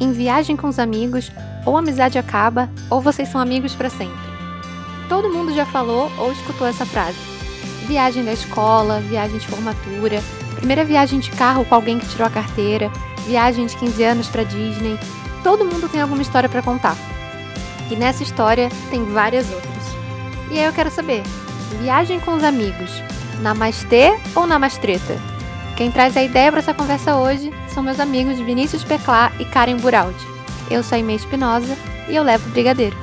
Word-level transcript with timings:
Em 0.00 0.12
viagem 0.12 0.56
com 0.56 0.66
os 0.66 0.78
amigos, 0.78 1.30
ou 1.66 1.76
a 1.76 1.80
amizade 1.80 2.18
acaba, 2.18 2.70
ou 2.88 3.02
vocês 3.02 3.28
são 3.28 3.38
amigos 3.38 3.74
para 3.74 3.90
sempre. 3.90 4.30
Todo 5.10 5.30
mundo 5.30 5.52
já 5.52 5.66
falou 5.66 6.10
ou 6.16 6.32
escutou 6.32 6.66
essa 6.66 6.86
frase. 6.86 7.18
Viagem 7.86 8.24
da 8.24 8.32
escola, 8.32 9.00
viagem 9.00 9.38
de 9.38 9.46
formatura, 9.46 10.22
primeira 10.56 10.86
viagem 10.86 11.20
de 11.20 11.30
carro 11.32 11.66
com 11.66 11.74
alguém 11.74 11.98
que 11.98 12.08
tirou 12.08 12.26
a 12.26 12.30
carteira, 12.30 12.90
viagem 13.26 13.66
de 13.66 13.76
15 13.76 14.02
anos 14.02 14.28
para 14.28 14.42
Disney. 14.42 14.98
Todo 15.44 15.66
mundo 15.66 15.86
tem 15.86 16.00
alguma 16.00 16.22
história 16.22 16.48
para 16.48 16.62
contar. 16.62 16.96
E 17.90 17.96
nessa 17.96 18.22
história 18.22 18.70
tem 18.88 19.04
várias 19.04 19.52
outras. 19.52 19.84
E 20.50 20.58
aí 20.58 20.64
eu 20.64 20.72
quero 20.72 20.90
saber, 20.90 21.22
viagem 21.82 22.20
com 22.20 22.36
os 22.36 22.44
amigos, 22.44 22.90
namastê 23.42 24.18
ou 24.34 24.46
namastreta? 24.46 25.18
Quem 25.76 25.90
traz 25.90 26.16
a 26.16 26.22
ideia 26.22 26.50
para 26.50 26.60
essa 26.60 26.72
conversa 26.72 27.16
hoje 27.16 27.52
são 27.70 27.82
meus 27.82 28.00
amigos 28.00 28.38
Vinícius 28.38 28.84
Peclá 28.84 29.30
e 29.38 29.44
Karen 29.44 29.76
Buraldi. 29.76 30.24
Eu 30.70 30.82
sou 30.82 30.96
a 30.96 30.98
Inês 30.98 31.22
Espinosa 31.22 31.74
e 32.08 32.16
eu 32.16 32.22
levo 32.22 32.48
o 32.48 32.52
brigadeiro. 32.52 32.96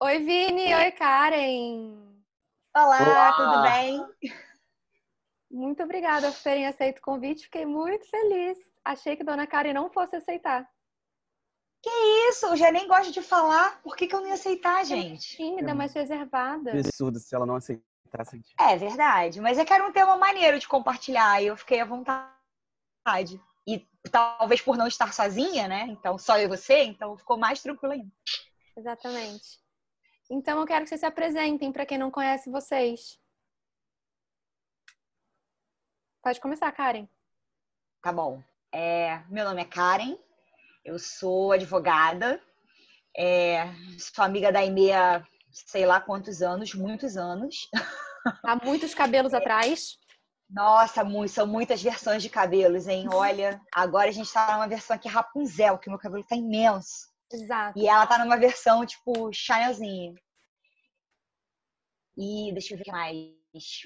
Oi, 0.00 0.18
Vini! 0.18 0.74
Oi, 0.74 0.90
Karen! 0.92 1.96
Olá, 2.74 2.98
Olá. 3.00 3.32
tudo 3.32 3.62
bem? 3.62 4.32
Muito 5.50 5.82
obrigada 5.82 6.30
por 6.30 6.42
terem 6.42 6.66
aceito 6.66 6.98
o 6.98 7.02
convite, 7.02 7.44
fiquei 7.44 7.66
muito 7.66 8.08
feliz. 8.08 8.58
Achei 8.84 9.16
que 9.16 9.24
Dona 9.24 9.46
Karen 9.46 9.74
não 9.74 9.90
fosse 9.90 10.16
aceitar. 10.16 10.68
Que 11.82 11.90
isso? 12.28 12.46
Eu 12.46 12.56
já 12.56 12.70
nem 12.70 12.86
gosto 12.86 13.12
de 13.12 13.20
falar. 13.20 13.82
Por 13.82 13.96
que, 13.96 14.06
que 14.06 14.14
eu 14.14 14.20
não 14.20 14.28
ia 14.28 14.34
aceitar, 14.34 14.84
gente? 14.84 15.36
Tímida, 15.36 15.74
mas 15.74 15.92
reservada. 15.92 16.70
absurdo 16.70 17.18
se 17.18 17.34
ela 17.34 17.44
não 17.44 17.56
aceitasse. 17.56 18.40
É 18.60 18.76
verdade, 18.76 19.40
mas 19.40 19.58
é 19.58 19.64
que 19.64 19.72
era 19.72 19.86
um 19.86 19.92
tema 19.92 20.16
maneiro 20.16 20.58
de 20.58 20.68
compartilhar 20.68 21.42
e 21.42 21.46
eu 21.46 21.56
fiquei 21.56 21.80
à 21.80 21.84
vontade. 21.84 23.40
E 23.66 23.88
talvez 24.10 24.60
por 24.60 24.76
não 24.76 24.86
estar 24.86 25.12
sozinha, 25.14 25.66
né? 25.66 25.86
Então, 25.88 26.18
só 26.18 26.36
eu 26.36 26.44
e 26.44 26.48
você, 26.48 26.82
então 26.84 27.16
ficou 27.16 27.38
mais 27.38 27.62
tranquilo 27.62 27.94
ainda. 27.94 28.12
Exatamente. 28.76 29.60
Então 30.30 30.60
eu 30.60 30.66
quero 30.66 30.84
que 30.84 30.90
vocês 30.90 31.00
se 31.00 31.06
apresentem 31.06 31.72
para 31.72 31.86
quem 31.86 31.98
não 31.98 32.10
conhece 32.10 32.50
vocês. 32.50 33.18
Pode 36.22 36.40
começar, 36.40 36.70
Karen. 36.70 37.08
Tá 38.00 38.12
bom. 38.12 38.42
É, 38.70 39.22
meu 39.28 39.44
nome 39.44 39.62
é 39.62 39.64
Karen, 39.64 40.16
eu 40.84 40.98
sou 40.98 41.52
advogada, 41.52 42.40
é, 43.16 43.66
sou 43.98 44.24
amiga 44.24 44.50
da 44.50 44.64
Inê 44.64 44.92
há 44.92 45.24
sei 45.52 45.84
lá 45.86 46.00
quantos 46.00 46.42
anos, 46.42 46.74
muitos 46.74 47.16
anos. 47.16 47.68
Há 48.44 48.56
muitos 48.64 48.94
cabelos 48.94 49.34
atrás. 49.34 49.98
Nossa, 50.48 51.02
são 51.28 51.46
muitas 51.46 51.82
versões 51.82 52.22
de 52.22 52.28
cabelos, 52.28 52.86
hein? 52.86 53.08
Olha, 53.12 53.60
agora 53.72 54.08
a 54.08 54.12
gente 54.12 54.32
tá 54.32 54.54
numa 54.54 54.68
versão 54.68 54.96
aqui 54.96 55.08
Rapunzel, 55.08 55.78
que 55.78 55.88
meu 55.88 55.98
cabelo 55.98 56.24
tá 56.24 56.36
imenso. 56.36 57.10
Exato. 57.32 57.78
E 57.78 57.88
ela 57.88 58.06
tá 58.06 58.18
numa 58.18 58.36
versão, 58.36 58.84
tipo, 58.84 59.32
Chanelzinho. 59.32 60.14
E 62.16 62.52
deixa 62.52 62.74
eu 62.74 62.78
ver 62.78 62.82
o 62.82 62.84
que 62.84 62.92
mais. 62.92 63.32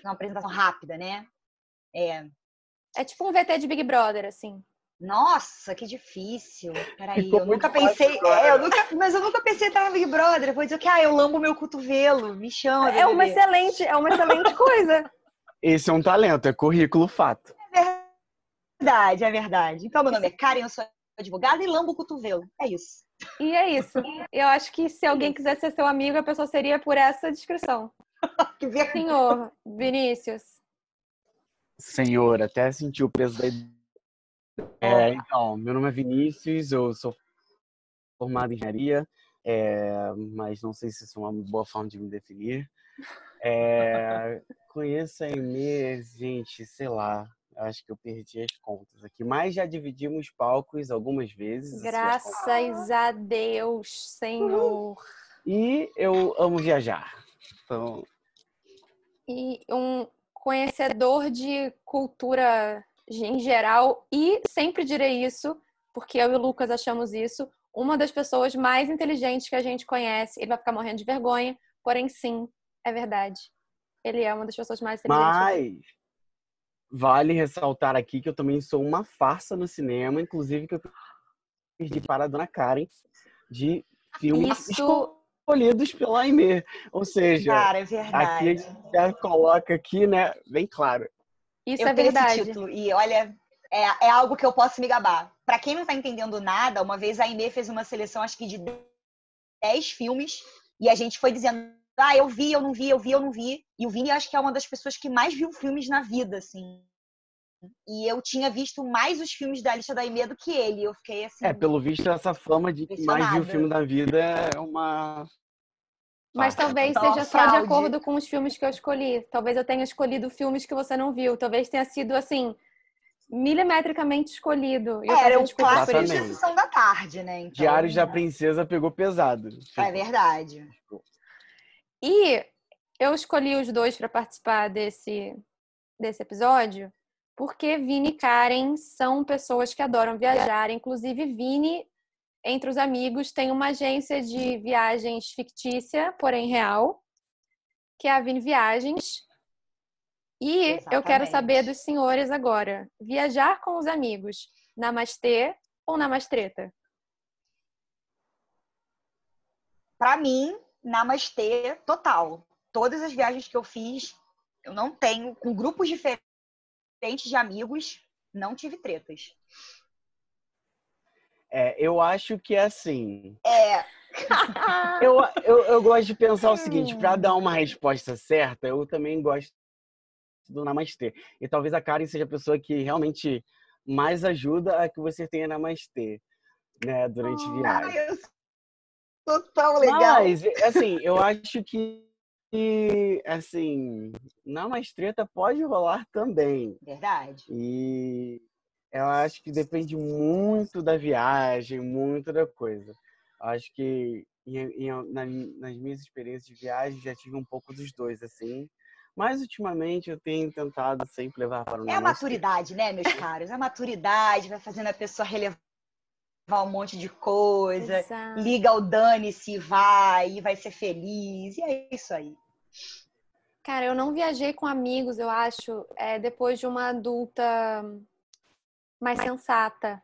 Uma 0.05 0.13
apresentação 0.13 0.51
rápida, 0.51 0.99
né? 0.99 1.27
É. 1.95 2.27
É 2.97 3.05
tipo 3.05 3.29
um 3.29 3.33
VT 3.33 3.59
de 3.59 3.67
Big 3.69 3.85
Brother, 3.85 4.25
assim. 4.25 4.63
Nossa, 5.01 5.75
que 5.75 5.87
difícil. 5.87 6.73
Peraí, 6.97 7.25
Ficou 7.25 7.41
eu 7.41 7.47
nunca 7.47 7.69
pensei. 7.69 8.19
É, 8.25 8.51
eu 8.51 8.59
nunca, 8.59 8.87
mas 8.97 9.15
eu 9.15 9.21
nunca 9.21 9.43
pensei 9.43 9.67
em 9.67 9.71
entrar 9.71 9.87
no 9.87 9.93
Big 9.93 10.07
Brother. 10.07 10.49
Eu 10.49 10.55
vou 10.55 10.65
dizer 10.65 10.79
que, 10.79 10.89
ah, 10.89 11.03
eu 11.03 11.15
lambo 11.15 11.39
meu 11.39 11.55
cotovelo. 11.55 12.35
Me 12.35 12.51
chama. 12.51 12.91
É 12.91 13.07
uma 13.07 13.27
excelente, 13.27 13.83
é 13.83 13.95
uma 13.95 14.09
excelente 14.09 14.55
coisa. 14.57 15.11
Esse 15.63 15.91
é 15.91 15.93
um 15.93 16.03
talento, 16.03 16.49
é 16.49 16.53
currículo 16.53 17.09
fato. 17.09 17.55
É 17.75 18.01
verdade, 18.81 19.25
é 19.25 19.31
verdade. 19.31 19.87
Então, 19.87 20.03
meu 20.03 20.13
nome 20.13 20.27
é 20.27 20.31
Karen, 20.31 20.61
eu 20.61 20.69
sou 20.69 20.85
advogada 21.19 21.63
e 21.63 21.67
lambo 21.67 21.93
o 21.93 21.95
cotovelo. 21.95 22.43
É 22.61 22.67
isso. 22.67 23.05
E 23.41 23.55
é 23.55 23.71
isso. 23.71 23.99
Eu 24.33 24.47
acho 24.49 24.73
que 24.73 24.89
se 24.89 25.07
alguém 25.07 25.33
quisesse 25.33 25.61
ser 25.61 25.73
seu 25.73 25.87
amigo, 25.87 26.17
a 26.17 26.23
pessoa 26.23 26.47
seria 26.47 26.79
por 26.79 26.97
essa 26.97 27.31
descrição. 27.31 27.91
Que 28.59 28.67
vergonha. 28.67 28.93
Senhor 28.93 29.53
Vinícius. 29.65 30.43
Senhor, 31.79 32.43
até 32.43 32.73
senti 32.73 33.05
o 33.05 33.11
peso 33.11 33.39
da 33.39 33.47
ideia. 33.47 33.76
É, 34.81 35.11
então, 35.11 35.57
meu 35.57 35.75
nome 35.75 35.89
é 35.89 35.93
Vinícius, 35.93 36.73
eu 36.73 36.95
sou 36.95 37.15
formado 38.19 38.53
em 38.53 38.57
engenharia, 38.57 39.07
é, 39.45 40.13
mas 40.35 40.63
não 40.63 40.73
sei 40.73 40.91
se 40.91 41.05
isso 41.05 41.19
é 41.19 41.23
uma 41.23 41.33
boa 41.33 41.65
forma 41.65 41.89
de 41.89 41.99
me 41.99 42.09
definir. 42.09 42.71
É, 43.43 44.41
conheço 44.73 45.25
a 45.25 45.29
Inês, 45.29 46.15
gente, 46.17 46.65
sei 46.65 46.89
lá, 46.89 47.29
acho 47.57 47.85
que 47.85 47.93
eu 47.93 47.97
perdi 47.97 48.43
as 48.43 48.57
contas 48.63 49.05
aqui, 49.05 49.25
mas 49.25 49.55
já 49.55 49.67
dividimos 49.67 50.31
palcos 50.31 50.91
algumas 50.91 51.31
vezes. 51.33 51.75
assim. 51.75 51.83
Graças 51.83 52.91
a 52.91 53.13
Deus, 53.13 54.11
Senhor. 54.11 54.97
E 55.45 55.91
eu 55.97 56.35
amo 56.39 56.59
viajar. 56.59 57.15
Então, 57.65 58.05
e 59.29 59.61
um 59.71 60.07
conhecedor 60.33 61.31
de 61.31 61.73
cultura 61.85 62.85
em 63.09 63.39
geral 63.39 64.07
e 64.13 64.41
sempre 64.49 64.85
direi 64.85 65.25
isso, 65.25 65.57
porque 65.95 66.19
eu 66.19 66.33
e 66.33 66.35
o 66.35 66.39
Lucas 66.39 66.71
achamos 66.71 67.13
isso, 67.13 67.49
uma 67.75 67.97
das 67.97 68.11
pessoas 68.11 68.55
mais 68.55 68.89
inteligentes 68.89 69.49
que 69.49 69.55
a 69.55 69.63
gente 69.63 69.85
conhece. 69.87 70.41
Ele 70.41 70.49
vai 70.49 70.59
ficar 70.59 70.73
morrendo 70.73 70.99
de 70.99 71.05
vergonha, 71.05 71.57
porém 71.85 72.09
sim, 72.09 72.49
é 72.85 72.93
verdade. 72.93 73.41
Ele 74.05 74.23
é 74.23 74.33
uma 74.33 74.47
das 74.47 74.57
pessoas 74.57 74.81
mais 74.81 75.01
inteligentes. 75.01 75.37
Mas 75.37 75.77
vale 76.91 77.33
ressaltar 77.33 77.97
aqui 77.97 78.21
que 78.21 78.29
eu 78.29 78.35
também 78.35 78.61
sou 78.61 78.83
uma 78.83 79.05
farsa 79.05 79.57
no 79.57 79.69
cinema, 79.69 80.21
inclusive 80.21 80.67
que 80.67 80.75
eu 80.75 80.81
perdi 81.79 82.01
para 82.01 82.25
a 82.25 82.29
Dona 82.29 82.47
Karen 82.47 82.87
de 83.51 83.85
filmes 84.19 84.69
Isso, 84.69 85.13
escolhidos 85.41 85.93
pela 85.93 86.23
Aimee. 86.23 86.65
Ou 86.93 87.05
seja, 87.05 87.53
Cara, 87.53 87.79
é 87.79 87.83
aqui 87.83 87.97
a 87.97 88.03
verdade. 88.03 88.59
gente 88.59 88.93
já 88.93 89.13
coloca 89.13 89.75
aqui, 89.75 90.07
né, 90.07 90.33
bem 90.51 90.67
claro. 90.67 91.09
Isso 91.67 91.83
eu 91.83 91.89
é 91.89 91.95
tenho 91.95 92.13
verdade. 92.13 92.41
esse 92.41 92.45
título. 92.45 92.69
E 92.69 92.93
olha, 92.93 93.35
é, 93.73 94.07
é 94.07 94.11
algo 94.11 94.37
que 94.37 94.47
eu 94.47 94.53
posso 94.53 94.81
me 94.81 94.87
gabar. 94.87 95.33
Pra 95.45 95.59
quem 95.59 95.75
não 95.75 95.85
tá 95.85 95.93
entendendo 95.93 96.41
nada, 96.41 96.83
uma 96.83 96.97
vez 96.97 97.19
a 97.19 97.25
Aimee 97.25 97.51
fez 97.51 97.69
uma 97.69 97.85
seleção, 97.85 98.23
acho 98.23 98.37
que 98.37 98.47
de 98.47 98.59
10 99.63 99.91
filmes, 99.91 100.43
e 100.81 100.89
a 100.89 100.95
gente 100.95 101.19
foi 101.19 101.33
dizendo, 101.33 101.73
ah, 101.99 102.17
eu 102.17 102.29
vi, 102.29 102.53
eu 102.53 102.61
não 102.61 102.73
vi, 102.73 102.91
eu 102.91 102.99
vi, 102.99 103.11
eu 103.13 103.21
não 103.21 103.33
vi. 103.33 103.65
E 103.79 103.87
o 103.87 103.91
Vini, 103.91 104.11
acho 104.11 104.29
que 104.29 104.37
é 104.37 104.41
uma 104.41 104.53
das 104.53 104.67
pessoas 104.67 104.97
que 104.97 105.09
mais 105.09 105.35
viu 105.35 105.53
filmes 105.53 105.89
na 105.89 106.03
vida, 106.03 106.39
assim. 106.39 106.83
E 107.89 108.07
eu 108.11 108.21
tinha 108.21 108.51
visto 108.51 108.85
mais 108.85 109.21
os 109.21 109.33
filmes 109.33 109.63
da 109.63 109.75
lista 109.75 109.95
da 109.95 110.03
Aimee 110.03 110.27
do 110.27 110.37
que 110.37 110.53
ele. 110.53 110.85
Eu 110.85 110.95
fiquei 110.95 111.25
assim. 111.25 111.47
É, 111.47 111.55
pelo 111.55 111.81
visto, 111.81 112.09
essa 112.09 112.35
fama 112.35 112.73
de 112.73 112.87
que 112.87 113.03
mais 113.03 113.33
viu 113.33 113.45
filme 113.45 113.69
da 113.69 113.83
vida 113.83 114.19
é 114.19 114.59
uma. 114.59 115.27
Mas 116.37 116.55
farsa. 116.55 116.75
talvez 116.75 116.91
Então, 116.91 117.15
seja 117.15 117.25
só 117.25 117.47
de 117.47 117.57
acordo 117.57 118.01
com 118.01 118.15
os 118.15 118.29
filmes 118.29 118.57
que 118.57 118.65
eu 118.65 118.69
escolhi. 118.69 119.27
Talvez 119.31 119.57
eu 119.57 119.65
tenha 119.65 119.83
escolhido 119.83 120.31
filmes 120.31 120.67
que 120.67 120.75
você 120.75 120.97
não 120.97 121.13
viu. 121.13 121.37
Talvez 121.37 121.69
tenha 121.69 121.85
sido, 121.85 122.13
assim, 122.13 122.55
milimetricamente 123.29 124.33
escolhido. 124.33 125.05
E 125.05 125.09
eu 125.09 125.17
Era 125.17 125.39
um 125.39 125.47
clássico 125.47 126.01
de 126.01 126.09
sessão 126.09 126.55
da 126.55 126.67
tarde, 126.67 127.23
né? 127.23 127.41
Então, 127.41 127.53
Diários 127.53 127.95
da 127.95 128.07
Princesa 128.07 128.65
pegou 128.65 128.91
pesado. 128.91 129.49
É 129.77 129.91
verdade. 129.91 130.69
E 132.03 132.45
eu 133.01 133.15
escolhi 133.15 133.57
os 133.57 133.73
dois 133.73 133.97
para 133.97 134.09
participar 134.09 134.69
desse, 134.69 135.35
desse 135.99 136.23
episódio 136.23 136.93
porque 137.37 137.77
Vini 137.77 138.09
e 138.09 138.13
Karen 138.13 138.77
são 138.77 139.23
pessoas 139.23 139.75
que 139.75 139.83
adoram 139.83 140.17
viajar. 140.17 140.71
Inclusive, 140.71 141.27
Vini, 141.27 141.87
entre 142.47 142.71
os 142.71 142.77
amigos, 142.77 143.33
tem 143.33 143.51
uma 143.51 143.69
agência 143.69 144.23
de 144.23 144.59
viagens 144.59 145.31
fictícia, 145.31 146.13
porém 146.13 146.47
real, 146.47 147.03
que 147.99 148.07
é 148.07 148.13
a 148.13 148.21
Vini 148.21 148.41
Viagens. 148.41 149.27
E 150.41 150.79
eu 150.93 151.03
quero 151.03 151.25
Exatamente. 151.25 151.31
saber 151.31 151.63
dos 151.65 151.79
senhores 151.83 152.31
agora: 152.31 152.89
viajar 153.01 153.61
com 153.61 153.77
os 153.79 153.87
amigos, 153.87 154.49
namastê 154.77 155.57
ou 155.85 155.97
namastreta? 155.97 156.73
Pra 159.99 160.17
mim, 160.17 160.57
namastê 160.85 161.75
total. 161.85 162.47
Todas 162.71 163.03
as 163.03 163.13
viagens 163.13 163.49
que 163.49 163.57
eu 163.57 163.65
fiz, 163.65 164.15
eu 164.63 164.73
não 164.73 164.95
tenho, 164.95 165.35
com 165.35 165.55
grupos 165.55 165.89
diferentes 165.89 167.25
de 167.25 167.35
amigos, 167.35 168.01
não 168.33 168.55
tive 168.55 168.77
tretas. 168.77 169.35
É, 171.51 171.77
eu 171.79 172.01
acho 172.01 172.39
que 172.39 172.55
é 172.55 172.65
assim. 172.65 173.37
É, 173.47 173.85
Eu, 175.03 175.21
eu, 175.45 175.65
eu 175.65 175.83
gosto 175.83 176.07
de 176.07 176.15
pensar 176.15 176.51
o 176.51 176.57
seguinte, 176.57 176.97
para 176.97 177.17
dar 177.17 177.35
uma 177.35 177.53
resposta 177.53 178.17
certa, 178.17 178.67
eu 178.67 178.87
também 178.87 179.21
gosto 179.21 179.53
do 180.49 180.65
Namastê. 180.65 181.13
E 181.41 181.49
talvez 181.49 181.75
a 181.75 181.81
Karen 181.81 182.07
seja 182.07 182.25
a 182.25 182.29
pessoa 182.29 182.59
que 182.59 182.83
realmente 182.83 183.45
mais 183.87 184.25
ajuda 184.25 184.79
a 184.79 184.89
que 184.89 185.01
você 185.01 185.29
tenha 185.29 185.47
Namastê, 185.49 186.21
né, 186.85 187.09
durante 187.09 187.45
a 187.47 187.53
viagem. 187.53 187.99
ai, 187.99 188.09
eu 188.09 188.17
sou 189.29 189.43
tão 189.53 189.79
legal. 189.79 190.01
Mas, 190.01 190.45
assim, 190.65 190.99
eu 191.03 191.19
acho 191.19 191.63
que 191.63 192.05
E, 192.53 193.23
assim, 193.27 194.13
na 194.45 194.69
mais 194.69 194.93
treta 194.93 195.27
pode 195.27 195.63
rolar 195.63 196.07
também. 196.13 196.79
Verdade. 196.81 197.45
E 197.51 198.41
eu 198.93 199.05
acho 199.05 199.43
que 199.43 199.51
depende 199.51 199.97
muito 199.97 200.83
da 200.83 200.97
viagem, 200.97 201.81
muito 201.81 202.33
da 202.33 202.47
coisa. 202.47 202.93
Eu 203.41 203.49
acho 203.49 203.73
que 203.75 204.27
em, 204.47 204.59
em, 204.59 205.13
na, 205.13 205.27
nas 205.27 205.77
minhas 205.77 206.01
experiências 206.01 206.47
de 206.47 206.55
viagem 206.55 207.01
já 207.01 207.15
tive 207.15 207.37
um 207.37 207.45
pouco 207.45 207.75
dos 207.75 207.93
dois, 207.93 208.23
assim. 208.23 208.69
Mas 209.15 209.41
ultimamente 209.41 210.11
eu 210.11 210.21
tenho 210.21 210.53
tentado 210.53 211.07
sempre 211.07 211.41
levar 211.41 211.65
para 211.65 211.83
o 211.83 211.89
É 211.89 211.95
a 211.95 212.01
maturidade, 212.01 212.75
né, 212.75 212.93
meus 212.93 213.13
caros? 213.15 213.51
A 213.51 213.59
maturidade 213.59 214.49
vai 214.49 214.61
fazendo 214.61 214.89
a 214.89 214.93
pessoa 214.93 215.27
relevar 215.27 215.59
um 216.51 216.71
monte 216.71 216.97
de 216.97 217.09
coisa, 217.09 218.01
Exato. 218.01 218.41
liga 218.41 218.73
o 218.73 218.81
dane-se, 218.81 219.59
vai, 219.59 220.33
e 220.33 220.41
vai 220.41 220.55
ser 220.55 220.71
feliz, 220.71 221.57
e 221.57 221.63
é 221.63 221.89
isso 221.91 222.15
aí. 222.15 222.37
Cara, 223.65 223.87
eu 223.87 223.95
não 223.97 224.13
viajei 224.13 224.53
com 224.53 224.65
amigos, 224.65 225.19
eu 225.19 225.29
acho, 225.29 225.85
é, 225.97 226.21
depois 226.21 226.61
de 226.61 226.69
uma 226.69 226.91
adulta 226.91 227.83
mais 229.01 229.21
sensata. 229.21 230.03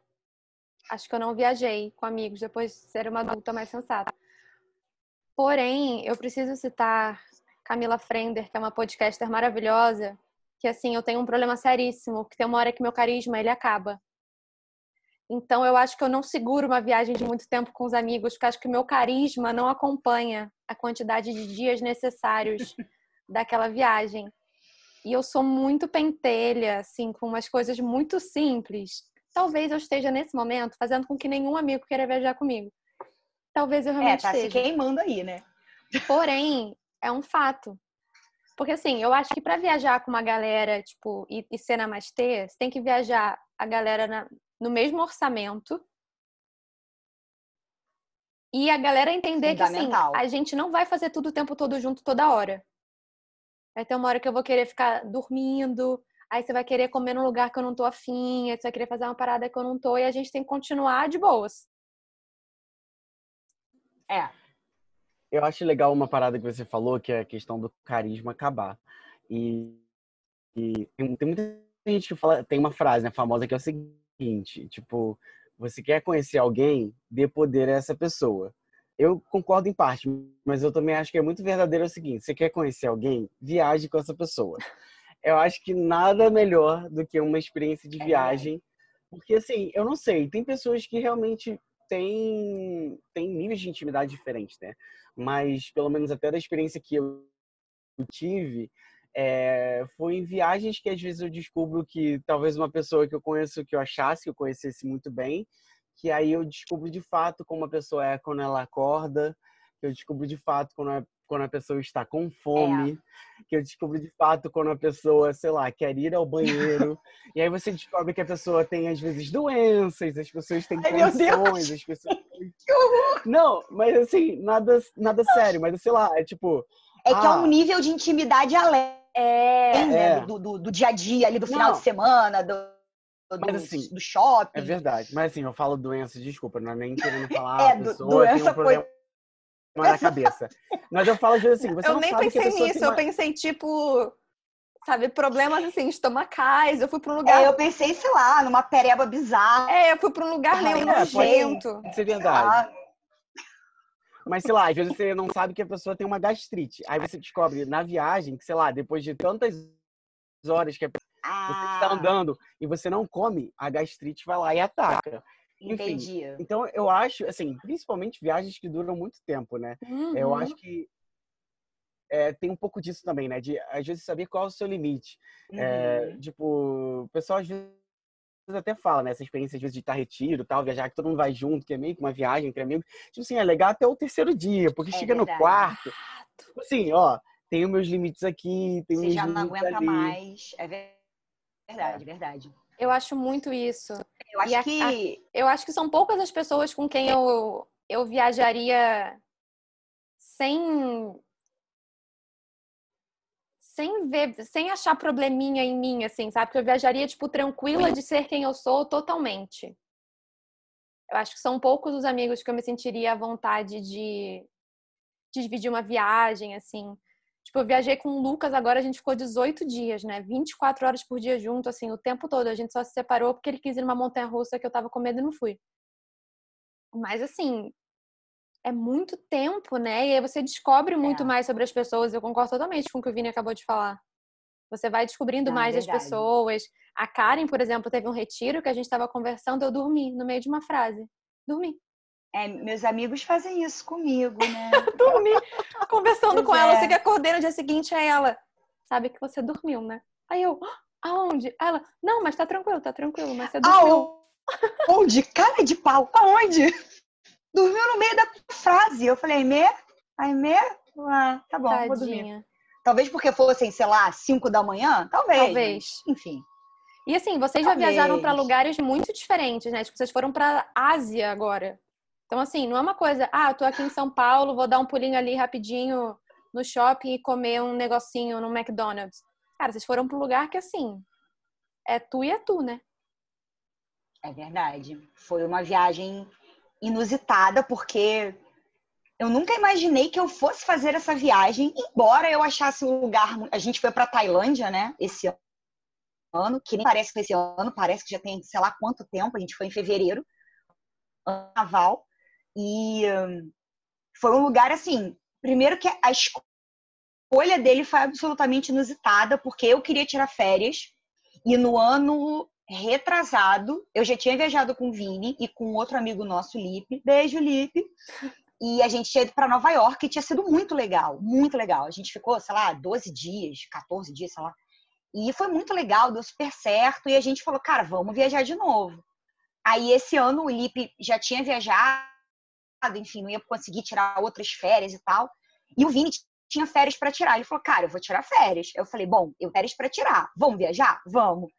Acho 0.91 1.09
que 1.09 1.15
eu 1.15 1.21
não 1.21 1.35
viajei 1.35 1.93
com 1.97 2.07
amigos 2.07 2.41
depois 2.41 2.73
de 2.73 2.91
ser 2.91 3.09
uma 3.09 3.21
adulta 3.21 3.53
mais 3.53 3.69
sensata. 3.69 4.13
Porém, 5.35 6.05
eu 6.07 6.17
preciso 6.17 6.55
citar 6.57 7.23
Camila 7.65 7.99
Frender, 7.99 8.51
que 8.51 8.57
é 8.57 8.61
uma 8.61 8.71
podcaster 8.71 9.29
maravilhosa, 9.31 10.19
que 10.59 10.69
assim, 10.69 10.95
eu 10.95 11.03
tenho 11.03 11.21
um 11.21 11.27
problema 11.27 11.57
seríssimo, 11.57 12.25
que 12.25 12.37
tem 12.37 12.47
uma 12.47 12.59
hora 12.59 12.73
que 12.73 12.83
meu 12.83 12.93
carisma 12.93 13.39
ele 13.39 13.49
acaba. 13.49 14.01
Então, 15.31 15.65
eu 15.65 15.77
acho 15.77 15.97
que 15.97 16.05
eu 16.05 16.09
não 16.09 16.23
seguro 16.23 16.67
uma 16.67 16.81
viagem 16.81 17.15
de 17.15 17.25
muito 17.25 17.49
tempo 17.49 17.73
com 17.73 17.85
os 17.85 17.95
amigos, 17.95 18.35
porque 18.35 18.47
acho 18.47 18.61
que 18.61 18.69
meu 18.69 18.85
carisma 18.85 19.53
não 19.53 19.67
acompanha 19.67 20.53
a 20.69 20.75
quantidade 20.75 21.33
de 21.33 21.47
dias 21.47 21.81
necessários 21.81 22.77
daquela 23.27 23.69
viagem. 23.69 24.31
E 25.05 25.13
eu 25.13 25.23
sou 25.23 25.43
muito 25.43 25.89
pentelha, 25.89 26.79
assim, 26.79 27.13
com 27.13 27.27
umas 27.27 27.49
coisas 27.49 27.79
muito 27.81 28.21
simples. 28.21 29.03
Talvez 29.35 29.71
eu 29.73 29.79
esteja 29.79 30.11
nesse 30.11 30.35
momento 30.35 30.77
fazendo 30.77 31.07
com 31.07 31.17
que 31.17 31.27
nenhum 31.27 31.57
amigo 31.57 31.87
queira 31.87 32.07
viajar 32.07 32.35
comigo. 32.35 32.73
Talvez 33.53 33.87
eu 33.87 33.93
realmente 33.93 34.21
É, 34.21 34.23
tá 34.23 34.37
esteja. 34.37 34.59
se 34.59 34.63
queimando 34.63 35.01
aí, 35.01 35.25
né? 35.25 35.43
Porém, 36.07 36.77
é 37.03 37.11
um 37.11 37.23
fato. 37.23 37.79
Porque 38.57 38.73
assim, 38.73 39.03
eu 39.03 39.13
acho 39.13 39.35
que 39.35 39.41
para 39.41 39.57
viajar 39.57 40.01
com 40.01 40.11
uma 40.11 40.23
galera, 40.23 40.83
tipo, 40.83 41.27
e, 41.29 41.47
e 41.51 41.59
ser 41.59 41.77
namastê, 41.77 42.47
você 42.49 42.57
tem 42.59 42.71
que 42.71 42.81
viajar 42.81 43.39
a 43.59 43.67
galera 43.67 44.07
na, 44.07 44.29
no 44.61 44.71
mesmo 44.71 45.01
orçamento. 45.01 45.83
E 48.55 48.71
a 48.71 48.77
galera 48.77 49.11
entender 49.11 49.57
que 49.57 49.63
assim, 49.63 49.91
a 50.15 50.27
gente 50.27 50.55
não 50.55 50.71
vai 50.71 50.85
fazer 50.85 51.11
tudo 51.11 51.31
o 51.31 51.33
tempo 51.33 51.57
todo 51.57 51.81
junto 51.81 52.05
toda 52.05 52.31
hora. 52.31 52.63
Vai 53.75 53.85
ter 53.87 53.95
uma 53.95 54.09
hora 54.09 54.21
que 54.21 54.29
eu 54.29 54.33
vou 54.33 54.43
querer 54.43 54.67
ficar 54.67 55.05
dormindo, 55.05 56.03
aí 56.31 56.43
você 56.43 56.53
vai 56.53 56.65
querer 56.65 56.89
comer 56.89 57.15
num 57.15 57.25
lugar 57.25 57.51
que 57.51 57.59
eu 57.59 57.63
não 57.63 57.75
tô 57.75 57.85
afim, 57.85 58.51
aí 58.51 58.57
você 58.57 58.63
vai 58.65 58.73
querer 58.73 58.87
fazer 58.87 59.05
uma 59.05 59.15
parada 59.15 59.49
que 59.49 59.59
eu 59.59 59.63
não 59.63 59.79
tô, 59.79 59.97
e 59.97 60.05
a 60.05 60.11
gente 60.11 60.31
tem 60.31 60.43
que 60.43 60.49
continuar 60.49 61.09
de 61.09 61.19
boas. 61.19 61.67
É. 64.11 64.29
Eu 65.31 65.45
acho 65.45 65.65
legal 65.65 65.93
uma 65.93 66.07
parada 66.07 66.39
que 66.39 66.45
você 66.45 66.65
falou, 66.65 67.01
que 67.01 67.13
é 67.13 67.21
a 67.21 67.25
questão 67.25 67.59
do 67.59 67.73
carisma 67.85 68.33
acabar. 68.33 68.79
E, 69.31 69.75
e 70.55 70.87
tem, 70.95 71.17
tem 71.17 71.27
muita 71.27 71.59
gente 71.87 72.09
que 72.09 72.17
fala, 72.17 72.45
tem 72.45 72.59
uma 72.59 72.73
frase 72.73 73.05
né, 73.05 73.11
famosa 73.11 73.47
que 73.47 73.55
é 73.55 73.57
o 73.57 73.61
seguinte, 73.61 74.69
tipo, 74.69 75.19
você 75.59 75.83
quer 75.83 76.03
conhecer 76.03 76.37
alguém, 76.37 76.95
dê 77.11 77.27
poder 77.27 77.69
a 77.71 77.73
essa 77.73 77.97
pessoa. 77.97 78.55
Eu 79.03 79.21
concordo 79.31 79.69
em 79.69 79.73
parte, 79.75 80.09
mas 80.45 80.63
eu 80.63 80.71
também 80.71 80.95
acho 80.95 81.11
que 81.11 81.19
é 81.19 81.23
muito 81.23 81.43
verdadeiro 81.43 81.85
o 81.85 81.89
seguinte: 81.89 82.25
você 82.25 82.33
quer 82.33 82.51
conhecer 82.51 82.87
alguém, 82.87 83.29
viaje 83.41 83.89
com 83.89 83.99
essa 83.99 84.15
pessoa. 84.15 84.57
Eu 85.25 85.39
acho 85.39 85.61
que 85.65 85.75
nada 85.75 86.31
melhor 86.31 86.89
do 86.89 87.05
que 87.05 87.21
uma 87.21 87.39
experiência 87.39 87.91
de 87.91 87.99
viagem, 87.99 88.63
porque 89.11 89.35
assim, 89.35 89.73
eu 89.75 89.85
não 89.85 89.97
sei, 89.97 90.29
tem 90.31 90.45
pessoas 90.45 90.87
que 90.87 91.01
realmente 91.01 91.59
têm, 91.89 92.97
têm 93.13 93.29
níveis 93.29 93.61
de 93.61 93.71
intimidade 93.71 94.13
diferentes, 94.13 94.57
né? 94.61 94.73
Mas 95.17 95.69
pelo 95.73 95.91
menos 95.91 96.13
até 96.13 96.31
da 96.31 96.39
experiência 96.39 96.81
que 96.81 96.95
eu 96.95 97.25
tive, 98.13 98.71
é, 99.17 99.85
foi 99.97 100.15
em 100.17 100.25
viagens 100.25 100.79
que 100.79 100.89
às 100.89 101.01
vezes 101.01 101.21
eu 101.21 101.29
descubro 101.29 101.85
que 101.85 102.21
talvez 102.25 102.57
uma 102.57 102.71
pessoa 102.71 103.07
que 103.09 103.15
eu 103.17 103.21
conheço, 103.21 103.65
que 103.65 103.75
eu 103.75 103.81
achasse 103.81 104.25
que 104.25 104.31
eu 104.31 104.35
conhecesse 104.35 104.87
muito 104.87 105.11
bem, 105.11 105.47
que 105.97 106.11
aí 106.11 106.33
eu 106.33 106.45
descubro 106.45 106.91
de 106.91 107.01
fato 107.01 107.45
como 107.45 107.65
a 107.65 107.69
pessoa 107.69 108.05
é 108.07 108.19
quando 108.19 108.43
ela 108.43 108.63
acorda, 108.63 109.37
que 109.81 109.87
eu 109.87 109.93
descubro 109.93 110.27
de 110.27 110.37
fato 110.37 110.73
quando 110.75 110.91
a, 110.91 111.05
quando 111.27 111.43
a 111.43 111.49
pessoa 111.49 111.81
está 111.81 112.05
com 112.05 112.31
fome, 112.31 112.93
é. 112.93 113.45
que 113.49 113.57
eu 113.57 113.63
descubro 113.63 113.99
de 113.99 114.11
fato 114.19 114.51
quando 114.51 114.71
a 114.71 114.77
pessoa, 114.77 115.33
sei 115.33 115.51
lá, 115.51 115.71
quer 115.71 115.97
ir 115.97 116.15
ao 116.15 116.27
banheiro. 116.27 116.99
e 117.35 117.41
aí 117.41 117.49
você 117.49 117.73
descobre 117.73 118.13
que 118.13 118.21
a 118.21 118.27
pessoa 118.27 118.65
tem 118.65 118.89
às 118.89 119.01
vezes 119.01 119.31
doenças, 119.31 120.17
as 120.17 120.31
pessoas 120.31 120.67
têm 120.67 120.79
Ai, 120.85 120.93
condições, 120.93 121.71
as 121.71 121.85
pessoas 121.85 122.19
Não, 123.25 123.63
mas 123.71 123.97
assim, 123.97 124.43
nada 124.43 124.81
nada 124.97 125.23
sério, 125.25 125.61
mas 125.61 125.81
sei 125.81 125.93
lá, 125.93 126.11
é 126.19 126.25
tipo 126.25 126.65
é 127.05 127.11
que 127.11 127.27
ah, 127.27 127.35
é 127.35 127.37
um 127.37 127.47
nível 127.47 127.81
de 127.81 127.89
intimidade 127.89 128.55
além 128.55 129.03
é, 129.15 129.85
né? 129.87 130.19
é. 130.19 130.21
Do, 130.21 130.39
do, 130.39 130.59
do, 130.59 130.71
dia 130.73 130.89
a 130.89 130.93
dia 130.93 131.27
ali 131.27 131.39
do 131.39 131.47
final 131.47 131.71
Não. 131.71 131.77
de 131.77 131.83
semana, 131.83 132.43
do, 132.43 132.55
do, 133.39 133.57
assim, 133.57 133.89
do 133.93 134.01
shopping. 134.01 134.59
É 134.59 134.61
verdade. 134.61 135.15
Mas 135.15 135.33
assim, 135.33 135.43
eu 135.43 135.53
falo 135.53 135.77
doença, 135.77 136.21
desculpa, 136.21 136.61
não 136.61 136.73
é 136.73 136.75
nem 136.75 136.95
querendo 136.95 137.29
falar 137.33 137.63
é, 137.63 137.73
a 137.73 137.77
pessoa 137.79 138.27
tem 138.27 138.43
um 138.43 138.55
problema 138.55 138.87
foi... 139.77 139.89
na 139.89 139.99
cabeça. 139.99 140.49
Mas 140.91 141.09
eu 141.09 141.17
falo 141.17 141.35
às 141.35 141.43
vezes 141.43 141.65
assim, 141.65 141.75
você 141.75 141.89
eu 141.89 141.95
não 141.95 142.01
nem 142.01 142.17
pensei 142.17 142.51
nisso, 142.51 142.85
eu 142.85 142.95
pensei 142.95 143.33
tipo 143.33 144.13
sabe, 144.85 145.09
problemas 145.09 145.65
assim, 145.65 145.89
estomacais. 145.89 146.81
Eu 146.81 146.89
fui 146.89 147.01
para 147.01 147.13
um 147.13 147.17
lugar. 147.17 147.43
É, 147.43 147.47
eu 147.47 147.55
pensei, 147.55 147.95
sei 147.95 148.11
lá, 148.13 148.43
numa 148.43 148.63
pereba 148.63 149.07
bizarra. 149.07 149.71
É, 149.71 149.93
eu 149.93 149.99
fui 149.99 150.11
para 150.11 150.25
um 150.25 150.31
lugar 150.31 150.63
meio 150.63 150.79
é, 150.79 150.85
nojento. 150.85 151.81
Pode 151.83 151.95
ser 151.95 152.05
verdade. 152.05 152.75
Mas, 154.27 154.43
sei 154.43 154.53
lá, 154.53 154.69
às 154.69 154.77
vezes 154.77 154.97
você 154.97 155.15
não 155.15 155.29
sabe 155.33 155.53
que 155.53 155.63
a 155.63 155.67
pessoa 155.67 155.97
tem 155.97 156.07
uma 156.07 156.19
gastrite. 156.19 156.83
Aí 156.89 157.01
você 157.01 157.19
descobre 157.19 157.65
na 157.65 157.83
viagem 157.83 158.37
que, 158.37 158.45
sei 158.45 158.55
lá, 158.55 158.71
depois 158.71 159.03
de 159.03 159.15
tantas 159.15 159.55
horas 160.47 160.77
que 160.77 160.85
a 160.85 160.89
ah. 160.89 161.01
Você 161.33 161.75
está 161.75 161.93
andando 161.93 162.39
e 162.61 162.67
você 162.67 162.91
não 162.91 163.07
come, 163.07 163.53
a 163.57 163.71
gastrite 163.71 164.25
vai 164.27 164.39
lá 164.39 164.55
e 164.55 164.61
ataca. 164.61 165.23
Entendi. 165.61 166.25
Enfim, 166.25 166.37
então, 166.39 166.67
eu 166.69 166.91
acho, 166.91 167.27
assim, 167.27 167.57
principalmente 167.59 168.21
viagens 168.21 168.59
que 168.59 168.69
duram 168.69 168.97
muito 168.97 169.19
tempo, 169.25 169.57
né? 169.57 169.77
Uhum. 169.89 170.17
Eu 170.17 170.35
acho 170.35 170.55
que 170.57 170.89
é, 172.11 172.33
tem 172.33 172.51
um 172.51 172.57
pouco 172.57 172.81
disso 172.81 173.03
também, 173.05 173.29
né? 173.29 173.41
De, 173.41 173.59
às 173.71 173.87
vezes, 173.87 174.05
saber 174.05 174.27
qual 174.27 174.45
é 174.45 174.47
o 174.49 174.51
seu 174.51 174.67
limite. 174.67 175.19
É, 175.53 175.57
uhum. 175.57 175.61
É, 175.61 176.19
tipo, 176.19 177.03
o 177.05 177.09
pessoal 177.09 177.39
às 177.39 177.49
vezes 177.49 177.71
até 178.49 178.75
fala, 178.75 179.03
né? 179.03 179.13
Essa 179.13 179.23
experiência 179.23 179.57
às 179.57 179.63
vezes 179.63 179.73
de 179.73 179.81
estar 179.81 179.95
retiro, 179.95 180.45
tal, 180.45 180.65
viajar, 180.65 180.91
que 180.91 180.97
todo 180.97 181.07
mundo 181.07 181.17
vai 181.17 181.33
junto, 181.33 181.65
que 181.65 181.75
é 181.75 181.79
meio 181.79 181.95
que 181.95 182.01
uma 182.03 182.13
viagem 182.13 182.49
entre 182.49 182.63
amigos. 182.63 182.85
Tipo 183.07 183.21
assim, 183.21 183.37
é 183.37 183.45
legal 183.45 183.71
até 183.71 183.87
o 183.87 183.97
terceiro 183.97 184.35
dia, 184.35 184.73
porque 184.75 184.95
é 184.95 184.99
chega 184.99 185.15
verdade. 185.15 185.33
no 185.33 185.39
quarto. 185.39 185.93
Tipo 186.37 186.61
assim, 186.61 186.93
ó, 186.93 187.19
tenho 187.49 187.69
meus 187.69 187.87
limites 187.87 188.25
aqui, 188.25 188.85
tenho 188.89 189.01
Você 189.01 189.11
já 189.11 189.27
não 189.27 189.43
aguenta 189.43 189.77
ali. 189.77 189.87
mais. 189.87 190.51
É 190.59 190.67
verdade, 190.67 191.02
verdade. 192.05 192.53
Eu 192.79 192.91
acho 192.91 193.15
muito 193.15 193.53
isso. 193.53 193.93
Eu 194.33 194.41
acho 194.41 194.57
a, 194.57 194.63
que. 194.63 194.83
A, 194.83 195.39
eu 195.39 195.47
acho 195.47 195.65
que 195.65 195.73
são 195.73 195.89
poucas 195.89 196.21
as 196.21 196.31
pessoas 196.31 196.75
com 196.75 196.89
quem 196.89 197.09
eu, 197.09 197.67
eu 197.89 198.05
viajaria 198.05 199.19
sem 200.19 201.21
sem 203.61 204.09
ver, 204.11 204.35
sem 204.45 204.71
achar 204.71 204.95
probleminha 204.97 205.65
em 205.65 205.79
mim, 205.79 206.05
assim, 206.05 206.31
sabe? 206.31 206.47
Porque 206.47 206.59
eu 206.59 206.65
viajaria, 206.65 207.07
tipo, 207.07 207.27
tranquila 207.27 207.91
de 207.91 208.03
ser 208.03 208.29
quem 208.29 208.43
eu 208.43 208.53
sou 208.53 208.85
totalmente. 208.85 209.75
Eu 211.11 211.17
acho 211.17 211.33
que 211.35 211.41
são 211.41 211.59
poucos 211.59 211.95
os 211.95 212.05
amigos 212.05 212.43
que 212.43 212.51
eu 212.51 212.55
me 212.55 212.63
sentiria 212.63 213.13
à 213.13 213.15
vontade 213.15 213.81
de, 213.81 214.47
de 215.35 215.43
dividir 215.43 215.71
uma 215.71 215.81
viagem, 215.81 216.55
assim. 216.55 216.95
Tipo, 217.45 217.59
eu 217.59 217.67
viajei 217.67 217.97
com 217.97 218.09
o 218.09 218.23
Lucas, 218.23 218.55
agora 218.55 218.79
a 218.79 218.83
gente 218.83 218.99
ficou 218.99 219.15
18 219.15 219.67
dias, 219.67 220.05
né? 220.05 220.21
24 220.23 220.87
horas 220.87 221.05
por 221.05 221.19
dia 221.19 221.39
junto, 221.39 221.69
assim, 221.69 221.91
o 221.91 221.99
tempo 221.99 222.29
todo. 222.29 222.47
A 222.47 222.55
gente 222.55 222.73
só 222.73 222.85
se 222.85 222.93
separou 222.93 223.35
porque 223.35 223.51
ele 223.51 223.59
quis 223.59 223.77
ir 223.77 223.81
numa 223.81 223.95
montanha 223.95 224.27
russa 224.27 224.59
que 224.59 224.67
eu 224.67 224.71
tava 224.71 224.89
com 224.89 225.01
medo 225.01 225.19
e 225.19 225.23
não 225.23 225.33
fui. 225.33 225.59
Mas, 226.95 227.21
assim, 227.21 227.73
é 228.65 228.71
muito 228.71 229.17
tempo, 229.29 229.77
né? 229.77 230.09
E 230.09 230.15
aí 230.15 230.21
você 230.21 230.41
descobre 230.41 230.97
muito 230.97 231.25
é. 231.25 231.27
mais 231.27 231.47
sobre 231.47 231.65
as 231.65 231.73
pessoas. 231.73 232.15
Eu 232.15 232.21
concordo 232.21 232.51
totalmente 232.51 232.89
com 232.93 233.01
o 233.01 233.03
que 233.03 233.09
o 233.09 233.13
Vini 233.13 233.29
acabou 233.29 233.55
de 233.55 233.65
falar. 233.65 234.01
Você 234.71 234.89
vai 234.89 235.05
descobrindo 235.05 235.51
Não, 235.51 235.55
mais 235.55 235.75
é 235.75 235.79
as 235.79 235.87
pessoas. 235.87 236.63
A 236.97 237.07
Karen, 237.07 237.47
por 237.47 237.61
exemplo, 237.61 237.91
teve 237.91 238.09
um 238.09 238.13
retiro 238.13 238.63
que 238.63 238.69
a 238.69 238.73
gente 238.73 238.85
estava 238.85 239.09
conversando, 239.09 239.65
eu 239.65 239.73
dormi 239.73 240.15
no 240.15 240.25
meio 240.25 240.41
de 240.41 240.49
uma 240.49 240.63
frase. 240.63 241.05
Dormi. 241.47 241.77
É, 242.35 242.49
meus 242.49 242.85
amigos 242.85 243.23
fazem 243.23 243.63
isso 243.63 243.85
comigo, 243.85 244.39
né? 244.39 244.71
dormi. 244.97 245.31
Conversando 245.89 246.43
pois 246.43 246.47
com 246.47 246.57
é. 246.57 246.61
ela, 246.61 246.77
você 246.77 246.89
que 246.89 246.95
acordei 246.95 247.33
no 247.33 247.41
dia 247.41 247.53
seguinte, 247.53 247.95
é 247.95 248.07
ela. 248.07 248.39
Sabe 248.87 249.11
que 249.11 249.21
você 249.21 249.43
dormiu, 249.43 249.81
né? 249.83 250.01
Aí 250.31 250.43
eu, 250.43 250.59
aonde? 251.03 251.55
Ela, 251.61 251.83
não, 252.03 252.23
mas 252.23 252.35
tá 252.35 252.47
tranquilo, 252.47 252.81
tá 252.81 252.93
tranquilo, 252.93 253.35
mas 253.35 253.51
você 253.51 253.61
dormiu. 253.61 254.19
Aonde? 254.89 255.23
Cara 255.23 255.63
de 255.63 255.75
pau, 255.75 256.11
aonde? 256.15 256.73
dormiu 257.55 257.89
no 257.93 257.99
meio 257.99 258.17
da 258.17 258.27
frase. 258.51 259.07
Eu 259.07 259.17
falei, 259.17 259.39
Aimee? 259.39 259.71
Aimee? 260.19 260.57
Ah, 260.99 261.41
tá 261.49 261.59
bom, 261.59 261.69
Tadinha. 261.69 261.89
vou 261.89 261.97
dormir. 261.99 262.45
Talvez 262.85 263.09
porque 263.09 263.31
fossem, 263.31 263.71
sei 263.71 263.87
lá, 263.87 264.11
5 264.11 264.51
da 264.51 264.63
manhã? 264.63 265.09
Talvez. 265.11 265.41
Talvez. 265.41 265.85
Enfim. 266.09 266.43
E 267.07 267.15
assim, 267.15 267.39
vocês 267.39 267.65
já 267.65 267.71
Talvez. 267.71 267.91
viajaram 267.91 268.21
pra 268.21 268.33
lugares 268.33 268.79
muito 268.79 269.13
diferentes, 269.13 269.71
né? 269.73 269.85
Tipo, 269.85 269.97
vocês 269.97 270.11
foram 270.11 270.33
pra 270.33 270.69
Ásia 270.75 271.31
agora. 271.31 271.79
Então, 272.33 272.41
assim, 272.41 272.67
não 272.67 272.79
é 272.79 272.81
uma 272.81 272.95
coisa, 272.95 273.29
ah, 273.31 273.51
eu 273.51 273.55
tô 273.55 273.63
aqui 273.63 273.83
em 273.83 273.91
São 273.91 274.09
Paulo, 274.09 274.57
vou 274.57 274.67
dar 274.67 274.79
um 274.79 274.87
pulinho 274.87 275.19
ali 275.19 275.35
rapidinho 275.35 276.19
no 276.51 276.65
shopping 276.65 277.13
e 277.13 277.21
comer 277.21 277.61
um 277.61 277.75
negocinho 277.75 278.41
no 278.41 278.57
McDonald's. 278.57 279.23
Cara, 279.59 279.71
vocês 279.71 279.85
foram 279.85 280.09
pra 280.09 280.17
um 280.17 280.21
lugar 280.21 280.49
que, 280.49 280.57
assim, 280.57 280.99
é 281.87 281.99
tu 281.99 282.25
e 282.25 282.31
é 282.31 282.39
tu, 282.39 282.63
né? 282.63 282.81
É 284.23 284.33
verdade. 284.33 284.99
Foi 285.15 285.45
uma 285.45 285.63
viagem 285.63 286.27
inusitada, 286.81 287.63
porque 287.63 288.35
eu 289.19 289.29
nunca 289.29 289.53
imaginei 289.53 290.09
que 290.09 290.19
eu 290.19 290.27
fosse 290.27 290.65
fazer 290.65 290.95
essa 290.95 291.15
viagem, 291.15 291.75
embora 291.77 292.31
eu 292.31 292.43
achasse 292.43 292.83
o 292.83 292.99
lugar. 292.99 293.37
A 293.53 293.59
gente 293.59 293.79
foi 293.79 293.91
para 293.91 294.07
Tailândia, 294.07 294.71
né? 294.71 294.95
Esse 294.99 295.31
ano, 296.33 296.63
que 296.65 296.79
nem 296.79 296.85
parece 296.85 297.11
que 297.11 297.13
foi 297.13 297.23
esse 297.25 297.35
ano, 297.35 297.75
parece 297.75 298.03
que 298.03 298.13
já 298.13 298.19
tem 298.19 298.43
sei 298.43 298.59
lá 298.59 298.75
quanto 298.81 299.05
tempo. 299.05 299.37
A 299.37 299.41
gente 299.41 299.55
foi 299.55 299.67
em 299.67 299.71
fevereiro, 299.71 300.25
naval, 301.55 302.07
e 302.57 303.05
hum, 303.07 303.51
foi 304.21 304.33
um 304.33 304.43
lugar 304.43 304.71
assim. 304.71 305.17
Primeiro 305.41 305.79
que 305.79 305.89
a 306.03 306.11
escolha 306.11 307.59
dele 307.59 307.85
foi 307.85 308.01
absolutamente 308.01 308.71
inusitada, 308.71 309.37
porque 309.37 309.67
eu 309.67 309.81
queria 309.81 310.07
tirar 310.07 310.27
férias 310.27 310.93
e 311.45 311.57
no 311.57 311.77
ano 311.77 312.49
retrasado, 312.69 313.85
eu 313.95 314.05
já 314.05 314.17
tinha 314.17 314.37
viajado 314.37 314.75
com 314.75 314.89
o 314.89 314.93
Vini 314.93 315.37
e 315.39 315.49
com 315.49 315.75
outro 315.75 315.99
amigo 315.99 316.25
nosso, 316.25 316.59
Lipe. 316.59 317.03
Beijo, 317.05 317.39
Lipe. 317.39 317.85
E 318.61 318.81
a 318.81 318.89
gente 318.89 319.11
tinha 319.11 319.25
ido 319.25 319.33
para 319.35 319.49
Nova 319.49 319.71
York 319.71 320.07
e 320.07 320.09
tinha 320.09 320.23
sido 320.23 320.45
muito 320.45 320.75
legal, 320.75 321.21
muito 321.21 321.57
legal. 321.57 321.85
A 321.85 321.91
gente 321.91 322.13
ficou, 322.13 322.39
sei 322.39 322.55
lá, 322.55 322.73
12 322.73 323.13
dias, 323.13 323.67
14 323.71 324.13
dias, 324.13 324.33
sei 324.33 324.43
lá. 324.43 324.55
E 325.15 325.33
foi 325.33 325.49
muito 325.49 325.75
legal, 325.75 326.13
deu 326.13 326.23
super 326.23 326.51
certo. 326.53 327.09
E 327.09 327.17
a 327.17 327.21
gente 327.21 327.43
falou, 327.43 327.61
cara, 327.61 327.83
vamos 327.83 328.15
viajar 328.15 328.43
de 328.43 328.55
novo. 328.55 329.03
Aí 329.65 329.93
esse 329.93 330.17
ano 330.17 330.45
o 330.45 330.51
Lipe 330.51 330.91
já 331.01 331.19
tinha 331.19 331.43
viajado, 331.43 332.12
enfim, 332.95 333.23
não 333.23 333.31
ia 333.31 333.41
conseguir 333.41 333.83
tirar 333.83 334.21
outras 334.21 334.49
férias 334.49 334.93
e 334.93 335.03
tal. 335.03 335.31
E 335.77 335.85
o 335.85 335.89
Vini 335.89 336.11
tinha 336.49 336.67
férias 336.67 336.97
para 336.97 337.13
tirar. 337.13 337.37
Ele 337.37 337.45
falou, 337.45 337.63
cara, 337.63 337.87
eu 337.87 337.89
vou 337.89 338.01
tirar 338.01 338.23
férias. 338.23 338.71
Eu 338.75 338.85
falei, 338.85 339.07
bom, 339.07 339.33
eu 339.41 339.51
férias 339.51 339.75
para 339.75 339.89
tirar. 339.89 340.31
Vamos 340.37 340.59
viajar? 340.59 341.01
Vamos. 341.07 341.51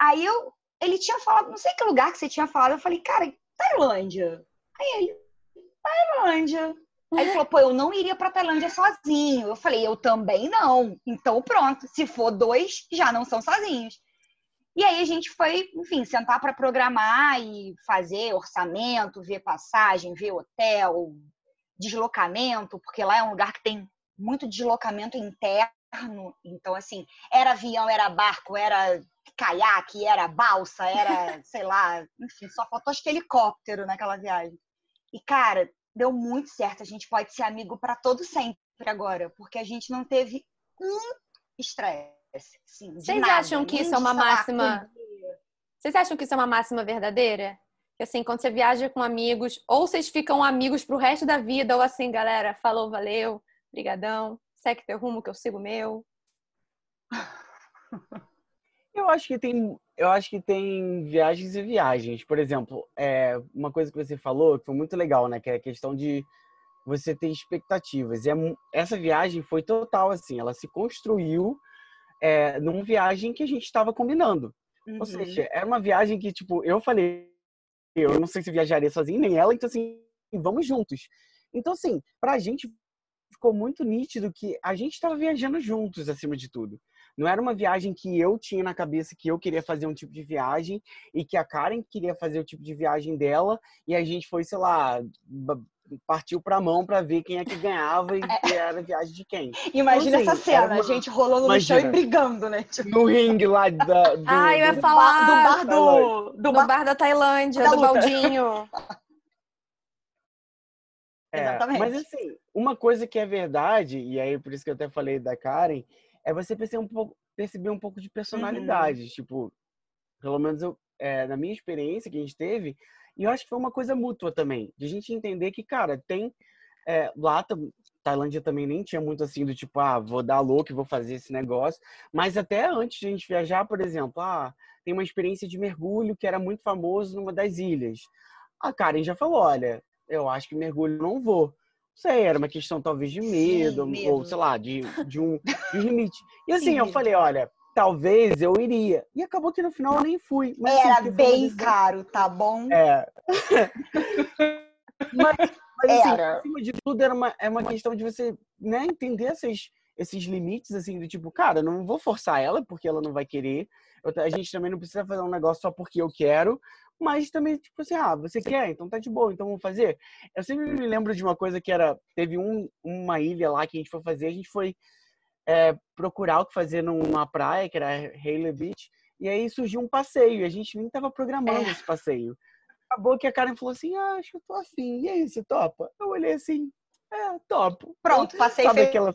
Aí 0.00 0.24
eu, 0.24 0.52
ele 0.80 0.98
tinha 0.98 1.18
falado, 1.20 1.50
não 1.50 1.56
sei 1.56 1.72
que 1.74 1.84
lugar 1.84 2.12
que 2.12 2.18
você 2.18 2.28
tinha 2.28 2.46
falado. 2.46 2.72
Eu 2.72 2.78
falei, 2.78 3.00
cara, 3.00 3.32
Tailândia. 3.56 4.44
Aí 4.80 5.02
ele, 5.02 5.16
Tailândia. 5.82 6.74
Aí 7.14 7.20
ele 7.20 7.30
falou, 7.30 7.46
pô, 7.46 7.58
eu 7.58 7.74
não 7.74 7.92
iria 7.92 8.14
pra 8.14 8.30
Tailândia 8.30 8.70
sozinho. 8.70 9.48
Eu 9.48 9.56
falei, 9.56 9.86
eu 9.86 9.96
também 9.96 10.48
não. 10.48 10.96
Então 11.06 11.42
pronto, 11.42 11.86
se 11.88 12.06
for 12.06 12.30
dois, 12.30 12.86
já 12.92 13.12
não 13.12 13.24
são 13.24 13.42
sozinhos. 13.42 13.98
E 14.78 14.84
aí 14.84 15.02
a 15.02 15.04
gente 15.04 15.30
foi, 15.30 15.68
enfim, 15.74 16.04
sentar 16.04 16.40
para 16.40 16.54
programar 16.54 17.40
e 17.40 17.74
fazer 17.84 18.32
orçamento, 18.32 19.24
ver 19.24 19.40
passagem, 19.40 20.14
ver 20.14 20.30
hotel, 20.30 21.16
deslocamento, 21.76 22.78
porque 22.78 23.02
lá 23.02 23.18
é 23.18 23.22
um 23.24 23.30
lugar 23.30 23.52
que 23.52 23.60
tem 23.64 23.90
muito 24.16 24.48
deslocamento 24.48 25.16
interno. 25.16 26.32
Então, 26.44 26.76
assim, 26.76 27.04
era 27.32 27.50
avião, 27.50 27.90
era 27.90 28.08
barco, 28.08 28.56
era 28.56 29.02
caiaque, 29.36 30.06
era 30.06 30.28
balsa, 30.28 30.88
era, 30.88 31.42
sei 31.42 31.64
lá, 31.64 32.06
enfim, 32.20 32.48
só 32.48 32.64
faltou 32.68 32.92
acho 32.92 33.02
que 33.02 33.08
helicóptero 33.08 33.84
naquela 33.84 34.16
viagem. 34.16 34.56
E, 35.12 35.20
cara, 35.22 35.68
deu 35.92 36.12
muito 36.12 36.50
certo. 36.50 36.84
A 36.84 36.86
gente 36.86 37.08
pode 37.08 37.34
ser 37.34 37.42
amigo 37.42 37.76
para 37.76 37.96
todo 37.96 38.22
sempre 38.22 38.60
agora, 38.86 39.28
porque 39.36 39.58
a 39.58 39.64
gente 39.64 39.90
não 39.90 40.04
teve 40.04 40.46
um 40.80 41.00
estresse. 41.58 42.17
Assim, 42.34 42.94
de 42.94 43.04
Vocês 43.04 43.20
nada, 43.20 43.34
acham 43.34 43.64
que 43.64 43.74
nem 43.74 43.82
isso 43.82 43.94
é 43.94 43.98
uma 43.98 44.14
máxima? 44.14 44.90
Vocês 45.78 45.94
acham 45.94 46.16
que 46.16 46.24
isso 46.24 46.34
é 46.34 46.36
uma 46.36 46.46
máxima 46.46 46.84
verdadeira? 46.84 47.58
Que 47.96 48.02
assim, 48.04 48.22
quando 48.22 48.40
você 48.40 48.50
viaja 48.50 48.88
com 48.88 49.02
amigos, 49.02 49.62
ou 49.66 49.86
vocês 49.86 50.08
ficam 50.08 50.42
amigos 50.42 50.84
pro 50.84 50.96
resto 50.96 51.26
da 51.26 51.38
vida, 51.38 51.74
ou 51.74 51.82
assim, 51.82 52.10
galera, 52.10 52.54
falou, 52.62 52.90
valeu, 52.90 53.42
brigadão, 53.72 54.38
segue 54.56 54.84
teu 54.86 54.98
rumo 54.98 55.22
que 55.22 55.30
eu 55.30 55.34
sigo 55.34 55.58
o 55.58 55.60
meu. 55.60 56.04
Eu 58.94 59.08
acho 59.08 59.28
que 59.28 59.38
tem, 59.38 59.78
eu 59.96 60.08
acho 60.08 60.28
que 60.28 60.40
tem 60.42 61.04
viagens 61.04 61.54
e 61.54 61.62
viagens. 61.62 62.24
Por 62.24 62.38
exemplo, 62.38 62.84
é, 62.96 63.40
uma 63.54 63.72
coisa 63.72 63.92
que 63.92 63.96
você 63.96 64.16
falou 64.16 64.58
que 64.58 64.64
foi 64.64 64.74
muito 64.74 64.96
legal, 64.96 65.28
né? 65.28 65.38
Que 65.38 65.50
é 65.50 65.54
a 65.54 65.60
questão 65.60 65.94
de 65.94 66.24
você 66.84 67.14
ter 67.14 67.28
expectativas. 67.28 68.24
E 68.24 68.30
é 68.30 68.34
essa 68.74 68.96
viagem 68.96 69.40
foi 69.42 69.62
total 69.62 70.10
assim. 70.10 70.40
Ela 70.40 70.52
se 70.52 70.66
construiu 70.66 71.56
é, 72.20 72.58
numa 72.60 72.82
viagem 72.82 73.32
que 73.32 73.42
a 73.42 73.46
gente 73.46 73.64
estava 73.64 73.92
combinando. 73.92 74.54
Uhum. 74.86 74.98
Ou 75.00 75.06
seja, 75.06 75.48
era 75.52 75.66
uma 75.66 75.80
viagem 75.80 76.18
que 76.18 76.32
tipo 76.32 76.64
eu 76.64 76.80
falei, 76.80 77.28
eu 77.94 78.18
não 78.18 78.26
sei 78.26 78.42
se 78.42 78.50
viajaria 78.50 78.90
sozinho 78.90 79.20
nem 79.20 79.36
ela, 79.36 79.54
então 79.54 79.68
assim 79.68 80.00
vamos 80.32 80.66
juntos. 80.66 81.08
Então 81.52 81.72
assim, 81.72 82.00
pra 82.20 82.38
gente 82.38 82.68
ficou 83.32 83.52
muito 83.52 83.84
nítido 83.84 84.32
que 84.32 84.58
a 84.62 84.74
gente 84.74 84.94
estava 84.94 85.16
viajando 85.16 85.60
juntos 85.60 86.08
acima 86.08 86.36
de 86.36 86.50
tudo. 86.50 86.80
Não 87.16 87.26
era 87.26 87.40
uma 87.40 87.54
viagem 87.54 87.92
que 87.92 88.18
eu 88.18 88.38
tinha 88.38 88.62
na 88.62 88.74
cabeça 88.74 89.14
que 89.18 89.28
eu 89.28 89.38
queria 89.38 89.62
fazer 89.62 89.86
um 89.86 89.94
tipo 89.94 90.12
de 90.12 90.22
viagem 90.22 90.80
e 91.12 91.24
que 91.24 91.36
a 91.36 91.44
Karen 91.44 91.82
queria 91.82 92.14
fazer 92.14 92.38
o 92.38 92.44
tipo 92.44 92.62
de 92.62 92.74
viagem 92.74 93.16
dela 93.16 93.58
e 93.86 93.94
a 93.94 94.04
gente 94.04 94.28
foi, 94.28 94.44
sei 94.44 94.58
lá, 94.58 95.02
partiu 96.06 96.40
pra 96.40 96.60
mão 96.60 96.84
pra 96.84 97.00
ver 97.02 97.22
quem 97.22 97.38
é 97.38 97.44
que 97.44 97.56
ganhava 97.56 98.16
e 98.16 98.20
que 98.42 98.52
era 98.52 98.78
a 98.78 98.82
viagem 98.82 99.14
de 99.14 99.24
quem. 99.24 99.52
Imagina 99.74 100.20
Então, 100.20 100.32
essa 100.34 100.40
assim, 100.42 100.50
era 100.52 100.62
cena, 100.62 100.74
uma- 100.74 100.80
a 100.82 100.86
gente 100.86 101.08
rolando 101.10 101.48
no 101.48 101.60
chão 101.60 101.76
e 101.76 101.80
Imagina. 101.80 101.90
brigando, 101.92 102.48
né? 102.50 102.62
Tipo, 102.64 102.88
No 102.90 103.04
ringue 103.06 103.46
lá 103.46 103.68
da, 103.70 104.14
do, 104.16 104.24
Ah, 104.28 104.52
eu 104.56 104.66
ia 104.66 104.72
do- 104.74 104.80
falar. 104.80 105.26
do 105.26 105.32
bar 105.42 105.64
do, 105.66 106.30
do 106.42 106.52
bar. 106.52 106.66
bar 106.66 106.84
da 106.84 106.94
Tailândia, 106.94 107.62
Da 107.64 107.70
do 107.70 107.76
luta. 107.76 107.92
baldinho. 107.94 108.68
É, 111.30 111.42
Exatamente. 111.42 111.78
Mas 111.78 111.94
assim, 111.94 112.36
uma 112.54 112.74
coisa 112.74 113.06
que 113.06 113.18
é 113.18 113.26
verdade, 113.26 113.98
e 113.98 114.18
aí 114.18 114.38
por 114.38 114.50
isso 114.52 114.64
que 114.64 114.70
eu 114.70 114.74
até 114.74 114.88
falei 114.88 115.18
da 115.18 115.36
Karen, 115.36 115.84
é 116.24 116.32
você 116.32 116.56
perceber 116.56 116.82
um 116.82 116.88
pouco, 116.88 117.14
perceber 117.36 117.68
um 117.70 117.78
pouco 117.78 118.00
de 118.00 118.08
personalidade. 118.08 119.08
Tipo, 119.10 119.52
pelo 120.22 120.38
menos 120.38 120.62
eu, 120.62 120.78
é, 120.98 121.26
na 121.26 121.36
minha 121.36 121.52
experiência 121.52 122.10
que 122.10 122.16
a 122.16 122.20
gente 122.20 122.34
teve, 122.36 122.74
e 123.18 123.24
eu 123.24 123.30
acho 123.30 123.42
que 123.42 123.48
foi 123.48 123.58
uma 123.58 123.70
coisa 123.72 123.96
mútua 123.96 124.30
também, 124.32 124.72
de 124.76 124.86
a 124.86 124.88
gente 124.88 125.12
entender 125.12 125.50
que, 125.50 125.62
cara, 125.64 126.02
tem. 126.06 126.32
é, 126.86 127.12
lá, 127.16 127.44
Tailândia 128.02 128.40
também 128.40 128.66
nem 128.66 128.82
tinha 128.82 129.00
muito 129.00 129.22
assim 129.22 129.44
do 129.44 129.54
tipo, 129.54 129.78
ah, 129.80 129.98
vou 129.98 130.22
dar 130.22 130.40
louco 130.40 130.72
e 130.72 130.74
vou 130.74 130.84
fazer 130.84 131.14
esse 131.14 131.32
negócio. 131.32 131.80
Mas 132.12 132.36
até 132.38 132.66
antes 132.66 132.98
de 133.00 133.06
a 133.06 133.10
gente 133.10 133.28
viajar, 133.28 133.66
por 133.66 133.80
exemplo, 133.80 134.22
ah, 134.22 134.54
tem 134.84 134.94
uma 134.94 135.02
experiência 135.02 135.46
de 135.46 135.58
mergulho 135.58 136.16
que 136.16 136.26
era 136.26 136.38
muito 136.38 136.62
famoso 136.62 137.16
numa 137.16 137.32
das 137.32 137.58
ilhas. 137.58 138.00
A 138.62 138.72
Karen 138.72 139.02
já 139.02 139.14
falou, 139.14 139.40
olha, 139.40 139.82
eu 140.08 140.28
acho 140.28 140.48
que 140.48 140.54
mergulho 140.54 140.96
não 140.96 141.20
vou. 141.20 141.48
Não 141.48 141.54
sei, 141.94 142.22
era 142.22 142.38
uma 142.38 142.48
questão 142.48 142.80
talvez 142.80 143.12
de 143.12 143.20
medo, 143.20 143.86
medo. 143.86 144.10
ou 144.10 144.24
sei 144.24 144.36
lá, 144.36 144.56
de, 144.56 144.80
de, 145.04 145.20
um, 145.20 145.38
de 145.72 145.78
um 145.78 145.80
limite. 145.82 146.18
E 146.46 146.52
assim, 146.54 146.64
Sim, 146.66 146.78
eu 146.78 146.84
medo. 146.86 146.94
falei, 146.94 147.14
olha, 147.14 147.50
talvez 147.78 148.42
eu 148.42 148.60
iria. 148.60 149.06
E 149.14 149.22
acabou 149.22 149.52
que 149.52 149.62
no 149.62 149.70
final 149.70 149.94
eu 149.94 150.02
nem 150.02 150.18
fui. 150.18 150.56
Mas, 150.58 150.74
assim, 150.74 150.88
Era 150.88 151.00
uma 151.02 151.10
bem 151.12 151.54
caro, 151.54 152.02
tá 152.02 152.28
bom? 152.28 152.66
É. 152.72 153.08
mas, 155.14 155.36
mas 155.76 155.90
assim, 155.90 156.20
acima 156.20 156.60
de 156.60 156.72
tudo, 156.72 157.00
era 157.00 157.14
uma, 157.14 157.32
é 157.40 157.48
uma 157.48 157.62
questão 157.62 157.94
de 157.94 158.02
você 158.02 158.36
né, 158.60 158.84
entender 158.84 159.26
esses, 159.26 159.70
esses 159.96 160.24
limites, 160.24 160.72
assim, 160.72 160.98
do 160.98 161.06
tipo, 161.06 161.30
cara, 161.30 161.62
não 161.62 161.86
vou 161.86 162.00
forçar 162.00 162.42
ela 162.42 162.64
porque 162.66 162.88
ela 162.88 163.00
não 163.00 163.12
vai 163.12 163.24
querer. 163.24 163.68
Eu- 164.04 164.24
a 164.24 164.28
gente 164.28 164.50
também 164.50 164.72
não 164.72 164.78
precisa 164.78 165.06
fazer 165.06 165.22
um 165.22 165.30
negócio 165.30 165.60
só 165.60 165.70
porque 165.70 166.02
eu 166.02 166.08
quero, 166.08 166.60
mas 166.98 167.30
também, 167.30 167.58
tipo 167.58 167.80
assim, 167.80 167.94
ah, 167.94 168.16
você 168.16 168.40
quer? 168.40 168.70
Então 168.70 168.88
tá 168.88 168.98
de 168.98 169.08
boa, 169.08 169.32
então 169.32 169.46
vamos 169.46 169.62
fazer. 169.62 169.96
Eu 170.34 170.42
sempre 170.42 170.66
me 170.66 170.84
lembro 170.84 171.14
de 171.14 171.22
uma 171.22 171.36
coisa 171.36 171.60
que 171.60 171.70
era, 171.70 171.96
teve 172.16 172.36
um, 172.36 172.68
uma 172.82 173.20
ilha 173.20 173.52
lá 173.52 173.64
que 173.68 173.76
a 173.76 173.80
gente 173.80 173.90
foi 173.90 174.02
fazer, 174.02 174.26
a 174.26 174.32
gente 174.32 174.48
foi 174.48 174.74
é, 175.48 175.74
procurar 175.96 176.40
o 176.40 176.46
que 176.46 176.52
fazer 176.52 176.82
numa 176.82 177.26
praia, 177.26 177.68
que 177.68 177.78
era 177.78 177.88
Haley 177.88 178.52
Beach, 178.52 178.90
e 179.18 179.28
aí 179.28 179.48
surgiu 179.48 179.80
um 179.80 179.88
passeio, 179.88 180.42
e 180.42 180.44
a 180.44 180.48
gente 180.48 180.76
nem 180.76 180.90
tava 180.90 181.10
programando 181.10 181.66
É. 181.66 181.70
esse 181.70 181.84
passeio. 181.84 182.36
Acabou 182.90 183.18
que 183.18 183.26
a 183.26 183.32
Karen 183.32 183.56
falou 183.56 183.72
assim, 183.72 183.94
ah, 183.96 184.16
acho 184.18 184.30
que 184.30 184.36
eu 184.36 184.42
tô 184.46 184.54
afim, 184.54 185.00
e 185.00 185.08
aí, 185.08 185.28
você 185.28 185.42
topa? 185.42 185.90
Eu 185.98 186.08
olhei 186.08 186.32
assim, 186.34 186.70
é, 187.12 187.38
topo. 187.48 187.96
Pronto, 188.02 188.36
passei 188.36 188.66
Sabe 188.66 188.82
aquela... 188.82 189.14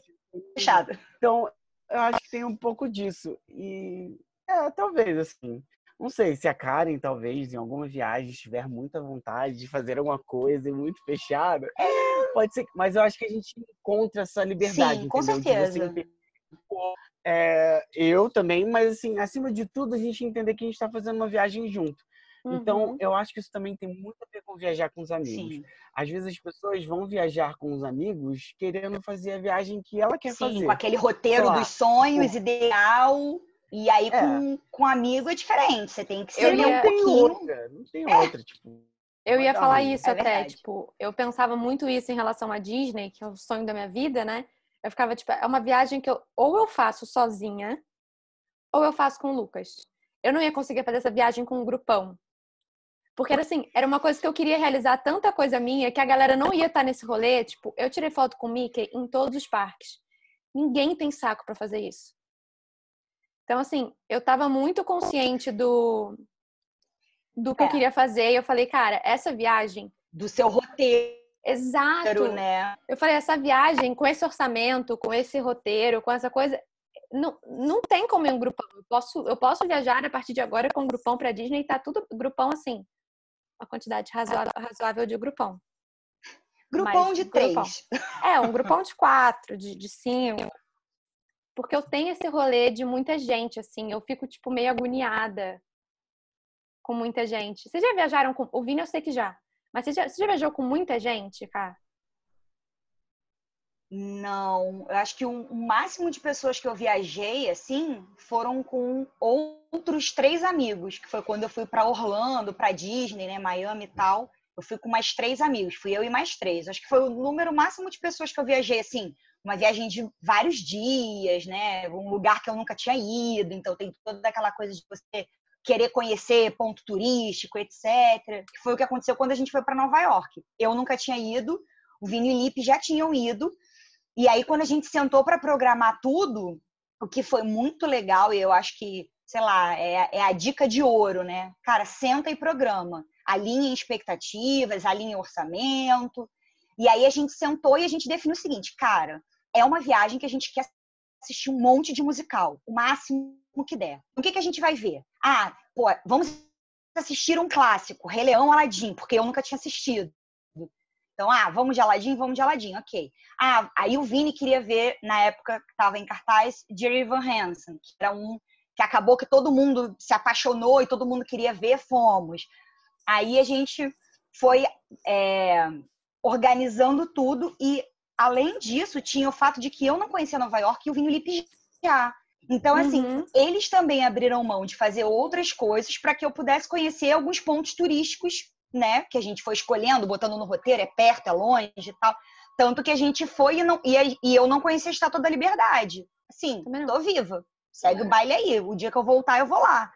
fechado. 0.58 0.98
Então, 1.18 1.48
eu 1.90 2.00
acho 2.00 2.20
que 2.20 2.32
tem 2.32 2.44
um 2.44 2.58
pouco 2.58 2.90
disso. 2.90 3.38
E, 3.48 4.18
é, 4.50 4.72
talvez, 4.72 5.18
assim. 5.18 5.64
Não 6.00 6.10
sei 6.10 6.36
se 6.36 6.48
a 6.48 6.54
Karen, 6.54 6.98
talvez, 6.98 7.54
em 7.54 7.58
alguma 7.58 7.88
viagem, 7.88 8.32
estiver 8.32 8.68
muita 8.68 9.00
vontade 9.00 9.58
de 9.58 9.68
fazer 9.68 10.00
alguma 10.00 10.20
coisa 10.20 10.68
e 10.68 10.72
muito 10.72 11.02
fechada. 11.06 11.72
Pode 12.34 12.52
ser, 12.54 12.66
mas 12.76 12.96
eu 12.96 13.04
acho 13.04 13.18
que 13.18 13.26
a 13.26 13.30
gente 13.30 13.54
encontra 13.58 14.24
essa 14.24 14.44
liberdade, 14.44 15.04
Sim, 15.04 15.08
com 15.08 15.20
entendeu? 15.20 15.40
De 15.40 15.44
você 15.44 15.80
certeza. 15.80 16.10
É, 17.26 17.86
eu 17.94 18.30
também, 18.30 18.66
mas 18.70 18.94
assim, 18.94 19.18
acima 19.20 19.52
de 19.52 19.66
tudo, 19.66 19.96
a 19.96 19.98
gente 19.98 20.24
entender 20.26 20.54
que 20.54 20.64
a 20.64 20.68
gente 20.68 20.76
está 20.76 20.90
fazendo 20.90 21.16
uma 21.18 21.28
viagem 21.28 21.68
junto. 21.70 22.04
Então, 22.46 22.90
Uhum. 22.90 22.98
eu 23.00 23.14
acho 23.14 23.34
que 23.34 23.40
isso 23.40 23.50
também 23.50 23.74
tem 23.74 23.88
muito 23.88 24.18
a 24.22 24.26
ver 24.30 24.42
com 24.46 24.58
viajar 24.58 24.90
com 24.90 25.02
os 25.02 25.12
amigos. 25.12 25.56
Sim, 25.56 25.64
Às 25.96 26.10
vezes 26.10 26.28
as 26.34 26.40
pessoas 26.40 26.84
vão 26.84 27.08
viajar 27.08 27.56
com 27.56 27.72
os 27.72 27.86
amigos 27.86 28.54
querendo 28.60 29.02
fazer 29.02 29.34
a 29.34 29.38
viagem 29.38 29.82
que 29.82 30.02
ela 30.02 30.18
quer 30.18 30.32
sim, 30.32 30.38
fazer. 30.38 30.66
com 30.66 30.72
aquele 30.72 30.98
roteiro 30.98 31.46
lá, 31.46 31.58
dos 31.60 31.70
sonhos, 31.70 32.36
ideal. 32.36 33.40
E 33.72 33.90
aí, 33.90 34.08
É. 34.08 34.20
com, 34.20 34.60
com 34.70 34.86
amigo 34.86 35.30
é 35.30 35.36
diferente. 35.36 35.94
Você 35.94 36.04
tem 36.04 36.26
que 36.26 36.34
Eu 36.34 36.50
ser 36.50 36.54
um 36.54 36.58
não 36.58 36.82
tem 36.82 36.96
pouquinho. 37.04 37.18
outra, 37.32 37.70
não 37.70 37.84
tem 37.86 38.14
outra, 38.14 38.44
tipo. 38.44 38.84
Eu 39.26 39.40
ia 39.40 39.54
falar 39.54 39.82
isso 39.82 40.06
É 40.10 40.12
até, 40.12 40.24
verdade. 40.24 40.56
tipo, 40.58 40.94
eu 41.00 41.14
pensava 41.14 41.56
muito 41.56 41.88
isso 41.88 42.12
em 42.12 42.16
relação 42.16 42.52
à 42.52 42.60
Disney, 42.60 43.10
que 43.10 43.24
é 43.24 43.28
o 43.28 43.38
sonho 43.38 43.66
da 43.66 43.74
minha 43.74 43.88
vida, 43.88 44.26
né? 44.26 44.46
Eu 44.84 44.92
ficava, 44.92 45.16
tipo, 45.16 45.32
é 45.32 45.46
uma 45.46 45.60
viagem 45.62 46.02
que 46.02 46.10
eu 46.10 46.22
ou 46.36 46.58
eu 46.58 46.68
faço 46.68 47.06
sozinha, 47.06 47.82
ou 48.72 48.84
eu 48.84 48.92
faço 48.92 49.20
com 49.20 49.32
o 49.32 49.36
Lucas. 49.36 49.76
Eu 50.22 50.34
não 50.34 50.42
ia 50.42 50.52
conseguir 50.52 50.84
fazer 50.84 50.98
essa 50.98 51.12
viagem 51.12 51.46
com 51.46 51.60
um 51.60 51.66
grupão. 51.66 52.18
Porque 53.16 53.32
era 53.32 53.44
assim, 53.44 53.70
era 53.74 53.86
uma 53.86 54.00
coisa 54.00 54.20
que 54.20 54.26
eu 54.26 54.34
queria 54.34 54.58
realizar 54.58 54.98
tanta 54.98 55.32
coisa 55.32 55.60
minha 55.60 55.92
que 55.92 56.02
a 56.02 56.06
galera 56.06 56.36
não 56.36 56.54
ia 56.54 56.66
estar 56.66 56.84
nesse 56.84 57.06
rolê. 57.06 57.44
Tipo, 57.44 57.74
eu 57.78 57.90
tirei 57.90 58.10
foto 58.10 58.36
com 58.38 58.48
o 58.48 58.52
Mickey 58.52 58.90
em 58.94 59.08
todos 59.08 59.38
os 59.38 59.48
parques. 59.48 60.00
Ninguém 60.54 60.96
tem 60.96 61.12
saco 61.12 61.46
pra 61.46 61.56
fazer 61.56 61.80
isso. 61.80 62.14
Então, 63.44 63.60
assim, 63.60 63.94
eu 64.10 64.20
tava 64.20 64.50
muito 64.50 64.84
consciente 64.84 65.52
do, 65.52 66.18
do 67.36 67.54
que 67.54 67.62
eu 67.64 67.68
É. 67.68 67.70
queria 67.70 67.92
fazer. 67.92 68.32
E 68.32 68.36
eu 68.36 68.44
falei, 68.44 68.66
cara, 68.66 69.00
essa 69.04 69.34
viagem. 69.36 69.94
Do 70.12 70.28
seu 70.28 70.48
roteiro, 70.48 71.16
Exato. 71.46 72.32
né? 72.32 72.76
Eu 72.88 72.96
falei, 72.96 73.16
essa 73.16 73.38
viagem 73.38 73.94
com 73.94 74.06
esse 74.06 74.24
orçamento, 74.24 74.98
com 74.98 75.14
esse 75.14 75.40
roteiro, 75.40 76.02
com 76.02 76.12
essa 76.12 76.30
coisa, 76.30 76.60
não, 77.12 77.38
não 77.46 77.82
tem 77.82 78.08
como 78.08 78.26
ir 78.26 78.32
um 78.32 78.40
grupão. 78.40 78.68
Eu 78.76 78.84
posso, 78.90 79.28
eu 79.28 79.38
posso 79.38 79.68
viajar 79.68 80.04
a 80.04 80.10
partir 80.10 80.34
de 80.34 80.42
agora 80.42 80.70
com 80.74 80.82
um 80.82 80.88
grupão 80.88 81.18
pra 81.18 81.32
Disney 81.32 81.60
e 81.60 81.68
tá 81.68 81.78
tudo 81.78 82.06
grupão 82.12 82.50
assim. 82.52 82.86
Uma 83.60 83.68
quantidade 83.68 84.12
razoável, 84.14 84.52
razoável 84.58 85.06
de 85.06 85.18
grupão. 85.18 85.60
Grupão 86.72 87.10
Mas 87.10 87.18
de 87.18 87.24
grupão. 87.26 87.54
três. 87.54 87.88
É, 88.24 88.40
um 88.40 88.52
grupão 88.52 88.82
de 88.82 88.96
quatro, 88.96 89.56
de, 89.56 89.76
de 89.76 89.88
cinco. 89.88 90.50
Porque 91.56 91.76
eu 91.76 91.84
tenho 91.84 92.10
esse 92.10 92.28
rolê 92.28 92.72
de 92.72 92.84
muita 92.84 93.20
gente, 93.20 93.60
assim. 93.60 93.92
Eu 93.92 94.02
fico, 94.02 94.26
tipo, 94.26 94.50
meio 94.50 94.72
agoniada 94.72 95.62
com 96.82 96.96
muita 96.96 97.28
gente. 97.28 97.70
Vocês 97.70 97.84
já 97.84 97.94
viajaram 97.94 98.34
com. 98.34 98.50
O 98.52 98.64
Vini 98.64 98.82
eu 98.82 98.88
sei 98.88 99.02
que 99.02 99.12
já. 99.12 99.38
Mas 99.74 99.86
você 99.86 99.94
já, 99.94 100.08
você 100.08 100.22
já 100.22 100.28
viajou 100.28 100.52
com 100.52 100.62
muita 100.62 101.00
gente, 101.00 101.48
cara? 101.48 101.76
Não, 103.96 104.88
eu 104.90 104.96
acho 104.98 105.16
que 105.16 105.26
o 105.26 105.54
máximo 105.54 106.10
de 106.10 106.20
pessoas 106.20 106.60
que 106.60 106.68
eu 106.68 106.74
viajei, 106.74 107.50
assim, 107.50 108.04
foram 108.18 108.64
com 108.64 109.06
outros 109.20 110.12
três 110.12 110.44
amigos, 110.44 110.98
que 110.98 111.08
foi 111.08 111.22
quando 111.22 111.44
eu 111.44 111.50
fui 111.50 111.66
para 111.66 111.88
Orlando, 111.88 112.54
para 112.54 112.72
Disney, 112.72 113.28
né, 113.28 113.38
Miami 113.38 113.86
e 113.86 113.88
tal. 113.88 114.32
Eu 114.58 114.64
fui 114.64 114.80
com 114.80 114.90
mais 114.90 115.14
três 115.14 115.42
amigos, 115.42 115.76
fui 115.76 115.96
eu 115.96 116.04
e 116.04 116.10
mais 116.10 116.36
três. 116.36 116.68
Acho 116.68 116.82
que 116.82 116.88
foi 116.88 117.02
o 117.02 117.10
número 117.10 117.54
máximo 117.54 117.90
de 117.90 118.00
pessoas 118.00 118.32
que 118.32 118.40
eu 118.40 118.46
viajei, 118.46 118.80
assim, 118.80 119.14
uma 119.44 119.56
viagem 119.56 119.88
de 119.88 120.10
vários 120.22 120.58
dias, 120.58 121.46
né, 121.46 121.88
um 121.90 122.10
lugar 122.10 122.42
que 122.42 122.50
eu 122.50 122.56
nunca 122.56 122.76
tinha 122.76 122.96
ido, 122.96 123.54
então 123.54 123.76
tem 123.76 123.94
toda 124.04 124.28
aquela 124.28 124.52
coisa 124.52 124.74
de 124.74 124.84
você 124.90 125.28
querer 125.64 125.90
conhecer 125.90 126.56
ponto 126.58 126.84
turístico, 126.86 127.58
etc. 127.58 127.84
Que 128.26 128.60
foi 128.62 128.74
o 128.74 128.78
que 128.78 128.84
aconteceu 128.84 129.16
quando 129.16 129.32
a 129.32 129.36
gente 129.36 129.52
foi 129.52 129.64
para 129.64 129.76
Nova 129.76 130.02
York. 130.02 130.44
Eu 130.60 130.76
nunca 130.76 130.98
tinha 130.98 131.18
ido, 131.18 131.60
o 132.02 132.08
Vini 132.08 132.30
e 132.30 132.36
o 132.36 132.44
Lipe 132.44 132.62
já 132.62 132.80
tinham 132.80 133.14
ido. 133.14 133.52
E 134.16 134.28
aí, 134.28 134.44
quando 134.44 134.62
a 134.62 134.66
gente 134.66 134.88
sentou 134.88 135.24
para 135.24 135.40
programar 135.40 136.00
tudo, 136.02 136.60
o 137.02 137.08
que 137.08 137.24
foi 137.24 137.44
muito 137.44 137.86
legal, 137.86 138.34
e 138.34 138.40
eu 138.40 138.52
acho 138.52 138.78
que, 138.78 139.10
sei 139.26 139.42
lá, 139.42 139.78
é, 139.80 140.10
é 140.12 140.22
a 140.22 140.32
dica 140.32 140.68
de 140.68 140.84
ouro, 140.84 141.24
né? 141.24 141.52
Cara, 141.64 141.86
senta 141.86 142.30
e 142.30 142.36
programa. 142.36 143.06
Alinha 143.26 143.74
expectativas, 143.74 144.86
alinha 144.86 145.18
orçamento. 145.18 146.30
E 146.78 146.88
aí 146.88 147.06
a 147.06 147.10
gente 147.10 147.32
sentou 147.32 147.78
e 147.78 147.86
a 147.86 147.88
gente 147.88 148.08
definiu 148.08 148.34
o 148.34 148.40
seguinte, 148.40 148.76
cara, 148.78 149.24
é 149.56 149.64
uma 149.64 149.80
viagem 149.80 150.20
que 150.20 150.26
a 150.26 150.30
gente 150.30 150.52
quer 150.54 150.66
assistir 151.24 151.50
um 151.50 151.60
monte 151.60 151.94
de 151.94 152.04
musical, 152.04 152.62
o 152.66 152.74
máximo 152.74 153.36
que 153.68 153.76
der. 153.76 154.02
O 154.16 154.22
que, 154.22 154.32
que 154.32 154.40
a 154.40 154.42
gente 154.42 154.60
vai 154.60 154.76
ver? 154.76 155.02
Ah, 155.24 155.56
pô, 155.76 155.86
vamos 156.06 156.46
assistir 156.96 157.40
um 157.40 157.50
clássico, 157.50 158.08
Rei 158.08 158.24
Leão 158.24 158.52
Aladim, 158.52 158.94
porque 158.94 159.18
eu 159.18 159.26
nunca 159.26 159.42
tinha 159.42 159.58
assistido. 159.58 160.14
Então, 161.14 161.30
ah, 161.30 161.50
vamos 161.50 161.76
de 161.76 161.82
Aladdin, 161.82 162.16
vamos 162.16 162.36
de 162.36 162.42
Aladdin, 162.42 162.76
ok. 162.76 163.12
Ah, 163.40 163.72
aí 163.78 163.98
o 163.98 164.04
Vini 164.04 164.34
queria 164.34 164.62
ver, 164.62 164.98
na 165.04 165.22
época 165.22 165.60
que 165.60 165.72
estava 165.72 165.98
em 165.98 166.06
cartaz, 166.06 166.66
Jerry 166.76 167.04
Van 167.04 167.20
Hansen, 167.20 167.78
que 167.82 167.94
era 168.00 168.14
um 168.14 168.40
que 168.76 168.82
acabou 168.82 169.16
que 169.16 169.26
todo 169.28 169.52
mundo 169.52 169.96
se 170.00 170.14
apaixonou 170.14 170.82
e 170.82 170.88
todo 170.88 171.06
mundo 171.06 171.24
queria 171.24 171.54
ver, 171.54 171.78
fomos. 171.78 172.48
Aí 173.08 173.38
a 173.38 173.44
gente 173.44 173.96
foi 174.40 174.66
é, 175.06 175.70
organizando 176.24 177.06
tudo 177.14 177.56
e, 177.60 177.84
além 178.18 178.60
disso, 178.60 179.02
tinha 179.02 179.28
o 179.30 179.32
fato 179.32 179.60
de 179.60 179.70
que 179.70 179.86
eu 179.86 179.98
não 179.98 180.08
conhecia 180.10 180.40
Nova 180.40 180.60
York 180.60 180.88
e 180.88 180.92
o 180.92 180.94
Vini 180.94 181.10
Lipe 181.10 181.48
já. 181.84 182.14
Então, 182.50 182.76
assim, 182.76 183.04
Uhum. 183.06 183.26
eles 183.34 183.70
também 183.70 184.06
abriram 184.06 184.44
mão 184.44 184.66
de 184.66 184.76
fazer 184.76 185.04
outras 185.06 185.52
coisas 185.54 185.98
para 185.98 186.14
que 186.14 186.26
eu 186.26 186.32
pudesse 186.32 186.68
conhecer 186.68 187.12
alguns 187.12 187.40
pontos 187.40 187.74
turísticos, 187.74 188.52
né? 188.74 189.04
Que 189.10 189.18
a 189.18 189.22
gente 189.22 189.42
foi 189.42 189.54
escolhendo, 189.54 190.06
botando 190.08 190.38
no 190.38 190.46
roteiro, 190.46 190.82
é 190.82 190.86
perto, 190.86 191.28
é 191.28 191.32
longe 191.32 191.72
e 191.78 191.94
tal. 192.02 192.16
Tanto 192.58 192.84
que 192.84 192.92
a 192.92 192.96
gente 192.96 193.26
foi 193.26 193.60
e, 193.60 193.64
não, 193.64 193.80
e, 193.84 194.18
e 194.22 194.36
eu 194.36 194.46
não 194.48 194.60
conhecia 194.62 194.92
a 194.92 194.94
Estátua 194.94 195.22
da 195.22 195.30
Liberdade. 195.30 196.06
Assim, 196.30 196.64
tô 196.86 197.00
viva. 197.00 197.46
Segue 197.72 198.02
o 198.02 198.10
baile 198.10 198.34
aí. 198.34 198.60
O 198.60 198.76
dia 198.76 198.92
que 198.92 198.98
eu 198.98 199.04
voltar, 199.04 199.40
eu 199.40 199.48
vou 199.48 199.60
lá. 199.60 199.92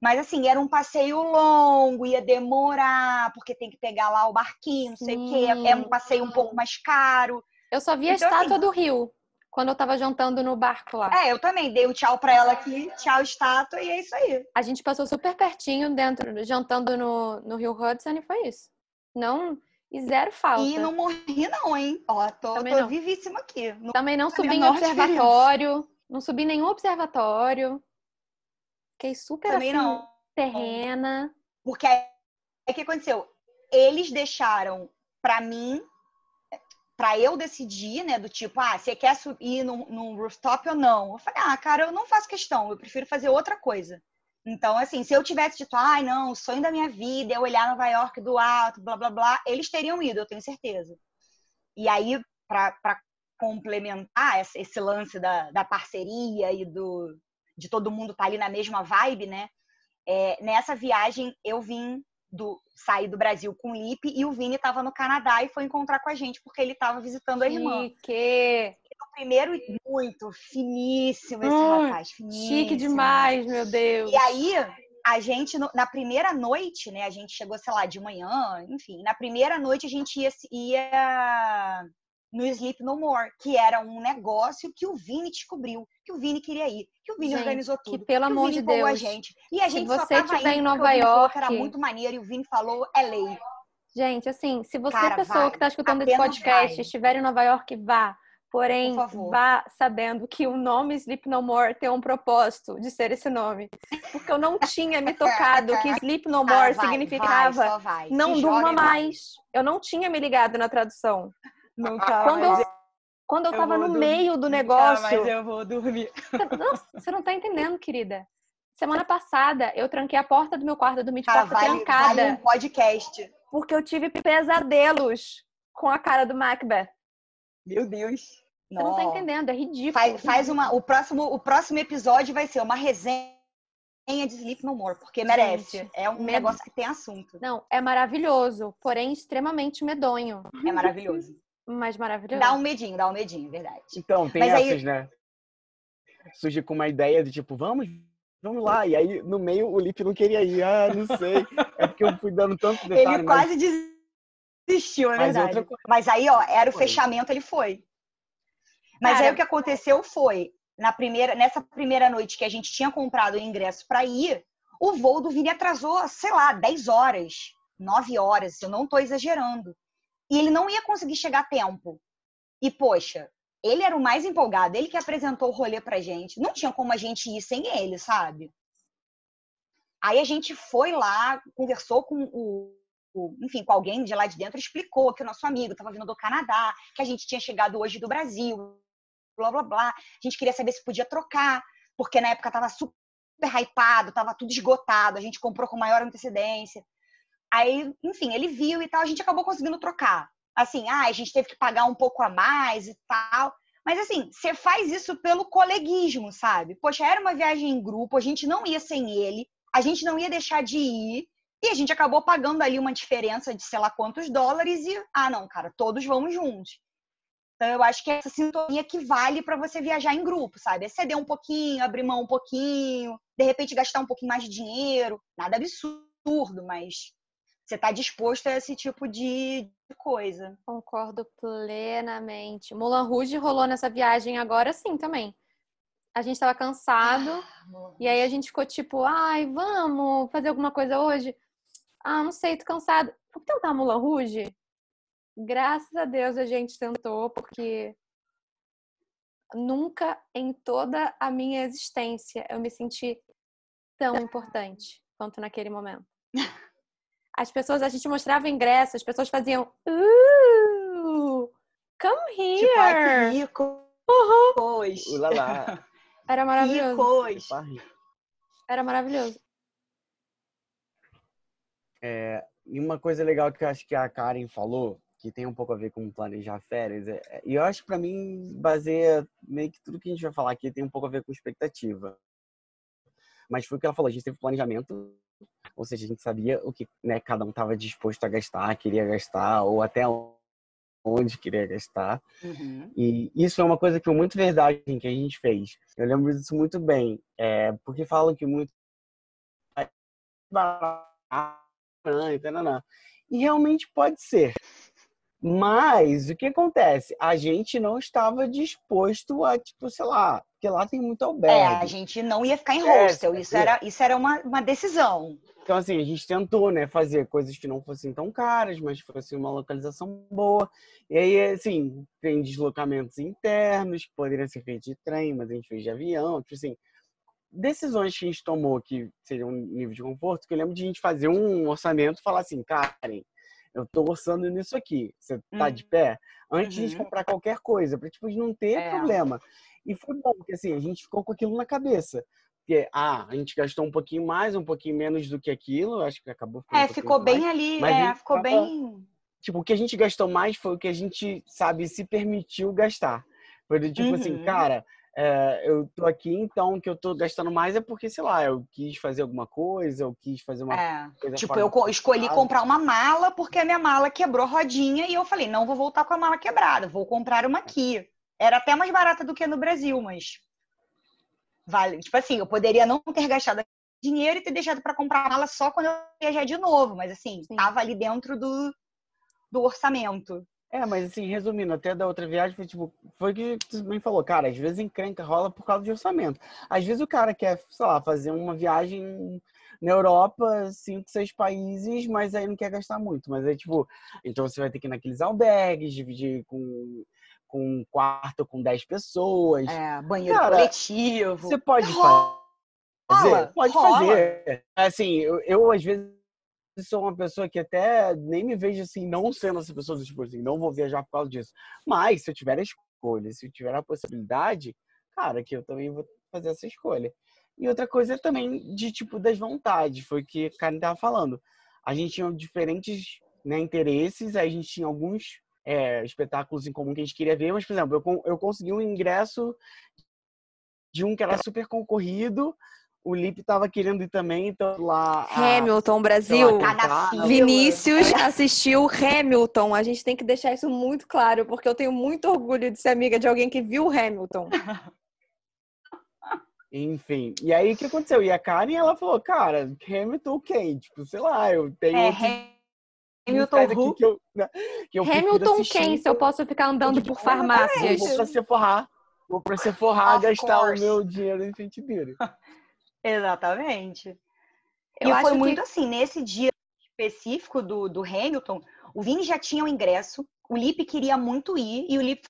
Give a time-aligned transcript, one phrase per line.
[0.00, 4.90] Mas assim, era um passeio longo, ia demorar, porque tem que pegar lá o barquinho,
[4.90, 5.46] não sei o quê.
[5.68, 7.42] É um passeio um pouco mais caro.
[7.76, 9.12] Eu só vi a Então, estátua assim- do Rio,
[9.50, 11.10] quando eu tava jantando no barco lá.
[11.22, 14.44] É, eu também dei o tchau pra ela aqui, tchau, estátua, e é isso aí.
[14.54, 18.70] A gente passou super pertinho dentro, jantando no, no Rio Hudson e foi isso.
[19.14, 19.58] Não,
[19.90, 20.62] e zero falta.
[20.62, 22.02] E não morri, não, hein?
[22.08, 22.88] Ó, tô, Também tô não.
[22.88, 23.72] vivíssima aqui.
[23.74, 27.82] Não Também não subi em observatório, não subi em nenhum observatório.
[28.94, 30.08] Fiquei super também assim, não.
[30.34, 31.34] terrena.
[31.62, 32.04] Porque aí
[32.70, 33.26] o que aconteceu?
[33.70, 34.88] Eles deixaram
[35.20, 35.82] pra mim,
[36.96, 38.18] pra eu decidir, né?
[38.18, 41.12] Do tipo, ah, você quer subir num, num rooftop ou não?
[41.12, 44.02] Eu falei, ah, cara, eu não faço questão, eu prefiro fazer outra coisa.
[44.44, 47.68] Então, assim, se eu tivesse dito, ai, não, o sonho da minha vida é olhar
[47.68, 50.96] Nova York do alto, blá, blá, blá, eles teriam ido, eu tenho certeza.
[51.76, 53.00] E aí, pra
[53.38, 57.18] complementar esse, lance da, da parceria e do,
[57.56, 59.48] de todo mundo estar ali na mesma vibe, né?
[60.08, 64.56] É, nessa viagem eu vim do sair do Brasil com o Lipe e o Vini
[64.56, 67.84] estava no Canadá e foi encontrar com a gente porque ele estava visitando a irmã.
[67.84, 69.52] Chique, O primeiro
[69.86, 72.48] muito finíssimo esse Ai, rapaz, finíssimo.
[72.48, 74.10] chique demais, meu Deus.
[74.10, 74.52] E aí
[75.06, 79.14] a gente na primeira noite, né, a gente chegou, sei lá, de manhã, enfim, na
[79.14, 81.84] primeira noite a gente ia, ia
[82.32, 86.40] no Sleep No More, que era um negócio que o Vini descobriu, que o Vini
[86.40, 88.04] queria ir, que o Vini Gente, organizou que tudo.
[88.04, 88.88] pelo que amor de Deus.
[88.88, 89.34] a gente.
[89.52, 91.06] E a Se gente só você estiver em Nova que era
[91.46, 93.38] York- muito maneiro e o Vini falou, é lei.
[93.96, 95.50] Gente, assim, se você, Cara, pessoa vai.
[95.50, 96.80] que está escutando esse podcast, vai.
[96.82, 98.16] estiver em Nova York, vá.
[98.50, 103.10] Porém, Por vá sabendo que o nome Sleep No More tem um propósito de ser
[103.10, 103.68] esse nome.
[104.12, 108.42] Porque eu não tinha me tocado que Sleep No More vai, significava vai, não Se
[108.42, 109.32] durma mais.
[109.52, 111.30] Eu não tinha me ligado na tradução.
[111.76, 112.66] Nunca Quando mais eu,
[113.26, 113.98] quando eu eu tava no dormir.
[113.98, 115.02] meio do negócio.
[115.02, 116.10] mais eu vou dormir.
[116.58, 118.26] Nossa, você não tá entendendo, querida.
[118.78, 121.66] Semana passada, eu tranquei a porta do meu quarto, eu dormi de Cara, porta vale,
[121.76, 122.14] trancada.
[122.14, 123.32] vale um podcast.
[123.50, 126.88] Porque eu tive pesadelos com a cara do Macbeth.
[127.66, 128.20] Meu Deus.
[128.70, 129.92] Você não tá entendendo, é ridículo.
[129.92, 130.72] Faz, faz uma.
[130.74, 133.32] O próximo, o próximo episódio vai ser uma resenha
[134.08, 135.78] de Sleep No More, porque merece.
[135.78, 136.32] Gente, é um medo.
[136.32, 137.38] negócio que tem assunto.
[137.40, 140.42] Não, é maravilhoso, porém extremamente medonho.
[140.66, 141.36] É maravilhoso.
[141.66, 142.40] Mas maravilhoso.
[142.40, 143.82] Dá um medinho, dá um medinho, verdade.
[143.96, 145.08] Então, tem Mas aí- essas, né?
[146.34, 147.88] Surge com uma ideia de tipo, vamos,
[148.42, 148.86] vamos lá.
[148.86, 150.62] E aí, no meio, o Lipe não queria ir.
[150.62, 151.46] Ah, não sei.
[151.78, 153.00] É porque eu fui dando tanto detalhe.
[153.16, 153.92] Ele mas- quase
[154.66, 155.58] desistiu, é mas verdade.
[155.58, 156.82] outra Mas aí, ó, era o Foi.
[156.82, 157.82] fechamento, ele foi.
[159.00, 162.72] Mas Cara- aí o que aconteceu foi, na primeira, nessa primeira noite que a gente
[162.72, 164.44] tinha comprado o ingresso para ir,
[164.80, 169.76] o voo do Vini atrasou, sei lá, 10 horas, 9 horas, eu não tô exagerando.
[170.30, 172.00] E ele não ia conseguir chegar a tempo.
[172.62, 173.30] E, poxa,
[173.62, 176.40] ele era o mais empolgado, ele que apresentou o rolê pra gente.
[176.40, 178.52] Não tinha como a gente ir sem ele, sabe?
[180.02, 182.76] Aí a gente foi lá, conversou com o,
[183.14, 186.06] o- enfim, com alguém de lá de dentro, explicou que o nosso amigo estava vindo
[186.06, 188.56] do Canadá, que a gente tinha chegado hoje do Brasil,
[189.36, 189.88] blá blá blá.
[189.90, 191.62] A gente queria saber se podia trocar,
[191.96, 192.94] porque na época tava super
[193.42, 196.84] hypado, tava tudo esgotado, a gente comprou com maior antecedência.
[197.52, 200.28] Aí, enfim, ele viu e tal, a gente acabou conseguindo trocar.
[200.54, 203.54] Assim, ah, a gente teve que pagar um pouco a mais e tal.
[203.84, 206.74] Mas assim, você faz isso pelo coleguismo, sabe?
[206.74, 210.18] Poxa, era uma viagem em grupo, a gente não ia sem ele, a gente não
[210.18, 211.28] ia deixar de ir,
[211.62, 215.30] e a gente acabou pagando ali uma diferença de sei lá quantos dólares e, ah,
[215.30, 216.80] não, cara, todos vamos juntos.
[217.56, 220.84] Então eu acho que é essa sintonia que vale para você viajar em grupo, sabe?
[220.84, 224.50] É ceder um pouquinho, abrir mão um pouquinho, de repente gastar um pouquinho mais de
[224.50, 227.14] dinheiro, nada absurdo, mas
[227.66, 230.56] você tá disposto a esse tipo de coisa.
[230.64, 232.72] Concordo plenamente.
[232.74, 235.36] Mulan Rouge rolou nessa viagem agora sim também.
[236.14, 237.44] A gente tava cansado
[237.98, 241.36] e aí a gente ficou tipo, ai, vamos fazer alguma coisa hoje?
[242.04, 243.12] Ah, não sei, tô cansado.
[243.34, 244.56] Vamos tentar Mulan Rouge?
[245.36, 247.96] Graças a Deus a gente tentou, porque
[249.54, 253.20] nunca em toda a minha existência eu me senti
[253.98, 256.15] tão importante quanto naquele momento.
[257.36, 261.52] As pessoas, a gente mostrava ingresso, as pessoas faziam, uh,
[262.00, 262.60] come here.
[262.60, 263.86] Tipo, ai, que rico.
[264.56, 265.06] Pois.
[265.06, 265.84] Ulala.
[266.28, 267.26] Era maravilhoso.
[267.28, 267.48] Ricos.
[268.68, 269.38] Era maravilhoso.
[272.66, 275.72] E uma coisa legal que eu acho que a Karen falou, que tem um pouco
[275.72, 279.70] a ver com planejar férias, é, é- e eu acho que pra mim baseia meio
[279.70, 282.18] que tudo que a gente vai falar aqui tem um pouco a ver com expectativa.
[283.48, 285.16] Mas foi o que ela falou, a gente teve planejamento,
[285.76, 289.04] ou seja, a gente sabia o que né, cada um estava disposto a gastar, queria
[289.04, 290.02] gastar, ou até
[291.04, 292.20] onde queria gastar.
[292.42, 292.90] Uhum.
[292.96, 295.78] E isso é uma coisa que foi muito verdade que a gente fez.
[295.96, 298.72] Eu lembro disso muito bem, é, porque falam que muito
[302.32, 302.82] e tananã.
[303.30, 304.54] E realmente pode ser.
[305.40, 307.14] Mas o que acontece?
[307.20, 311.82] A gente não estava disposto a, tipo, sei lá, porque lá tem muito É, albergue.
[311.82, 313.34] a gente não ia ficar em É, hostel.
[313.34, 315.38] Isso era, isso era uma, uma decisão.
[315.62, 319.34] Então, assim, a gente tentou, né, fazer coisas que não fossem tão caras, mas fosse
[319.36, 320.70] uma localização boa.
[321.10, 325.68] E aí, assim, tem deslocamentos internos que poderiam ser feitos de trem, mas a gente
[325.68, 326.40] fez de avião.
[326.40, 326.76] Tipo assim,
[327.50, 330.82] decisões que a gente tomou que seriam um nível de conforto, que eu lembro de
[330.82, 333.22] a gente fazer um orçamento e falar assim, Karen,
[333.76, 335.14] eu tô orçando nisso aqui.
[335.18, 335.74] Você tá Uhum.
[335.74, 336.18] de pé?
[336.50, 337.04] Antes de Uhum.
[337.04, 338.90] comprar qualquer coisa, pra tipo, não ter É.
[338.90, 339.38] problema.
[339.84, 342.24] E foi bom, porque assim, a gente ficou com aquilo na cabeça.
[342.60, 346.20] Porque, ah, a gente gastou um pouquinho mais, um pouquinho menos do que aquilo, acho
[346.22, 347.38] que acabou ficando um É, pouquinho ficou mais.
[347.38, 347.80] bem ali.
[347.80, 349.06] mas a É, ficou tava- bem.
[349.40, 352.72] Tipo, o que a gente gastou mais foi o que a gente, sabe, se permitiu
[352.72, 353.24] gastar.
[353.68, 354.44] Foi do tipo assim, Uhum.
[354.44, 354.84] cara,
[355.18, 358.44] é, eu tô aqui, então o que eu tô gastando mais é porque, sei lá,
[358.44, 361.10] eu quis fazer alguma coisa, eu quis fazer uma É.
[361.18, 365.24] coisa Tipo, eu escolhi comprar uma mala porque a minha mala quebrou rodinha e eu
[365.24, 368.06] falei, não vou voltar com a mala quebrada, vou comprar uma aqui.
[368.38, 370.38] Era até mais barata do que no Brasil, mas
[371.66, 371.98] vale.
[372.00, 373.64] Tipo assim, eu poderia não ter gastado
[374.02, 377.10] dinheiro e ter deixado para comprar a mala só quando eu viajar de novo, mas
[377.10, 377.56] assim, Sim.
[377.56, 378.70] tava ali dentro do,
[379.50, 380.46] do orçamento.
[380.70, 384.00] É, mas assim, resumindo, até da outra viagem foi tipo, foi o que tu também
[384.00, 386.40] falou, cara, às vezes encrenca rola por causa de orçamento.
[386.68, 389.40] Às vezes o cara quer, sei lá, fazer uma viagem
[389.80, 393.30] na Europa, cinco, seis países, mas aí não quer gastar muito.
[393.30, 393.86] Mas aí, tipo,
[394.24, 397.04] então você vai ter que ir naqueles albergues, dividir com,
[397.46, 399.68] com um quarto com 10 pessoas.
[399.68, 401.48] É, banheiro Cara, coletivo.
[401.48, 402.38] Você pode Rola,
[403.10, 403.52] fazer?
[403.54, 403.98] Pode rola.
[403.98, 404.64] fazer.
[404.74, 406.15] Assim, eu, eu, às vezes
[406.82, 410.42] sou uma pessoa que até nem me vejo assim, não sendo essa pessoa, tipo assim,
[410.42, 411.52] não vou viajar por causa disso.
[411.86, 414.74] Mas se eu tiver a escolha, se eu tiver a possibilidade,
[415.14, 417.12] cara, que eu também vou fazer essa escolha.
[417.58, 421.40] E outra coisa também de tipo das vontades, foi o que a Karen tava falando.
[421.84, 426.92] A gente tinha diferentes né, interesses, aí a gente tinha alguns é, espetáculos em comum
[426.92, 429.54] que a gente queria ver, mas, por exemplo, eu, eu consegui um ingresso
[430.92, 432.56] de um que era super concorrido,
[433.06, 435.28] o Lipe tava querendo ir também, então lá.
[435.30, 436.58] Hamilton, Brasil.
[436.58, 439.72] Tá Vinícius assistiu Hamilton.
[439.72, 442.88] A gente tem que deixar isso muito claro, porque eu tenho muito orgulho de ser
[442.88, 444.48] amiga de alguém que viu Hamilton.
[446.72, 448.24] Enfim, e aí o que aconteceu?
[448.24, 450.78] E a Karen, ela falou, cara, Hamilton quem?
[450.78, 451.96] Tipo, sei lá, eu tenho.
[451.96, 452.50] É,
[453.28, 454.48] Hamilton aqui que eu, né,
[454.90, 455.96] que eu Hamilton quem?
[455.96, 458.00] Se eu posso ficar andando por farmácias.
[458.00, 458.88] Vou pra Sephora,
[459.28, 460.82] vou pra Sephora gastar course.
[460.82, 461.86] o meu dinheiro em sentido.
[463.08, 464.18] Exatamente.
[465.00, 465.60] Eu e foi muito que...
[465.60, 468.60] assim, nesse dia específico do, do Hamilton,
[468.94, 472.26] o Vini já tinha o ingresso, o Lipe queria muito ir, e o Lipe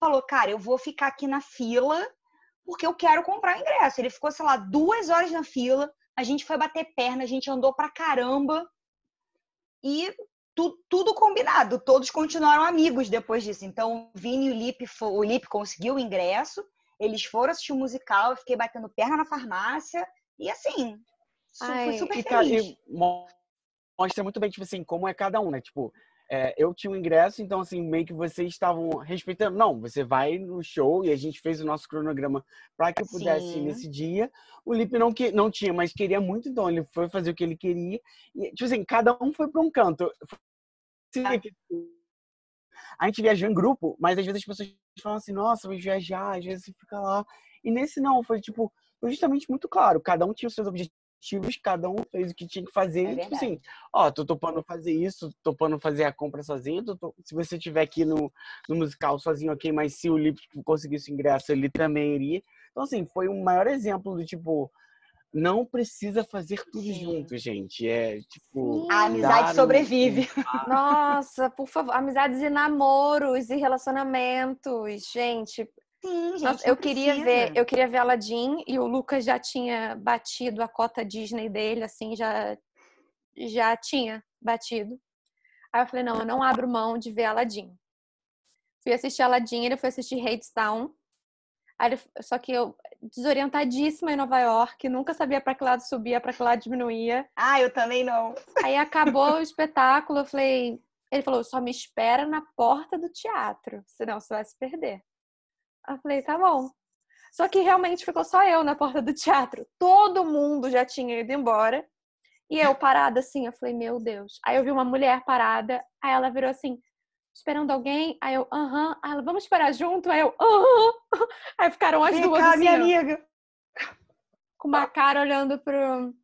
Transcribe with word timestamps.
falou, 0.00 0.22
cara, 0.22 0.50
eu 0.50 0.58
vou 0.58 0.78
ficar 0.78 1.08
aqui 1.08 1.26
na 1.26 1.40
fila 1.40 2.06
porque 2.64 2.86
eu 2.86 2.94
quero 2.94 3.22
comprar 3.22 3.60
ingresso. 3.60 4.00
Ele 4.00 4.10
ficou, 4.10 4.32
sei 4.32 4.44
lá, 4.44 4.56
duas 4.56 5.10
horas 5.10 5.30
na 5.30 5.44
fila, 5.44 5.92
a 6.16 6.24
gente 6.24 6.44
foi 6.44 6.56
bater 6.56 6.92
perna, 6.96 7.22
a 7.22 7.26
gente 7.26 7.50
andou 7.50 7.74
pra 7.74 7.90
caramba. 7.90 8.68
E 9.82 10.14
tu, 10.54 10.78
tudo 10.88 11.14
combinado, 11.14 11.78
todos 11.78 12.10
continuaram 12.10 12.64
amigos 12.64 13.08
depois 13.08 13.44
disso. 13.44 13.64
Então, 13.64 14.10
o 14.14 14.18
Vini 14.18 14.46
e 14.46 14.50
o 14.50 14.54
Lipe, 14.54 14.86
o 15.02 15.22
Lipe 15.22 15.46
conseguiu 15.46 15.96
o 15.96 15.98
ingresso, 15.98 16.64
eles 17.04 17.24
foram 17.24 17.52
assistir 17.52 17.72
o 17.72 17.76
um 17.76 17.78
musical, 17.78 18.30
eu 18.30 18.36
fiquei 18.36 18.56
batendo 18.56 18.88
perna 18.88 19.16
na 19.16 19.24
farmácia, 19.24 20.06
e 20.38 20.50
assim, 20.50 20.98
Ai, 21.62 21.84
fui 21.84 21.98
super 21.98 22.18
e, 22.18 22.22
feliz. 22.22 22.64
E 22.64 22.78
mostra 23.98 24.22
muito 24.22 24.40
bem, 24.40 24.50
tipo 24.50 24.64
assim, 24.64 24.82
como 24.82 25.06
é 25.06 25.14
cada 25.14 25.40
um, 25.40 25.50
né? 25.50 25.60
Tipo, 25.60 25.92
é, 26.30 26.54
eu 26.56 26.74
tinha 26.74 26.90
um 26.90 26.96
ingresso, 26.96 27.42
então 27.42 27.60
assim, 27.60 27.82
meio 27.82 28.06
que 28.06 28.12
vocês 28.12 28.48
estavam 28.48 28.88
respeitando. 28.98 29.56
Não, 29.56 29.80
você 29.80 30.02
vai 30.02 30.38
no 30.38 30.62
show 30.62 31.04
e 31.04 31.12
a 31.12 31.16
gente 31.16 31.40
fez 31.40 31.60
o 31.60 31.66
nosso 31.66 31.88
cronograma 31.88 32.44
para 32.76 32.92
que 32.92 33.02
eu 33.02 33.06
pudesse 33.06 33.52
Sim. 33.52 33.58
ir 33.58 33.64
nesse 33.64 33.88
dia. 33.88 34.30
O 34.64 34.72
Lipe 34.72 34.98
não, 34.98 35.12
que, 35.12 35.30
não 35.30 35.50
tinha, 35.50 35.72
mas 35.72 35.92
queria 35.92 36.20
muito, 36.20 36.48
então 36.48 36.68
ele 36.68 36.84
foi 36.92 37.08
fazer 37.08 37.30
o 37.30 37.34
que 37.34 37.44
ele 37.44 37.56
queria. 37.56 38.00
E, 38.34 38.50
tipo 38.50 38.64
assim, 38.64 38.84
cada 38.84 39.16
um 39.20 39.32
foi 39.32 39.48
para 39.48 39.60
um 39.60 39.70
canto. 39.70 40.10
A 42.98 43.06
gente 43.06 43.22
viajou 43.22 43.48
em 43.48 43.54
grupo, 43.54 43.96
mas 43.98 44.18
às 44.18 44.24
vezes 44.24 44.42
as 44.42 44.44
pessoas 44.44 44.76
falam 45.02 45.18
assim, 45.18 45.32
nossa, 45.32 45.68
vamos 45.68 45.82
viajar, 45.82 46.38
às 46.38 46.44
vezes 46.44 46.64
você 46.64 46.72
fica 46.72 47.00
lá. 47.00 47.24
E 47.62 47.70
nesse 47.70 48.00
não, 48.00 48.22
foi 48.22 48.40
tipo, 48.40 48.72
justamente 49.02 49.48
muito 49.48 49.68
claro. 49.68 50.00
Cada 50.00 50.26
um 50.26 50.32
tinha 50.32 50.48
os 50.48 50.54
seus 50.54 50.66
objetivos 50.66 51.00
cada 51.62 51.88
um 51.88 51.96
fez 52.10 52.30
o 52.30 52.34
que 52.34 52.46
tinha 52.46 52.64
que 52.64 52.72
fazer. 52.72 53.04
É 53.04 53.16
tipo 53.16 53.34
assim, 53.34 53.60
ó, 53.92 54.10
tô 54.10 54.24
topando 54.24 54.62
fazer 54.62 54.92
isso, 54.92 55.30
tô 55.42 55.52
topando 55.52 55.80
fazer 55.80 56.04
a 56.04 56.12
compra 56.12 56.42
sozinho. 56.42 56.84
Tô, 56.84 57.14
se 57.24 57.34
você 57.34 57.56
estiver 57.56 57.82
aqui 57.82 58.04
no, 58.04 58.30
no 58.68 58.76
musical 58.76 59.18
sozinho, 59.18 59.52
ok, 59.52 59.72
mas 59.72 59.94
se 59.94 60.10
o 60.10 60.18
Lip 60.18 60.38
conseguisse 60.64 61.12
ingresso, 61.12 61.52
ele 61.52 61.70
também 61.70 62.14
iria. 62.14 62.42
Então, 62.70 62.82
assim, 62.82 63.06
foi 63.06 63.28
um 63.28 63.42
maior 63.42 63.66
exemplo 63.66 64.14
do 64.16 64.24
tipo. 64.24 64.70
Não 65.34 65.66
precisa 65.66 66.22
fazer 66.22 66.62
tudo 66.70 66.84
Sim. 66.84 66.94
junto, 66.94 67.36
gente. 67.36 67.88
É 67.88 68.20
tipo. 68.20 68.86
A 68.88 69.06
amizade 69.06 69.56
sobrevive. 69.56 70.28
Nossa, 70.68 71.50
por 71.50 71.66
favor. 71.66 71.92
Amizades 71.92 72.40
e 72.40 72.48
namoros 72.48 73.50
e 73.50 73.56
relacionamentos. 73.56 75.10
Gente, 75.12 75.68
Sim, 76.00 76.32
gente. 76.32 76.42
Nossa, 76.42 76.68
eu 76.68 76.76
queria 76.76 77.16
ver, 77.16 77.52
eu 77.56 77.64
queria 77.64 77.88
ver 77.88 77.96
Aladdin 77.96 78.62
e 78.64 78.78
o 78.78 78.86
Lucas 78.86 79.24
já 79.24 79.36
tinha 79.36 79.96
batido 79.96 80.62
a 80.62 80.68
cota 80.68 81.04
Disney 81.04 81.48
dele, 81.48 81.82
assim, 81.82 82.14
já 82.14 82.56
já 83.36 83.76
tinha 83.76 84.22
batido. 84.40 84.96
Aí 85.72 85.82
eu 85.82 85.86
falei, 85.88 86.04
não, 86.04 86.20
eu 86.20 86.26
não 86.26 86.42
abro 86.44 86.68
mão 86.68 86.96
de 86.96 87.10
ver 87.10 87.24
Aladdin. 87.24 87.76
Fui 88.84 88.92
assistir 88.92 89.22
Aladdin, 89.22 89.64
ele 89.64 89.76
foi 89.76 89.88
assistir 89.88 90.20
Hadestown. 90.20 90.94
Aí 91.78 91.98
só 92.20 92.38
que 92.38 92.52
eu 92.52 92.76
desorientadíssima 93.02 94.12
em 94.12 94.16
Nova 94.16 94.38
York, 94.40 94.88
nunca 94.88 95.12
sabia 95.12 95.40
para 95.40 95.54
que 95.54 95.64
lado 95.64 95.80
subia, 95.80 96.20
para 96.20 96.32
que 96.32 96.42
lado 96.42 96.62
diminuía. 96.62 97.28
Ah, 97.36 97.60
eu 97.60 97.72
também 97.72 98.04
não. 98.04 98.34
Aí 98.62 98.76
acabou 98.76 99.34
o 99.34 99.42
espetáculo, 99.42 100.20
eu 100.20 100.24
falei, 100.24 100.80
ele 101.10 101.22
falou, 101.22 101.44
só 101.44 101.60
me 101.60 101.70
espera 101.70 102.26
na 102.26 102.42
porta 102.56 102.96
do 102.96 103.08
teatro, 103.08 103.82
senão 103.86 104.20
você 104.20 104.34
vai 104.34 104.44
se 104.44 104.56
perder. 104.58 105.02
Eu 105.88 105.98
falei, 105.98 106.22
tá 106.22 106.38
bom. 106.38 106.70
Só 107.32 107.48
que 107.48 107.60
realmente 107.60 108.04
ficou 108.04 108.24
só 108.24 108.46
eu 108.46 108.62
na 108.62 108.76
porta 108.76 109.02
do 109.02 109.12
teatro. 109.12 109.66
Todo 109.78 110.24
mundo 110.24 110.70
já 110.70 110.84
tinha 110.84 111.20
ido 111.20 111.32
embora. 111.32 111.84
E 112.48 112.60
eu 112.60 112.74
parada 112.74 113.20
assim, 113.20 113.46
eu 113.46 113.52
falei, 113.52 113.74
meu 113.74 113.98
Deus. 113.98 114.38
Aí 114.44 114.56
eu 114.56 114.62
vi 114.62 114.70
uma 114.70 114.84
mulher 114.84 115.24
parada, 115.24 115.84
aí 116.02 116.12
ela 116.12 116.30
virou 116.30 116.48
assim, 116.48 116.78
esperando 117.34 117.70
alguém? 117.70 118.16
Aí 118.20 118.34
eu, 118.34 118.46
aham. 118.52 118.90
Uh 118.90 118.94
-huh. 118.94 119.10
Ela, 119.12 119.22
vamos 119.22 119.44
esperar 119.44 119.72
junto? 119.74 120.10
Aí 120.10 120.20
eu, 120.20 120.34
aham. 120.40 120.88
Uh 120.88 120.94
-huh. 121.18 121.28
Aí 121.58 121.70
ficaram 121.70 122.02
as 122.04 122.12
Vem 122.12 122.22
duas 122.22 122.40
cá, 122.42 122.50
assim, 122.50 122.58
minha 122.60 122.74
amiga. 122.74 123.26
Com 124.56 124.68
uma 124.68 124.86
cara 124.86 125.20
olhando 125.20 125.58
pro, 125.58 126.14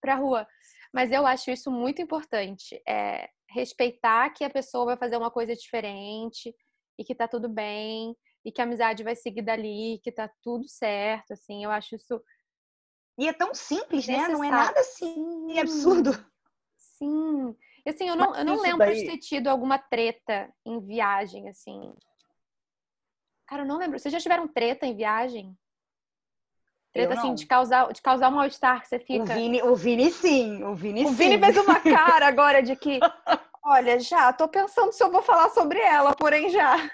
pra 0.00 0.16
rua. 0.16 0.46
Mas 0.92 1.10
eu 1.12 1.26
acho 1.26 1.50
isso 1.50 1.70
muito 1.70 2.02
importante. 2.02 2.80
É 2.86 3.28
respeitar 3.48 4.28
que 4.30 4.44
a 4.44 4.50
pessoa 4.50 4.84
vai 4.86 4.96
fazer 4.96 5.16
uma 5.16 5.30
coisa 5.30 5.54
diferente 5.54 6.54
e 6.98 7.04
que 7.04 7.14
tá 7.14 7.26
tudo 7.28 7.48
bem 7.48 8.14
e 8.44 8.52
que 8.52 8.60
a 8.60 8.64
amizade 8.64 9.02
vai 9.02 9.16
seguir 9.16 9.42
dali, 9.42 10.00
que 10.02 10.12
tá 10.12 10.30
tudo 10.42 10.68
certo, 10.68 11.32
assim, 11.32 11.64
eu 11.64 11.70
acho 11.70 11.96
isso. 11.96 12.22
E 13.18 13.26
é 13.26 13.32
tão 13.32 13.54
simples, 13.54 14.06
necessário. 14.06 14.28
né? 14.28 14.34
Não 14.34 14.44
é 14.44 14.50
nada 14.50 14.80
assim 14.80 15.48
Sim. 15.48 15.58
absurdo. 15.58 16.10
Sim. 16.76 17.56
E 17.86 17.90
assim, 17.90 18.08
eu 18.08 18.16
não, 18.16 18.34
eu 18.34 18.44
não 18.44 18.60
lembro 18.60 18.84
daí... 18.84 18.96
de 18.96 19.06
ter 19.06 19.18
tido 19.18 19.46
alguma 19.46 19.78
treta 19.78 20.52
em 20.64 20.80
viagem, 20.80 21.48
assim. 21.48 21.94
Cara, 23.46 23.62
eu 23.62 23.66
não 23.66 23.78
lembro. 23.78 23.96
Vocês 23.96 24.12
já 24.12 24.18
tiveram 24.18 24.48
treta 24.48 24.84
em 24.84 24.96
viagem? 24.96 25.56
Treta, 26.92 27.14
assim, 27.14 27.32
de 27.32 27.46
causar, 27.46 27.92
de 27.92 28.02
causar 28.02 28.28
um 28.28 28.32
mal-estar 28.32 28.80
que 28.80 28.88
você 28.88 28.98
fica. 28.98 29.22
O 29.22 29.26
Vini, 29.26 29.62
o 29.62 29.76
Vini 29.76 30.10
sim, 30.10 30.64
o 30.64 30.74
Vini 30.74 31.04
o 31.04 31.08
sim. 31.08 31.12
O 31.12 31.16
Vini 31.16 31.38
fez 31.38 31.56
uma 31.58 31.78
cara 31.78 32.26
agora 32.26 32.60
de 32.60 32.74
que, 32.74 32.98
olha, 33.62 34.00
já, 34.00 34.32
tô 34.32 34.48
pensando 34.48 34.90
se 34.90 35.04
eu 35.04 35.12
vou 35.12 35.22
falar 35.22 35.50
sobre 35.50 35.78
ela, 35.78 36.12
porém 36.12 36.50
já. 36.50 36.90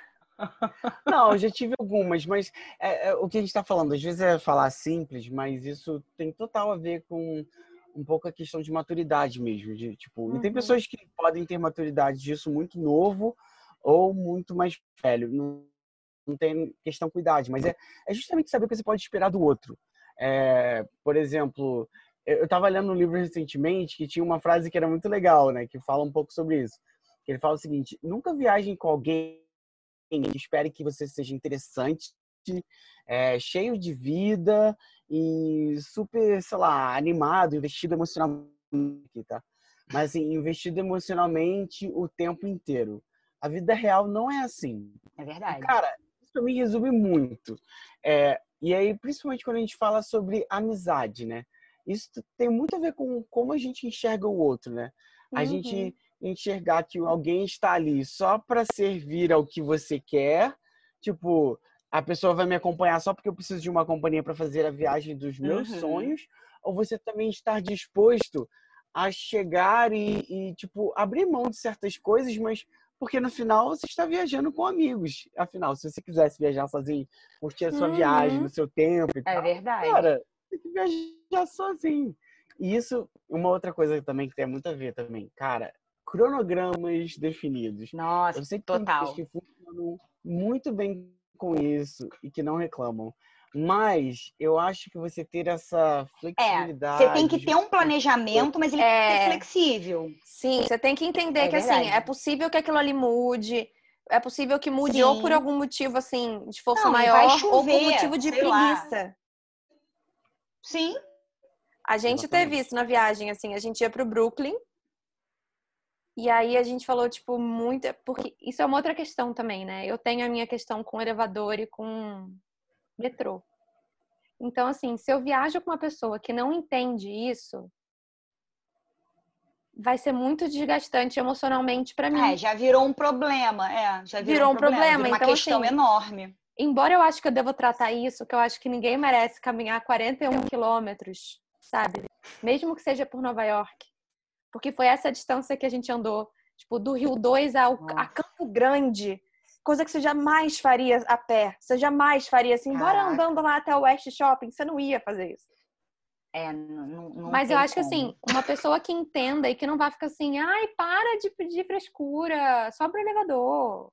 Não, 1.07 1.33
eu 1.33 1.39
já 1.39 1.51
tive 1.51 1.75
algumas, 1.79 2.27
mas 2.27 2.53
é, 2.79 3.09
é, 3.09 3.15
o 3.15 3.29
que 3.29 3.39
a 3.39 3.41
gente 3.41 3.49
está 3.49 3.65
falando, 3.65 3.95
às 3.95 4.03
vezes 4.03 4.21
é 4.21 4.39
falar 4.39 4.69
simples, 4.71 5.27
mas 5.29 5.65
isso 5.65 6.05
tem 6.17 6.33
total 6.33 6.73
a 6.73 6.77
ver 6.77 7.05
com 7.09 7.47
um 7.95 8.05
pouco 8.05 8.29
a 8.29 8.33
questão 8.33 8.61
de 8.61 8.71
maturidade 8.71 9.41
mesmo. 9.41 9.75
De, 9.75 9.97
tipo, 9.97 10.23
uhum. 10.23 10.37
E 10.37 10.41
tem 10.41 10.51
uhum. 10.51 10.55
pessoas 10.55 10.87
que 10.87 10.97
podem 11.17 11.45
ter 11.45 11.59
maturidade 11.59 12.19
disso 12.19 12.51
muito 12.51 12.81
novo 12.81 13.37
ou 13.83 14.15
muito 14.15 14.55
mais 14.55 14.79
velho. 15.03 15.29
Não, 15.29 15.65
não 16.27 16.37
tem 16.37 16.75
questão 16.85 17.11
com 17.11 17.19
idade, 17.19 17.51
mas 17.51 17.65
é, 17.65 17.75
é 18.07 18.15
justamente 18.15 18.51
saber 18.51 18.67
o 18.67 18.69
que 18.69 18.77
você 18.77 18.83
pode 18.83 19.03
esperar 19.03 19.31
do 19.31 19.41
outro. 19.41 19.79
É, 20.19 20.87
por 21.03 21.17
exemplo, 21.17 21.89
eu 22.25 22.45
estava 22.45 22.69
lendo 22.69 22.93
um 22.93 22.95
livro 22.95 23.17
recentemente 23.17 23.97
que 23.97 24.07
tinha 24.07 24.25
uma 24.25 24.41
frase 24.41 24.71
que 24.71 24.77
era 24.77 24.89
muito 24.89 25.09
legal, 25.09 25.51
né? 25.51 25.67
Que 25.67 25.81
fala 25.81 26.05
um 26.05 26.13
pouco 26.13 26.33
sobre 26.33 26.63
isso. 26.63 26.79
Que 27.25 27.33
ele 27.33 27.39
fala 27.39 27.55
o 27.55 27.59
seguinte: 27.59 27.99
nunca 28.03 28.35
viajem 28.35 28.77
com 28.77 28.89
alguém 28.89 29.43
espere 30.35 30.71
que 30.71 30.85
você 30.85 31.07
seja 31.07 31.35
interessante, 31.35 32.13
é, 33.07 33.39
cheio 33.39 33.79
de 33.79 33.93
vida 33.95 34.77
e 35.09 35.77
super, 35.81 36.43
sei 36.43 36.59
lá, 36.59 36.97
animado, 36.97 37.57
investido 37.57 37.95
emocionalmente, 37.95 39.25
tá? 39.29 39.43
Mas 39.93 40.11
assim, 40.11 40.33
investido 40.33 40.81
emocionalmente 40.81 41.91
o 41.95 42.09
tempo 42.09 42.47
inteiro. 42.47 43.03
A 43.41 43.49
vida 43.49 43.75
real 43.75 44.09
não 44.09 44.31
é 44.31 44.43
assim. 44.43 44.93
É 45.19 45.25
verdade. 45.25 45.61
Cara, 45.61 45.95
isso 46.23 46.43
me 46.43 46.55
resume 46.55 46.91
muito. 46.91 47.57
É, 48.05 48.41
e 48.61 48.73
aí, 48.75 48.97
principalmente 48.97 49.45
quando 49.45 49.57
a 49.57 49.61
gente 49.61 49.77
fala 49.77 50.03
sobre 50.03 50.47
amizade, 50.49 51.27
né? 51.27 51.45
Isso 51.87 52.09
tem 52.39 52.49
muito 52.49 52.77
a 52.77 52.79
ver 52.79 52.95
com 52.95 53.23
como 53.25 53.53
a 53.53 53.59
gente 53.59 53.87
enxerga 53.87 54.29
o 54.29 54.39
outro, 54.39 54.73
né? 54.73 54.91
A 55.35 55.41
uhum. 55.41 55.47
gente 55.47 55.97
enxergar 56.23 56.85
que 56.85 56.99
alguém 56.99 57.45
está 57.45 57.73
ali 57.73 58.05
só 58.05 58.39
para 58.39 58.65
servir 58.65 59.33
ao 59.33 59.45
que 59.45 59.61
você 59.61 59.99
quer, 59.99 60.55
tipo, 61.01 61.59
a 61.93 62.01
pessoa 62.01 62.33
vai 62.33 62.47
me 62.47 62.55
acompanhar 62.55 62.99
só 63.01 63.13
porque 63.13 63.29
eu 63.29 63.35
preciso 63.35 63.61
de 63.61 63.69
uma 63.69 63.85
companhia 63.85 64.23
para 64.23 64.35
fazer 64.35 64.65
a 64.65 64.71
viagem 64.71 65.15
dos 65.15 65.39
meus 65.39 65.69
uhum. 65.69 65.81
sonhos, 65.81 66.27
ou 66.63 66.75
você 66.75 66.99
também 66.99 67.29
estar 67.29 67.61
disposto 67.61 68.49
a 68.95 69.13
chegar 69.13 69.93
e, 69.93 70.21
e, 70.29 70.55
tipo, 70.55 70.93
abrir 70.97 71.27
mão 71.27 71.51
de 71.51 71.57
certas 71.57 71.99
coisas, 71.99 72.35
mas 72.39 72.65
porque 72.99 73.21
no 73.21 73.29
final 73.29 73.69
você 73.69 73.87
está 73.87 74.07
viajando 74.07 74.51
com 74.51 74.65
amigos. 74.65 75.29
Afinal, 75.37 75.77
se 75.77 75.91
você 75.91 76.01
quisesse 76.01 76.39
viajar 76.39 76.67
sozinho, 76.67 77.07
curtir 77.41 77.67
a 77.67 77.73
sua 77.73 77.89
uhum. 77.89 77.97
viagem 77.97 78.41
no 78.41 78.49
seu 78.49 78.67
tempo 78.67 79.13
e 79.15 79.21
É 79.21 79.23
tal, 79.23 79.43
verdade. 79.43 79.91
Cara, 79.91 80.23
tem 80.49 80.59
que 80.61 80.71
viajar 80.71 81.47
sozinho. 81.47 82.17
E 82.59 82.75
isso, 82.75 83.07
uma 83.29 83.51
outra 83.51 83.73
coisa 83.73 84.01
também 84.01 84.31
que 84.31 84.35
tem 84.35 84.47
muito 84.47 84.67
a 84.67 84.73
ver 84.73 84.95
também, 84.95 85.31
cara, 85.37 85.73
cronogramas 86.07 87.19
definidos. 87.19 87.93
Nossa, 87.93 88.39
Eu 88.39 88.45
sei 88.45 88.61
que 88.61 88.65
total. 88.67 89.07
tem 89.07 89.27
que 89.27 89.31
funcionam 89.31 89.99
muito 90.25 90.73
bem 90.73 91.13
com 91.43 91.57
isso 91.57 92.09
e 92.23 92.31
que 92.31 92.41
não 92.41 92.57
reclamam. 92.57 93.13
Mas 93.53 94.33
eu 94.39 94.59
acho 94.59 94.89
que 94.91 94.97
você 94.97 95.25
ter 95.25 95.49
essa 95.49 96.07
flexibilidade. 96.21 97.03
É, 97.03 97.07
Você 97.09 97.13
tem 97.13 97.27
que 97.29 97.45
ter 97.45 97.57
um 97.57 97.69
planejamento, 97.69 98.59
mas 98.61 98.73
ele 98.73 98.81
tem 98.81 98.91
que 98.91 98.97
É. 98.97 99.19
ser 99.19 99.27
flexível. 99.27 100.11
Sim, 100.25 100.63
você 100.63 100.79
tem 100.79 100.95
que 100.95 101.05
entender 101.05 101.41
É 101.41 101.49
que 101.49 101.57
assim, 101.57 101.69
verdade. 101.69 101.89
é 101.97 102.01
possível 102.01 102.49
que 102.49 102.57
aquilo 102.57 102.79
ali 102.79 102.93
mude. 102.95 103.69
É 104.09 104.21
possível 104.21 104.59
que 104.59 104.71
mude 104.71 104.95
Sim. 104.99 105.03
ou 105.03 105.21
por 105.21 105.33
algum 105.33 105.57
motivo 105.59 105.99
assim 105.99 106.49
de 106.49 106.63
força 106.63 106.85
Não, 106.85 106.93
maior 106.93 107.25
ou 107.25 107.39
chover, 107.39 107.73
por 107.81 107.83
motivo 107.91 108.17
de 108.19 108.29
sei 108.31 108.43
lá. 108.45 108.77
preguiça. 108.77 109.17
Sim. 110.63 110.95
A 111.87 111.99
gente 111.99 112.21
Exatamente. 112.21 112.29
teve 112.51 112.59
isso 112.61 112.75
na 112.75 112.85
viagem, 112.85 113.31
assim, 113.31 113.53
a 113.55 113.59
gente 113.59 113.81
ia 113.81 113.91
pro 113.91 114.07
Brooklyn. 114.07 114.55
E 116.17 116.29
aí 116.29 116.57
a 116.57 116.63
gente 116.63 116.85
falou, 116.85 117.09
tipo, 117.09 117.39
muito. 117.39 117.93
Porque 118.05 118.35
isso 118.41 118.61
é 118.61 118.67
uma 118.67 118.77
outra 118.77 118.95
questão 118.95 119.33
também, 119.33 119.65
né? 119.65 119.87
Eu 119.87 119.97
tenho 119.97 120.25
a 120.25 120.29
minha 120.29 120.47
questão 120.47 120.85
com 120.85 121.01
elevador 121.01 121.59
e 121.59 121.67
com 121.67 122.31
metrô. 122.99 123.43
Então, 124.41 124.67
assim, 124.67 124.97
se 124.97 125.11
eu 125.13 125.23
viajo 125.23 125.61
com 125.61 125.71
uma 125.71 125.79
pessoa 125.79 126.19
que 126.19 126.33
não 126.33 126.53
entende 126.53 127.09
isso, 127.09 127.71
vai 129.75 129.97
ser 129.97 130.13
muito 130.13 130.49
desgastante 130.49 131.19
emocionalmente 131.19 131.95
pra 131.95 132.11
mim. 132.11 132.21
É, 132.21 132.37
já 132.37 132.53
virou 132.53 132.85
um 132.85 132.93
problema. 132.93 133.73
É, 133.73 134.05
já 134.05 134.21
virou, 134.21 134.35
Virou 134.35 134.49
um 134.49 134.53
um 134.53 134.57
problema. 134.57 134.83
problema, 134.83 135.05
virou 135.05 135.11
uma 135.11 135.17
então, 135.17 135.29
questão 135.29 135.61
assim, 135.63 135.73
enorme. 135.73 136.37
Embora 136.59 136.93
eu 136.93 137.01
acho 137.01 137.23
que 137.23 137.29
eu 137.29 137.33
devo 137.33 137.55
tratar 137.55 137.93
isso, 137.93 138.27
que 138.27 138.35
eu 138.35 138.39
acho 138.39 138.61
que 138.61 138.69
ninguém 138.69 138.99
merece 138.99 139.41
caminhar 139.41 139.81
41 139.83 140.43
quilômetros, 140.43 141.41
sabe? 141.61 142.05
Mesmo 142.43 142.75
que 142.75 142.83
seja 142.83 143.07
por 143.07 143.23
Nova 143.23 143.45
York. 143.45 143.92
Porque 144.53 144.71
foi 144.71 144.87
essa 144.87 145.11
distância 145.11 145.57
que 145.57 145.65
a 145.65 145.69
gente 145.69 145.91
andou, 145.91 146.31
tipo, 146.57 146.79
do 146.79 146.93
Rio 146.93 147.17
2 147.17 147.57
ao, 147.57 147.79
a. 147.97 148.07
Campo 148.07 148.47
Grande. 148.47 149.21
Coisa 149.65 149.85
que 149.85 149.91
você 149.91 150.01
jamais 150.01 150.59
faria 150.61 150.99
a 151.07 151.17
pé. 151.17 151.57
Você 151.59 151.79
jamais 151.79 152.29
faria 152.29 152.55
assim, 152.55 152.77
bora 152.77 152.93
Caraca. 152.93 153.11
andando 153.13 153.41
lá 153.41 153.57
até 153.57 153.75
o 153.75 153.81
West 153.81 154.11
Shopping. 154.11 154.51
Você 154.51 154.65
não 154.65 154.79
ia 154.79 155.01
fazer 155.01 155.33
isso. 155.33 155.47
É, 156.35 156.53
não, 156.53 157.11
não- 157.11 157.31
Mas 157.31 157.51
eu 157.51 157.59
acho 157.59 157.75
que 157.75 157.83
como. 157.83 157.95
assim, 157.95 158.17
uma 158.29 158.43
pessoa 158.43 158.81
que 158.81 158.91
entenda 158.93 159.49
e 159.49 159.55
que 159.55 159.67
não 159.67 159.77
vai 159.79 159.91
ficar 159.91 160.07
assim, 160.07 160.39
ai, 160.39 160.69
para 160.69 161.19
de 161.19 161.31
pedir 161.31 161.65
frescura, 161.67 162.71
só 162.73 162.89
pro 162.89 163.01
elevador. 163.01 163.93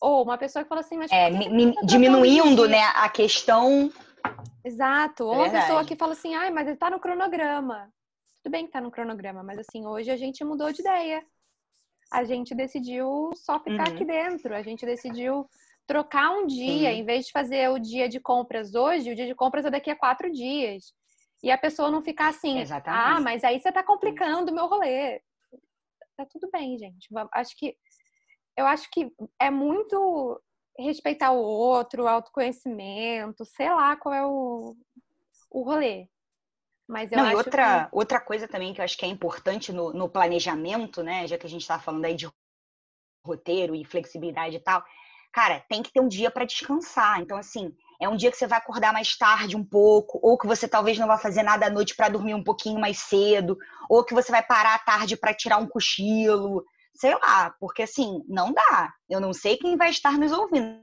Ou 0.00 0.22
uma 0.22 0.38
pessoa 0.38 0.62
que 0.62 0.68
fala 0.68 0.80
assim, 0.80 0.96
mas 0.96 1.10
É, 1.10 1.30
que 1.30 1.72
tá 1.74 1.80
diminuindo, 1.82 2.68
né, 2.68 2.82
a 2.94 3.08
questão. 3.08 3.90
Exato. 4.64 5.24
Ou 5.24 5.34
É 5.34 5.38
uma 5.38 5.50
pessoa 5.50 5.84
que 5.84 5.96
fala 5.96 6.12
assim, 6.12 6.34
ai, 6.34 6.50
mas 6.50 6.66
ele 6.68 6.76
tá 6.76 6.88
no 6.90 7.00
cronograma. 7.00 7.92
Tudo 8.46 8.52
bem 8.52 8.66
que 8.66 8.70
tá 8.70 8.80
no 8.80 8.92
cronograma, 8.92 9.42
mas 9.42 9.58
assim, 9.58 9.84
hoje 9.88 10.08
a 10.08 10.16
gente 10.16 10.44
mudou 10.44 10.70
de 10.70 10.80
ideia. 10.80 11.26
A 12.12 12.22
gente 12.22 12.54
decidiu 12.54 13.32
só 13.34 13.58
ficar 13.58 13.88
Uhum. 13.88 13.92
aqui 13.92 14.04
dentro. 14.04 14.54
A 14.54 14.62
gente 14.62 14.86
decidiu 14.86 15.50
trocar 15.84 16.30
um 16.30 16.46
dia, 16.46 16.92
Sim. 16.92 17.00
em 17.00 17.04
vez 17.04 17.26
de 17.26 17.32
fazer 17.32 17.68
o 17.70 17.80
dia 17.80 18.08
de 18.08 18.20
compras 18.20 18.72
hoje, 18.76 19.10
o 19.10 19.16
dia 19.16 19.26
de 19.26 19.34
compras 19.34 19.64
é 19.64 19.70
daqui 19.70 19.90
a 19.90 19.96
quatro 19.96 20.30
dias. 20.30 20.94
E 21.42 21.50
a 21.50 21.58
pessoa 21.58 21.90
não 21.90 22.00
ficar 22.04 22.28
assim, 22.28 22.60
Exatamente. 22.60 23.04
ah, 23.04 23.20
mas 23.20 23.42
aí 23.42 23.58
você 23.58 23.72
tá 23.72 23.82
complicando 23.82 24.52
o 24.52 24.54
meu 24.54 24.68
rolê. 24.68 25.20
Tá 26.16 26.24
tudo 26.30 26.48
bem, 26.52 26.78
gente. 26.78 27.08
Acho 27.32 27.56
que 27.56 27.76
eu 28.56 28.64
acho 28.64 28.88
que 28.92 29.12
é 29.40 29.50
muito 29.50 30.40
respeitar 30.78 31.32
o 31.32 31.42
outro, 31.42 32.06
autoconhecimento, 32.06 33.44
sei 33.44 33.70
lá 33.70 33.96
qual 33.96 34.14
é 34.14 34.24
o, 34.24 34.76
o 35.50 35.62
rolê. 35.64 36.08
Mas 36.88 37.10
eu 37.10 37.18
Não, 37.18 37.26
acho 37.26 37.36
outra, 37.36 37.88
outra 37.92 38.20
coisa 38.20 38.46
também 38.46 38.72
que 38.72 38.80
eu 38.80 38.84
acho 38.84 38.96
que 38.96 39.04
é 39.04 39.08
importante 39.08 39.72
no, 39.72 39.92
no 39.92 40.08
planejamento, 40.08 41.02
né? 41.02 41.26
Já 41.26 41.36
que 41.36 41.46
a 41.46 41.50
gente 41.50 41.66
tá 41.66 41.78
falando 41.78 42.04
aí 42.04 42.14
de 42.14 42.28
roteiro 43.24 43.74
e 43.74 43.84
flexibilidade 43.84 44.56
e 44.56 44.60
tal. 44.60 44.84
Cara, 45.32 45.60
tem 45.68 45.82
que 45.82 45.92
ter 45.92 46.00
um 46.00 46.08
dia 46.08 46.30
para 46.30 46.44
descansar. 46.44 47.20
Então, 47.20 47.36
assim, 47.36 47.74
é 48.00 48.08
um 48.08 48.16
dia 48.16 48.30
que 48.30 48.36
você 48.36 48.46
vai 48.46 48.58
acordar 48.58 48.92
mais 48.92 49.16
tarde 49.16 49.56
um 49.56 49.64
pouco, 49.64 50.18
ou 50.22 50.38
que 50.38 50.46
você 50.46 50.68
talvez 50.68 50.96
não 50.96 51.06
vá 51.06 51.18
fazer 51.18 51.42
nada 51.42 51.66
à 51.66 51.70
noite 51.70 51.94
para 51.94 52.08
dormir 52.08 52.34
um 52.34 52.44
pouquinho 52.44 52.80
mais 52.80 52.98
cedo, 52.98 53.58
ou 53.88 54.04
que 54.04 54.14
você 54.14 54.30
vai 54.30 54.42
parar 54.42 54.76
à 54.76 54.78
tarde 54.78 55.16
para 55.16 55.34
tirar 55.34 55.58
um 55.58 55.66
cochilo, 55.66 56.64
sei 56.94 57.14
lá, 57.14 57.54
porque 57.60 57.82
assim, 57.82 58.22
não 58.28 58.52
dá. 58.52 58.94
Eu 59.10 59.20
não 59.20 59.32
sei 59.32 59.56
quem 59.56 59.76
vai 59.76 59.90
estar 59.90 60.12
nos 60.12 60.32
ouvindo. 60.32 60.80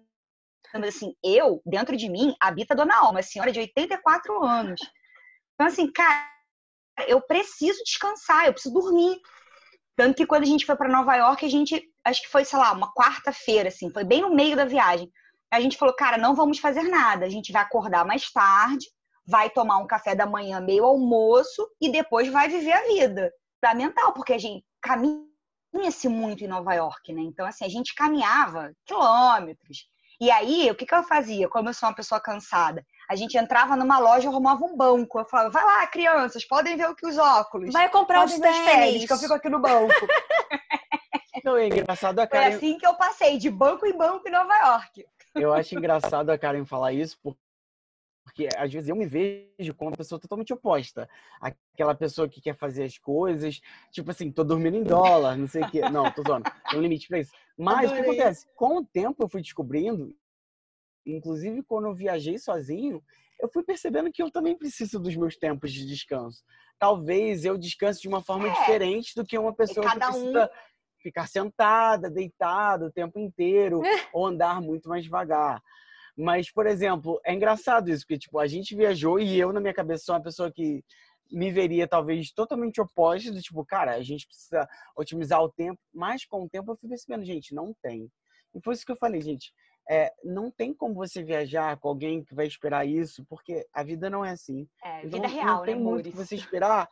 Mas 0.73 0.95
assim, 0.95 1.15
eu, 1.23 1.61
dentro 1.65 1.95
de 1.95 2.09
mim, 2.09 2.35
habita 2.39 2.73
a 2.73 2.77
Dona 2.77 2.97
Alma, 2.97 3.21
senhora 3.21 3.51
de 3.51 3.59
84 3.59 4.43
anos. 4.43 4.79
Então, 5.63 5.71
assim, 5.71 5.89
cara, 5.89 6.27
eu 7.07 7.21
preciso 7.21 7.81
descansar, 7.85 8.45
eu 8.45 8.53
preciso 8.53 8.73
dormir. 8.73 9.17
Tanto 9.95 10.17
que 10.17 10.25
quando 10.25 10.43
a 10.43 10.47
gente 10.47 10.65
foi 10.65 10.75
para 10.75 10.91
Nova 10.91 11.15
York, 11.15 11.45
a 11.45 11.49
gente, 11.49 11.81
acho 12.03 12.21
que 12.21 12.27
foi, 12.27 12.43
sei 12.43 12.59
lá, 12.59 12.73
uma 12.73 12.93
quarta-feira, 12.93 13.69
assim, 13.69 13.89
foi 13.89 14.03
bem 14.03 14.21
no 14.21 14.35
meio 14.35 14.57
da 14.57 14.65
viagem. 14.65 15.09
A 15.49 15.61
gente 15.61 15.77
falou, 15.77 15.95
cara, 15.95 16.17
não 16.17 16.35
vamos 16.35 16.59
fazer 16.59 16.83
nada. 16.83 17.25
A 17.25 17.29
gente 17.29 17.53
vai 17.53 17.61
acordar 17.61 18.05
mais 18.05 18.29
tarde, 18.29 18.87
vai 19.25 19.49
tomar 19.49 19.77
um 19.77 19.87
café 19.87 20.13
da 20.13 20.25
manhã, 20.25 20.59
meio 20.59 20.83
almoço, 20.83 21.65
e 21.79 21.89
depois 21.89 22.27
vai 22.27 22.49
viver 22.49 22.73
a 22.73 22.87
vida. 22.87 23.31
Fundamental, 23.63 24.11
porque 24.11 24.33
a 24.33 24.37
gente 24.37 24.65
caminha-se 24.81 26.09
muito 26.09 26.43
em 26.43 26.47
Nova 26.47 26.73
York, 26.73 27.13
né? 27.13 27.21
Então, 27.21 27.45
assim, 27.45 27.63
a 27.63 27.69
gente 27.69 27.95
caminhava 27.95 28.73
quilômetros. 28.85 29.87
E 30.19 30.29
aí, 30.29 30.69
o 30.69 30.75
que, 30.75 30.85
que 30.85 30.93
eu 30.93 31.03
fazia? 31.03 31.47
Como 31.47 31.69
eu 31.69 31.73
sou 31.73 31.87
uma 31.87 31.95
pessoa 31.95 32.19
cansada, 32.19 32.85
a 33.09 33.15
gente 33.15 33.37
entrava 33.37 33.75
numa 33.75 33.99
loja 33.99 34.25
e 34.25 34.27
arrumava 34.27 34.63
um 34.65 34.75
banco. 34.75 35.19
Eu 35.19 35.25
falava, 35.25 35.49
vai 35.49 35.63
lá, 35.63 35.87
crianças, 35.87 36.45
podem 36.45 36.75
ver 36.77 36.89
o 36.89 36.95
que 36.95 37.05
os 37.05 37.17
óculos. 37.17 37.71
vai 37.73 37.89
comprar 37.89 38.25
os 38.25 38.33
podem 38.33 38.51
ver 38.51 38.57
os 38.59 38.65
tênis, 38.65 38.91
tênis. 38.93 39.05
que 39.07 39.13
eu 39.13 39.17
fico 39.17 39.33
aqui 39.33 39.49
no 39.49 39.59
banco. 39.59 39.93
Não, 41.43 41.57
é 41.57 41.67
engraçado 41.67 42.19
a 42.19 42.27
Foi 42.27 42.39
Karen. 42.39 42.55
assim 42.55 42.77
que 42.77 42.85
eu 42.87 42.93
passei, 42.95 43.37
de 43.37 43.49
banco 43.49 43.85
em 43.85 43.97
banco 43.97 44.27
em 44.27 44.31
Nova 44.31 44.53
York. 44.55 45.05
Eu 45.35 45.53
acho 45.53 45.75
engraçado 45.75 46.29
a 46.29 46.37
Karen 46.37 46.63
falar 46.65 46.93
isso, 46.93 47.17
por- 47.21 47.35
porque 48.23 48.47
às 48.57 48.71
vezes 48.71 48.87
eu 48.87 48.95
me 48.95 49.05
vejo 49.05 49.73
como 49.75 49.89
uma 49.91 49.97
pessoa 49.97 50.19
totalmente 50.19 50.53
oposta. 50.53 51.09
Aquela 51.41 51.93
pessoa 51.93 52.29
que 52.29 52.39
quer 52.39 52.55
fazer 52.55 52.85
as 52.85 52.97
coisas, 52.97 53.59
tipo 53.91 54.09
assim, 54.09 54.31
tô 54.31 54.43
dormindo 54.43 54.77
em 54.77 54.83
dólar, 54.83 55.35
não 55.37 55.47
sei 55.47 55.63
o 55.63 55.69
quê. 55.69 55.81
Não, 55.89 56.09
tô 56.09 56.23
zoando. 56.25 56.49
Tem 56.69 56.79
um 56.79 56.81
limite 56.81 57.07
pra 57.09 57.19
isso. 57.19 57.33
Mas 57.57 57.91
o 57.91 57.95
que 57.95 57.99
acontece? 58.01 58.47
Com 58.55 58.77
o 58.77 58.85
tempo 58.85 59.21
eu 59.23 59.27
fui 59.27 59.41
descobrindo, 59.41 60.15
inclusive 61.05 61.63
quando 61.63 61.87
eu 61.87 61.93
viajei 61.95 62.37
sozinho, 62.37 63.03
eu 63.39 63.49
fui 63.49 63.63
percebendo 63.63 64.11
que 64.11 64.21
eu 64.23 64.31
também 64.31 64.57
preciso 64.57 64.99
dos 64.99 65.15
meus 65.15 65.35
tempos 65.35 65.71
de 65.71 65.85
descanso. 65.85 66.43
Talvez 66.79 67.45
eu 67.45 67.57
descanse 67.57 68.01
de 68.01 68.07
uma 68.07 68.21
forma 68.21 68.47
É. 68.47 68.53
diferente 68.53 69.13
do 69.15 69.25
que 69.25 69.37
uma 69.37 69.53
pessoa 69.53 69.85
que 69.85 69.93
cada 69.93 70.09
um- 70.09 70.11
precisa 70.11 70.51
ficar 71.01 71.27
sentada, 71.27 72.09
deitada 72.09 72.85
o 72.85 72.91
tempo 72.91 73.19
inteiro, 73.19 73.81
ou 74.13 74.25
andar 74.27 74.61
muito 74.61 74.87
mais 74.87 75.03
devagar. 75.03 75.61
Mas, 76.15 76.49
por 76.51 76.65
exemplo, 76.67 77.19
é 77.25 77.33
engraçado 77.33 77.89
isso, 77.89 78.03
porque 78.05 78.19
tipo, 78.19 78.39
a 78.39 78.47
gente 78.47 78.75
viajou 78.75 79.19
e 79.19 79.37
eu, 79.37 79.51
na 79.51 79.59
minha 79.59 79.73
cabeça, 79.73 80.05
sou 80.05 80.15
uma 80.15 80.21
pessoa 80.23 80.51
que 80.51 80.83
me 81.31 81.51
veria 81.51 81.87
talvez 81.87 82.31
totalmente 82.31 82.79
oposta, 82.79 83.31
do 83.31 83.41
tipo, 83.41 83.65
cara, 83.65 83.95
a 83.95 84.01
gente 84.03 84.27
precisa 84.27 84.67
otimizar 84.95 85.41
o 85.41 85.49
tempo, 85.51 85.79
mas 85.93 86.23
com 86.25 86.43
o 86.43 86.49
tempo 86.49 86.71
eu 86.71 86.77
fui 86.77 86.87
percebendo, 86.87 87.25
gente, 87.25 87.53
não 87.55 87.73
tem. 87.81 88.09
E 88.53 88.61
foi 88.61 88.75
isso 88.75 88.85
que 88.85 88.91
eu 88.91 88.97
falei, 88.97 89.19
gente, 89.19 89.51
é, 89.89 90.11
não 90.23 90.49
tem 90.49 90.73
como 90.73 90.93
você 90.93 91.23
viajar 91.23 91.77
com 91.77 91.89
alguém 91.89 92.23
que 92.23 92.33
vai 92.33 92.47
esperar 92.47 92.87
isso, 92.87 93.25
porque 93.29 93.65
a 93.73 93.83
vida 93.83 94.09
não 94.09 94.23
é 94.23 94.31
assim. 94.31 94.67
É, 94.83 95.05
Então, 95.05 95.21
vida 95.21 95.27
real, 95.27 95.57
não 95.57 95.63
tem 95.63 95.75
né, 95.75 95.81
muito 95.81 96.09
que 96.09 96.15
você 96.15 96.35
esperar 96.35 96.89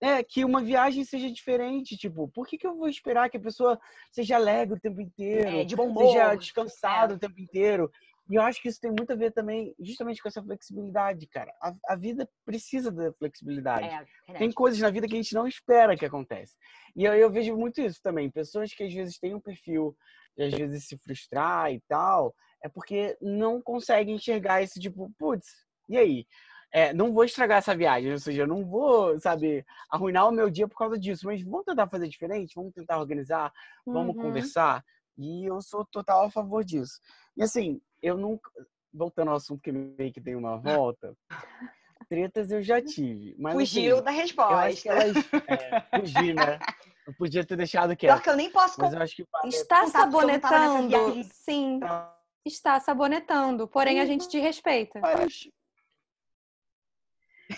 é, 0.00 0.22
que 0.22 0.44
uma 0.44 0.62
viagem 0.62 1.04
seja 1.04 1.30
diferente. 1.30 1.96
Tipo, 1.96 2.28
por 2.28 2.46
que, 2.46 2.58
que 2.58 2.66
eu 2.66 2.76
vou 2.76 2.88
esperar 2.88 3.30
que 3.30 3.36
a 3.36 3.40
pessoa 3.40 3.78
seja 4.10 4.36
alegre 4.36 4.76
o 4.76 4.80
tempo 4.80 5.00
inteiro? 5.00 5.48
É, 5.48 5.64
de 5.64 5.76
bom 5.76 5.88
humor. 5.88 6.12
seja 6.12 6.34
descansado 6.34 7.14
É. 7.14 7.16
o 7.16 7.18
tempo 7.18 7.40
inteiro. 7.40 7.90
E 8.28 8.36
eu 8.36 8.42
acho 8.42 8.60
que 8.60 8.68
isso 8.68 8.80
tem 8.80 8.90
muito 8.90 9.12
a 9.12 9.16
ver 9.16 9.32
também, 9.32 9.74
justamente 9.78 10.22
com 10.22 10.28
essa 10.28 10.42
flexibilidade, 10.42 11.26
cara. 11.26 11.52
A, 11.60 11.74
a 11.88 11.94
vida 11.96 12.26
precisa 12.44 12.90
da 12.90 13.12
flexibilidade. 13.12 13.86
É. 14.28 14.32
Tem 14.38 14.50
coisas 14.50 14.80
na 14.80 14.90
vida 14.90 15.06
que 15.06 15.12
a 15.12 15.16
gente 15.16 15.34
não 15.34 15.46
espera 15.46 15.96
que 15.96 16.06
aconteça. 16.06 16.54
E 16.96 17.04
eu, 17.04 17.12
eu 17.12 17.30
vejo 17.30 17.54
muito 17.54 17.82
isso 17.82 18.00
também. 18.02 18.30
Pessoas 18.30 18.72
que 18.72 18.82
às 18.82 18.92
vezes 18.94 19.18
têm 19.18 19.34
um 19.34 19.40
perfil 19.40 19.94
de 20.36 20.42
às 20.44 20.52
vezes 20.54 20.86
se 20.86 20.96
frustrar 20.98 21.72
e 21.72 21.80
tal, 21.88 22.34
é 22.62 22.68
porque 22.68 23.16
não 23.20 23.60
conseguem 23.62 24.14
enxergar 24.16 24.62
esse 24.62 24.80
tipo, 24.80 25.10
putz, 25.18 25.46
e 25.88 25.96
aí? 25.96 26.26
É, 26.72 26.92
não 26.92 27.12
vou 27.12 27.24
estragar 27.24 27.58
essa 27.58 27.76
viagem, 27.76 28.10
ou 28.10 28.18
seja, 28.18 28.42
eu 28.42 28.46
não 28.48 28.64
vou, 28.66 29.16
sabe, 29.20 29.64
arruinar 29.88 30.26
o 30.28 30.32
meu 30.32 30.50
dia 30.50 30.66
por 30.66 30.76
causa 30.76 30.98
disso, 30.98 31.24
mas 31.26 31.40
vamos 31.40 31.64
tentar 31.64 31.86
fazer 31.88 32.08
diferente, 32.08 32.54
vamos 32.56 32.72
tentar 32.72 32.98
organizar, 32.98 33.52
vamos 33.86 34.16
Uhum. 34.16 34.22
conversar. 34.22 34.84
E 35.16 35.44
eu 35.48 35.60
sou 35.62 35.84
total 35.84 36.24
a 36.26 36.30
favor 36.32 36.64
disso. 36.64 36.98
E 37.36 37.44
assim, 37.44 37.80
eu 38.02 38.16
nunca. 38.16 38.50
Voltando 38.92 39.30
ao 39.30 39.36
assunto 39.36 39.60
que 39.62 39.70
meio 39.70 40.12
que 40.12 40.20
tem 40.20 40.34
uma 40.36 40.56
volta, 40.56 41.14
tretas 42.08 42.50
eu 42.50 42.62
já 42.62 42.80
tive. 42.82 43.34
Mas, 43.38 43.54
Fugiu 43.54 43.96
assim, 43.96 44.04
da 44.04 44.10
eu 44.10 44.16
acho 44.18 44.22
resposta. 44.22 44.82
que 44.82 44.88
elas. 44.88 45.16
É, 45.48 45.80
fugi, 46.00 46.32
né? 46.34 46.58
Eu 47.06 47.14
podia 47.14 47.44
ter 47.44 47.56
deixado 47.56 47.88
Pior 47.96 47.96
quieto. 47.96 48.22
que 48.22 48.30
eu 48.30 48.36
nem 48.36 48.50
posso 48.50 48.80
Mas 48.80 48.92
eu 48.94 49.00
acho 49.02 49.16
que 49.16 49.26
Está 49.44 49.86
sabonetando? 49.86 51.22
Sim, 51.32 51.80
está 52.44 52.80
sabonetando. 52.80 53.68
Porém, 53.68 53.98
a 53.98 54.02
Uhum. 54.02 54.06
gente 54.08 54.28
te 54.28 54.38
respeita. 54.38 55.00
vários. 55.00 55.50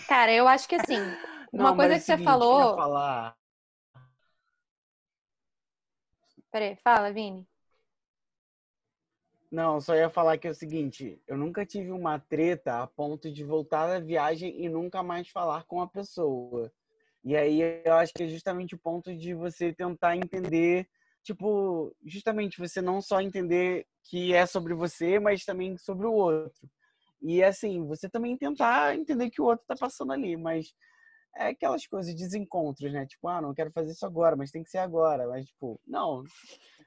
Cara, 0.07 0.33
eu 0.33 0.47
acho 0.47 0.67
que 0.67 0.75
assim, 0.75 0.95
uma 1.53 1.69
Não, 1.69 1.75
coisa 1.77 1.93
é 1.93 1.97
que 1.97 2.03
você 2.03 2.13
seguinte, 2.13 2.27
eu 2.29 2.33
ia 2.33 2.39
falou. 2.39 2.75
falar. 2.75 3.37
Peraí, 6.51 6.75
fala, 6.77 7.11
Vini. 7.11 7.47
Não, 9.49 9.79
só 9.79 9.95
ia 9.95 10.09
falar 10.09 10.37
que 10.37 10.45
é 10.47 10.51
o 10.51 10.55
seguinte, 10.55 11.21
eu 11.25 11.37
nunca 11.37 11.65
tive 11.65 11.89
uma 11.91 12.19
treta 12.19 12.83
a 12.83 12.87
ponto 12.87 13.31
de 13.31 13.45
voltar 13.45 13.87
da 13.87 13.99
viagem 13.99 14.61
e 14.61 14.67
nunca 14.67 15.01
mais 15.01 15.29
falar 15.29 15.63
com 15.63 15.79
a 15.81 15.87
pessoa. 15.87 16.69
E 17.27 17.35
aí 17.35 17.81
eu 17.83 17.93
acho 17.95 18.13
que 18.13 18.23
é 18.23 18.27
justamente 18.27 18.73
o 18.73 18.79
ponto 18.79 19.13
de 19.13 19.33
você 19.33 19.73
tentar 19.73 20.15
entender, 20.15 20.87
tipo, 21.25 21.93
justamente 22.05 22.57
você 22.57 22.81
não 22.81 23.01
só 23.01 23.19
entender 23.19 23.85
que 24.05 24.33
é 24.33 24.45
sobre 24.45 24.73
você, 24.73 25.19
mas 25.19 25.43
também 25.43 25.77
sobre 25.77 26.07
o 26.07 26.13
outro. 26.13 26.69
E 27.21 27.43
assim, 27.43 27.85
você 27.85 28.09
também 28.09 28.37
tentar 28.37 28.95
entender 28.95 29.29
que 29.29 29.41
o 29.41 29.43
outro 29.43 29.65
tá 29.67 29.75
passando 29.77 30.13
ali, 30.13 30.37
mas 30.37 30.67
é 31.35 31.47
aquelas 31.47 31.85
coisas, 31.85 32.15
desencontros, 32.15 32.93
né? 32.93 33.05
Tipo, 33.05 33.27
ah, 33.27 33.41
não 33.41 33.53
quero 33.53 33.73
fazer 33.73 33.91
isso 33.91 34.05
agora, 34.05 34.37
mas 34.37 34.49
tem 34.49 34.63
que 34.63 34.69
ser 34.69 34.77
agora. 34.77 35.27
Mas, 35.27 35.47
tipo, 35.47 35.77
não. 35.85 36.23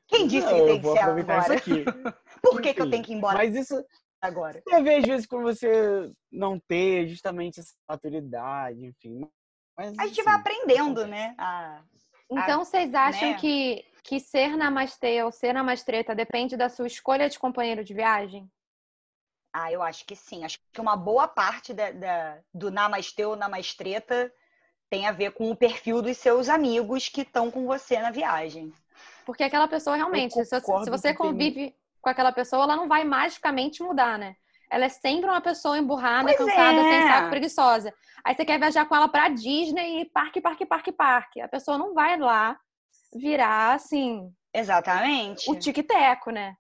Quem 0.08 0.26
disse 0.26 0.46
não, 0.46 0.54
que 0.54 0.60
eu 0.62 0.66
tem 0.66 0.80
que 0.80 0.88
ser 0.88 0.98
agora? 1.00 1.40
isso 1.40 1.52
aqui. 1.52 1.84
Por 2.40 2.62
que, 2.62 2.72
que 2.72 2.80
eu 2.80 2.88
tenho 2.88 3.04
que 3.04 3.12
ir 3.12 3.16
embora 3.16 3.36
Mas 3.36 3.54
isso 3.54 3.84
agora? 4.22 4.62
a 4.72 4.80
ver, 4.80 4.96
às 4.96 5.04
vezes, 5.04 5.26
com 5.26 5.42
você 5.42 6.10
não 6.32 6.58
ter 6.58 7.06
justamente 7.08 7.60
essa 7.60 7.74
maturidade, 7.86 8.86
enfim. 8.86 9.28
Mas, 9.80 9.98
A 9.98 10.06
gente 10.06 10.22
vai 10.22 10.34
assim, 10.34 10.40
aprendendo, 10.42 11.06
né? 11.06 11.34
a- 11.38 11.80
Então, 12.30 12.62
vocês 12.64 12.94
acham 12.94 13.30
né? 13.30 13.38
que, 13.40 13.82
que 14.04 14.20
ser 14.20 14.56
namastê 14.56 15.22
ou 15.22 15.32
ser 15.32 15.54
namastreta 15.54 16.14
depende 16.14 16.54
da 16.56 16.68
sua 16.68 16.86
escolha 16.86 17.30
de 17.30 17.38
companheiro 17.38 17.82
de 17.82 17.94
viagem? 17.94 18.46
Ah, 19.52 19.72
eu 19.72 19.82
acho 19.82 20.04
que 20.04 20.14
sim. 20.14 20.44
Acho 20.44 20.58
que 20.72 20.80
uma 20.80 20.96
boa 20.96 21.26
parte 21.26 21.72
da, 21.72 21.90
da- 21.90 22.38
do 22.54 22.70
namastê 22.70 23.24
ou 23.24 23.34
namastreta 23.36 24.32
tem 24.90 25.06
a 25.06 25.12
ver 25.12 25.32
com 25.32 25.50
o 25.50 25.56
perfil 25.56 26.02
dos 26.02 26.18
seus 26.18 26.48
amigos 26.48 27.08
que 27.08 27.22
estão 27.22 27.50
com 27.50 27.66
você 27.66 27.98
na 28.00 28.10
viagem. 28.10 28.72
Porque 29.24 29.42
aquela 29.44 29.68
pessoa 29.68 29.96
realmente, 29.96 30.34
se, 30.44 30.60
se 30.60 30.90
você 30.90 31.14
convive 31.14 31.74
com 32.00 32.10
aquela 32.10 32.32
pessoa, 32.32 32.64
ela 32.64 32.76
não 32.76 32.88
vai 32.88 33.04
magicamente 33.04 33.82
mudar, 33.82 34.18
né? 34.18 34.36
Ela 34.70 34.84
é 34.84 34.88
sempre 34.88 35.28
uma 35.28 35.40
pessoa 35.40 35.76
emburrada, 35.76 36.24
Pois 36.24 36.38
cansada, 36.38 36.80
é. 36.80 36.90
sem 36.90 37.08
saco, 37.08 37.30
preguiçosa. 37.30 37.94
Aí 38.24 38.34
você 38.34 38.44
quer 38.44 38.58
viajar 38.58 38.86
com 38.86 38.94
ela 38.94 39.08
pra 39.08 39.28
Disney 39.28 40.02
e 40.02 40.04
parque, 40.04 40.40
parque, 40.40 40.64
parque, 40.64 40.92
parque. 40.92 41.40
A 41.40 41.48
pessoa 41.48 41.76
não 41.76 41.92
vai 41.92 42.16
lá 42.16 42.58
virar, 43.12 43.74
assim, 43.74 44.32
Exatamente. 44.54 45.50
o 45.50 45.58
tic-teco, 45.58 46.30
né? 46.30 46.54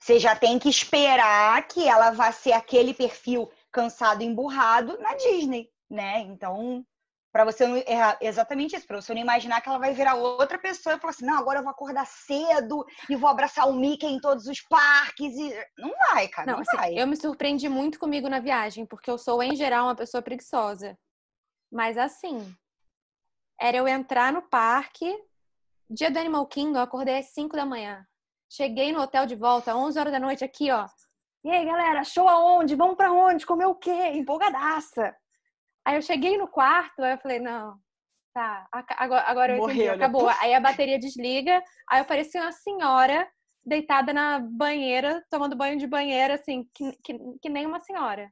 Você 0.00 0.18
já 0.18 0.36
tem 0.36 0.58
que 0.58 0.68
esperar 0.68 1.66
que 1.66 1.88
ela 1.88 2.10
vá 2.10 2.30
ser 2.30 2.52
aquele 2.52 2.94
perfil 2.94 3.50
cansado 3.72 4.22
e 4.22 4.26
emburrado 4.26 4.98
na 4.98 5.14
Disney, 5.14 5.68
né? 5.90 6.20
Então, 6.20 6.84
para 7.32 7.44
você 7.44 7.66
não 7.66 7.76
é 7.76 8.16
exatamente 8.20 8.74
isso, 8.76 8.86
para 8.86 9.00
você 9.00 9.12
não 9.14 9.20
imaginar 9.20 9.60
que 9.60 9.68
ela 9.68 9.78
vai 9.78 9.92
virar 9.92 10.14
outra 10.14 10.58
pessoa 10.58 10.96
e 10.96 10.98
falar 10.98 11.10
assim: 11.10 11.26
"Não, 11.26 11.38
agora 11.38 11.58
eu 11.58 11.62
vou 11.62 11.70
acordar 11.70 12.06
cedo 12.06 12.84
e 13.08 13.16
vou 13.16 13.28
abraçar 13.28 13.68
o 13.68 13.72
Mickey 13.74 14.06
em 14.06 14.20
todos 14.20 14.46
os 14.46 14.60
parques" 14.62 15.34
e 15.36 15.54
não 15.76 15.92
vai, 16.10 16.28
cara, 16.28 16.46
não, 16.46 16.54
Não, 16.54 16.62
assim, 16.62 16.76
vai. 16.76 16.98
eu 16.98 17.06
me 17.06 17.16
surpreendi 17.16 17.68
muito 17.68 17.98
comigo 17.98 18.28
na 18.28 18.40
viagem, 18.40 18.86
porque 18.86 19.10
eu 19.10 19.18
sou, 19.18 19.42
em 19.42 19.54
geral, 19.54 19.86
uma 19.86 19.96
pessoa 19.96 20.22
preguiçosa. 20.22 20.98
Mas 21.70 21.98
assim, 21.98 22.54
era 23.60 23.76
eu 23.76 23.86
entrar 23.86 24.32
no 24.32 24.42
parque, 24.42 25.14
dia 25.90 26.10
do 26.10 26.18
Animal 26.18 26.46
Kingdom, 26.46 26.78
eu 26.78 26.82
acordei 26.82 27.18
às 27.18 27.26
5 27.26 27.54
da 27.56 27.66
manhã. 27.66 28.06
Cheguei 28.50 28.92
no 28.92 29.02
hotel 29.02 29.26
de 29.26 29.36
volta, 29.36 29.76
11 29.76 29.98
horas 29.98 30.12
da 30.12 30.18
noite, 30.18 30.42
aqui, 30.42 30.70
ó. 30.70 30.86
E 31.44 31.50
aí, 31.50 31.64
galera, 31.66 32.02
show 32.04 32.26
aonde? 32.26 32.74
Vamos 32.74 32.96
pra 32.96 33.12
onde? 33.12 33.44
Comer 33.44 33.66
o 33.66 33.74
quê? 33.74 34.08
Empolgadaça. 34.14 35.14
Aí 35.88 35.94
eu 35.94 36.02
cheguei 36.02 36.36
no 36.36 36.46
quarto, 36.46 37.02
aí 37.02 37.12
eu 37.12 37.18
falei, 37.18 37.40
não, 37.40 37.80
tá, 38.34 38.68
agora, 38.70 39.22
agora 39.22 39.56
eu 39.56 39.64
entendi, 39.64 39.88
acabou. 39.88 40.28
Aí 40.38 40.52
a 40.52 40.60
bateria 40.60 40.98
desliga, 40.98 41.62
aí 41.88 42.02
eu 42.02 42.04
parecia 42.04 42.42
uma 42.42 42.52
senhora 42.52 43.26
deitada 43.64 44.12
na 44.12 44.38
banheira, 44.38 45.24
tomando 45.30 45.56
banho 45.56 45.78
de 45.78 45.86
banheira, 45.86 46.34
assim, 46.34 46.68
que, 46.74 46.92
que, 47.02 47.18
que 47.40 47.48
nem 47.48 47.64
uma 47.64 47.80
senhora. 47.80 48.30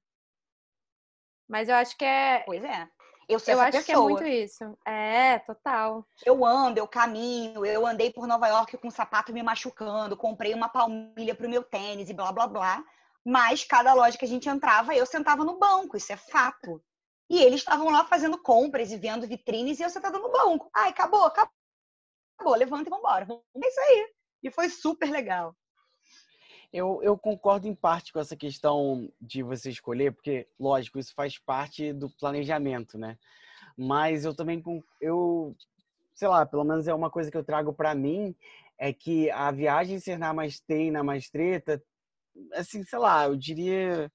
Mas 1.49 1.71
eu 1.71 1.77
acho 1.77 1.97
que 1.97 2.05
é. 2.05 2.43
Pois 2.45 2.63
é. 2.63 2.87
Eu 3.27 3.41
Eu 3.47 3.61
acho 3.61 3.71
que 3.71 3.77
é 3.79 3.95
pessoa. 3.95 4.11
muito 4.11 4.27
isso. 4.27 4.79
É, 4.87 5.39
total. 5.39 6.07
Eu 6.27 6.45
ando, 6.45 6.79
eu 6.79 6.87
caminho, 6.87 7.65
eu 7.65 7.87
andei 7.87 8.13
por 8.13 8.27
Nova 8.27 8.49
York 8.49 8.77
com 8.77 8.89
o 8.89 8.93
sapato 8.93 9.33
me 9.33 9.43
machucando, 9.43 10.15
comprei 10.15 10.53
uma 10.53 10.69
palmilha 10.69 11.35
pro 11.35 11.49
meu 11.49 11.63
tênis 11.63 12.11
e 12.11 12.13
blá 12.13 12.31
blá 12.33 12.47
blá. 12.47 12.85
Mas 13.25 13.65
cada 13.65 13.95
loja 13.95 14.19
que 14.19 14.27
a 14.27 14.29
gente 14.29 14.47
entrava, 14.47 14.95
eu 14.95 15.07
sentava 15.07 15.43
no 15.43 15.59
banco, 15.59 15.97
isso 15.97 16.13
é 16.13 16.19
fato. 16.19 16.83
E 17.29 17.43
eles 17.43 17.61
estavam 17.61 17.91
lá 17.91 18.05
fazendo 18.05 18.41
compras 18.41 18.93
e 18.93 18.97
vendo 18.97 19.27
vitrines 19.27 19.81
e 19.81 19.83
eu 19.83 19.91
sentada 19.91 20.19
no 20.19 20.31
banco. 20.31 20.71
Ai, 20.75 20.91
acabou, 20.91 21.25
acabou. 21.25 21.53
Acabou, 22.39 22.55
levanta 22.55 22.89
e 22.89 22.91
vambora. 22.91 23.27
É 23.31 23.69
isso 23.69 23.81
aí. 23.81 24.13
E 24.43 24.51
foi 24.51 24.69
super 24.69 25.11
legal. 25.11 25.57
Eu, 26.73 27.01
eu 27.03 27.17
concordo 27.17 27.67
em 27.67 27.75
parte 27.75 28.13
com 28.13 28.21
essa 28.21 28.37
questão 28.37 29.11
de 29.21 29.43
você 29.43 29.71
escolher, 29.71 30.13
porque, 30.13 30.47
lógico, 30.59 30.99
isso 30.99 31.15
faz 31.15 31.39
parte 31.39 31.93
do 31.93 32.11
planejamento, 32.11 32.99
né? 32.99 33.19
Mas 33.77 34.25
eu 34.25 34.35
também, 34.35 34.63
eu, 35.01 35.57
sei 36.15 36.29
lá, 36.29 36.45
pelo 36.45 36.65
menos 36.65 36.87
é 36.87 36.95
uma 36.95 37.11
coisa 37.11 37.31
que 37.31 37.37
eu 37.37 37.45
trago 37.45 37.73
para 37.73 37.95
mim, 37.95 38.35
é 38.79 38.93
que 38.93 39.31
a 39.31 39.51
viagem 39.51 39.99
ser 39.99 40.19
na 40.19 40.29
Namastê 40.29 40.87
e 40.87 40.91
Namastreta, 40.91 41.83
assim, 42.53 42.83
sei 42.85 42.99
lá, 42.99 43.25
eu 43.25 43.37
diria 43.37 44.13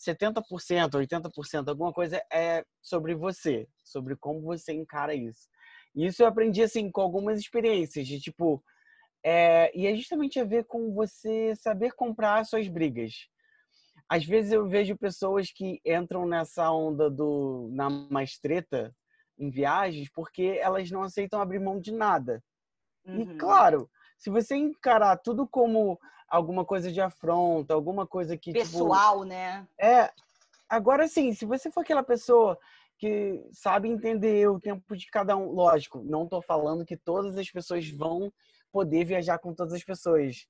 70%, 0.00 0.94
80%, 0.94 1.68
alguma 1.68 1.92
coisa 1.92 2.22
é 2.32 2.64
sobre 2.80 3.14
você, 3.14 3.68
sobre 3.84 4.16
como 4.16 4.40
você 4.40 4.72
encara 4.72 5.14
isso. 5.14 5.48
E 5.94 6.06
isso 6.06 6.22
eu 6.22 6.26
aprendi, 6.26 6.62
assim, 6.62 6.90
com 6.90 7.00
algumas 7.02 7.38
experiências, 7.38 8.06
de 8.06 8.20
tipo, 8.20 8.62
é, 9.24 9.76
e 9.76 9.86
é 9.86 9.94
justamente 9.94 10.40
a 10.40 10.44
ver 10.44 10.64
com 10.64 10.94
você 10.94 11.54
saber 11.56 11.92
comprar 11.92 12.44
suas 12.46 12.66
brigas. 12.68 13.28
Às 14.08 14.24
vezes 14.24 14.52
eu 14.52 14.66
vejo 14.66 14.96
pessoas 14.96 15.52
que 15.52 15.80
entram 15.84 16.26
nessa 16.26 16.70
onda 16.72 17.10
do 17.10 17.68
na 17.72 17.88
mais 17.88 18.38
treta 18.38 18.94
em 19.38 19.50
viagens 19.50 20.10
porque 20.12 20.58
elas 20.60 20.90
não 20.90 21.02
aceitam 21.02 21.40
abrir 21.40 21.60
mão 21.60 21.78
de 21.78 21.92
nada. 21.92 22.42
E 23.06 23.18
Uhum. 23.18 23.38
claro, 23.38 23.90
se 24.20 24.28
você 24.28 24.54
encarar 24.54 25.16
tudo 25.16 25.48
como 25.48 25.98
alguma 26.28 26.62
coisa 26.62 26.92
de 26.92 27.00
afronta, 27.00 27.72
alguma 27.72 28.06
coisa 28.06 28.36
que 28.36 28.52
tipo, 28.52 28.64
Pessoal, 28.64 29.24
né? 29.24 29.66
é, 29.80 30.12
agora 30.68 31.08
sim, 31.08 31.32
se 31.32 31.46
você 31.46 31.70
for 31.70 31.80
aquela 31.80 32.02
pessoa 32.02 32.56
que 32.98 33.42
sabe 33.50 33.88
entender 33.88 34.46
o 34.46 34.60
tempo 34.60 34.94
de 34.94 35.06
cada 35.06 35.34
um, 35.38 35.50
lógico, 35.52 36.02
não 36.04 36.28
tô 36.28 36.42
falando 36.42 36.84
que 36.84 36.98
todas 36.98 37.34
as 37.38 37.50
pessoas 37.50 37.88
vão 37.88 38.30
poder 38.70 39.06
viajar 39.06 39.38
com 39.38 39.54
todas 39.54 39.72
as 39.72 39.82
pessoas. 39.82 40.46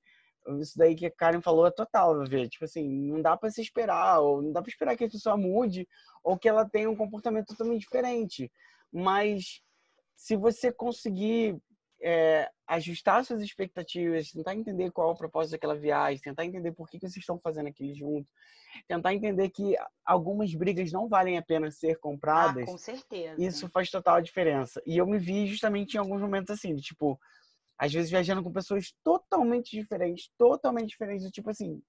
Isso 0.59 0.77
daí 0.77 0.93
que 0.93 1.05
a 1.05 1.11
Karen 1.11 1.39
falou 1.39 1.65
é 1.65 1.71
total, 1.71 2.25
ver, 2.25 2.49
tipo 2.49 2.65
assim, 2.65 2.85
não 3.09 3.21
dá 3.21 3.37
para 3.37 3.49
se 3.49 3.61
esperar, 3.61 4.19
ou 4.19 4.41
não 4.41 4.51
dá 4.51 4.61
para 4.61 4.69
esperar 4.69 4.97
que 4.97 5.05
a 5.05 5.09
pessoa 5.09 5.37
mude 5.37 5.87
ou 6.21 6.37
que 6.37 6.49
ela 6.49 6.67
tenha 6.67 6.89
um 6.89 6.95
comportamento 6.95 7.47
totalmente 7.47 7.81
diferente. 7.81 8.51
Mas 8.91 9.61
se 10.13 10.35
você 10.35 10.73
conseguir 10.73 11.57
é, 12.03 12.49
ajustar 12.67 13.23
suas 13.23 13.41
expectativas, 13.41 14.31
tentar 14.31 14.55
entender 14.55 14.91
qual 14.91 15.09
é 15.09 15.13
o 15.13 15.17
propósito 15.17 15.51
daquela 15.51 15.75
viagem, 15.75 16.21
tentar 16.21 16.45
entender 16.45 16.71
por 16.71 16.89
que, 16.89 16.97
que 16.97 17.07
vocês 17.07 17.17
estão 17.17 17.39
fazendo 17.39 17.67
aquilo 17.67 17.93
junto, 17.93 18.29
tentar 18.87 19.13
entender 19.13 19.49
que 19.49 19.75
algumas 20.05 20.53
brigas 20.55 20.91
não 20.91 21.07
valem 21.07 21.37
a 21.37 21.41
pena 21.41 21.69
ser 21.69 21.93
Ah, 21.93 21.99
compradas, 21.99 22.65
com 22.65 22.77
certeza. 22.77 23.41
isso 23.41 23.69
faz 23.69 23.89
total 23.89 24.21
diferença. 24.21 24.81
E 24.85 24.97
eu 24.97 25.05
me 25.05 25.19
vi 25.19 25.45
justamente 25.47 25.93
em 25.93 25.99
alguns 25.99 26.21
momentos 26.21 26.49
assim, 26.49 26.75
de, 26.75 26.81
tipo, 26.81 27.19
às 27.77 27.93
vezes 27.93 28.09
viajando 28.09 28.43
com 28.43 28.51
pessoas 28.51 28.93
totalmente 29.03 29.71
diferentes, 29.77 30.29
totalmente 30.37 30.89
diferentes, 30.89 31.25
do 31.25 31.31
tipo 31.31 31.49
assim, 31.49 31.81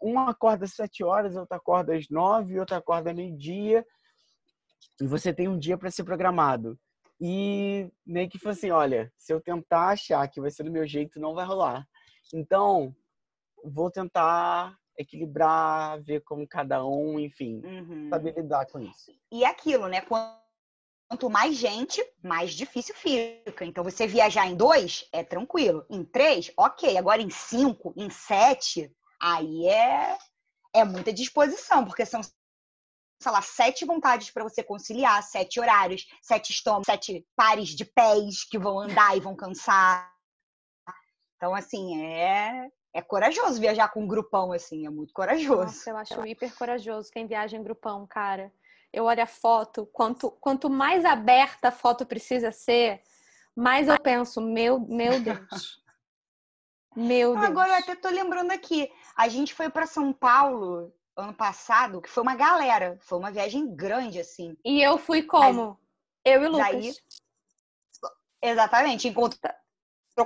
uma 0.00 0.30
acorda 0.30 0.64
às 0.64 0.74
sete 0.74 1.02
horas, 1.02 1.34
outra 1.34 1.56
acorda 1.56 1.96
às 1.96 2.08
nove, 2.08 2.60
outra 2.60 2.76
acorda 2.76 3.12
meio-dia, 3.12 3.84
e 5.00 5.06
você 5.06 5.34
tem 5.34 5.48
um 5.48 5.58
dia 5.58 5.76
para 5.76 5.90
ser 5.90 6.04
programado. 6.04 6.78
E 7.20 7.90
meio 8.04 8.28
que 8.28 8.38
foi 8.38 8.52
assim, 8.52 8.70
olha, 8.70 9.12
se 9.16 9.32
eu 9.32 9.40
tentar 9.40 9.88
achar 9.90 10.26
que 10.28 10.40
vai 10.40 10.50
ser 10.50 10.64
do 10.64 10.70
meu 10.70 10.86
jeito, 10.86 11.20
não 11.20 11.34
vai 11.34 11.44
rolar. 11.46 11.86
Então, 12.32 12.94
vou 13.64 13.90
tentar 13.90 14.76
equilibrar, 14.98 16.00
ver 16.02 16.20
como 16.22 16.46
cada 16.46 16.84
um, 16.84 17.18
enfim, 17.18 17.60
Uhum. 17.64 18.08
saber 18.10 18.34
lidar 18.34 18.66
com 18.66 18.78
isso. 18.80 19.12
E 19.32 19.44
aquilo, 19.44 19.88
né? 19.88 20.00
Quanto 20.02 21.30
mais 21.30 21.56
gente, 21.56 22.04
mais 22.22 22.52
difícil 22.52 22.94
fica. 22.94 23.64
Então, 23.64 23.82
você 23.84 24.06
viajar 24.06 24.46
em 24.46 24.56
dois 24.56 25.08
é 25.12 25.22
tranquilo. 25.24 25.84
Em 25.90 26.04
três, 26.04 26.52
ok. 26.56 26.96
Agora 26.96 27.22
em 27.22 27.30
cinco, 27.30 27.92
em 27.96 28.10
sete, 28.10 28.94
aí 29.20 29.66
é, 29.66 30.16
é 30.72 30.84
muita 30.84 31.12
disposição, 31.12 31.84
porque 31.84 32.04
são, 32.06 32.20
sei 33.20 33.32
lá, 33.32 33.40
sete 33.40 33.84
vontades 33.84 34.30
para 34.30 34.44
você 34.44 34.62
conciliar, 34.62 35.22
sete 35.22 35.60
horários, 35.60 36.06
sete 36.22 36.50
estômagos, 36.52 36.86
sete 36.86 37.26
pares 37.34 37.70
de 37.70 37.84
pés 37.84 38.44
que 38.44 38.58
vão 38.58 38.78
andar 38.78 39.16
e 39.16 39.20
vão 39.20 39.34
cansar. 39.34 40.12
Então, 41.36 41.54
assim, 41.54 42.02
é, 42.02 42.68
é 42.92 43.02
corajoso 43.02 43.60
viajar 43.60 43.88
com 43.88 44.04
um 44.04 44.06
grupão, 44.06 44.52
assim, 44.52 44.86
é 44.86 44.90
muito 44.90 45.12
corajoso. 45.12 45.64
Nossa, 45.64 45.90
eu 45.90 45.96
acho 45.96 46.26
hiper 46.26 46.54
corajoso 46.54 47.10
quem 47.10 47.26
viaja 47.26 47.56
em 47.56 47.62
grupão, 47.62 48.06
cara. 48.06 48.52
eu 48.92 49.04
olho 49.04 49.22
a 49.22 49.26
foto, 49.26 49.86
quanto, 49.86 50.30
quanto 50.30 50.70
mais 50.70 51.04
aberta 51.04 51.68
a 51.68 51.72
foto 51.72 52.06
precisa 52.06 52.52
ser, 52.52 53.02
mais 53.54 53.88
eu 53.88 54.00
penso, 54.00 54.40
meu, 54.40 54.78
meu 54.80 55.20
Deus. 55.20 55.82
Meu 56.96 57.34
Deus. 57.34 57.44
Agora 57.44 57.70
eu 57.70 57.74
até 57.74 57.96
tô 57.96 58.08
lembrando 58.08 58.52
aqui. 58.52 58.88
A 59.16 59.26
gente 59.26 59.52
foi 59.52 59.68
para 59.68 59.84
São 59.84 60.12
Paulo 60.12 60.94
ano 61.16 61.34
passado, 61.34 62.00
que 62.00 62.10
foi 62.10 62.22
uma 62.22 62.34
galera. 62.34 62.98
Foi 63.00 63.18
uma 63.18 63.30
viagem 63.30 63.74
grande, 63.74 64.20
assim. 64.20 64.56
E 64.64 64.82
eu 64.82 64.98
fui 64.98 65.22
como? 65.22 65.78
eu 66.24 66.42
e 66.42 66.48
Lucas. 66.48 66.70
Daí, 66.70 66.94
exatamente, 68.42 69.08
encontrou 69.08 69.52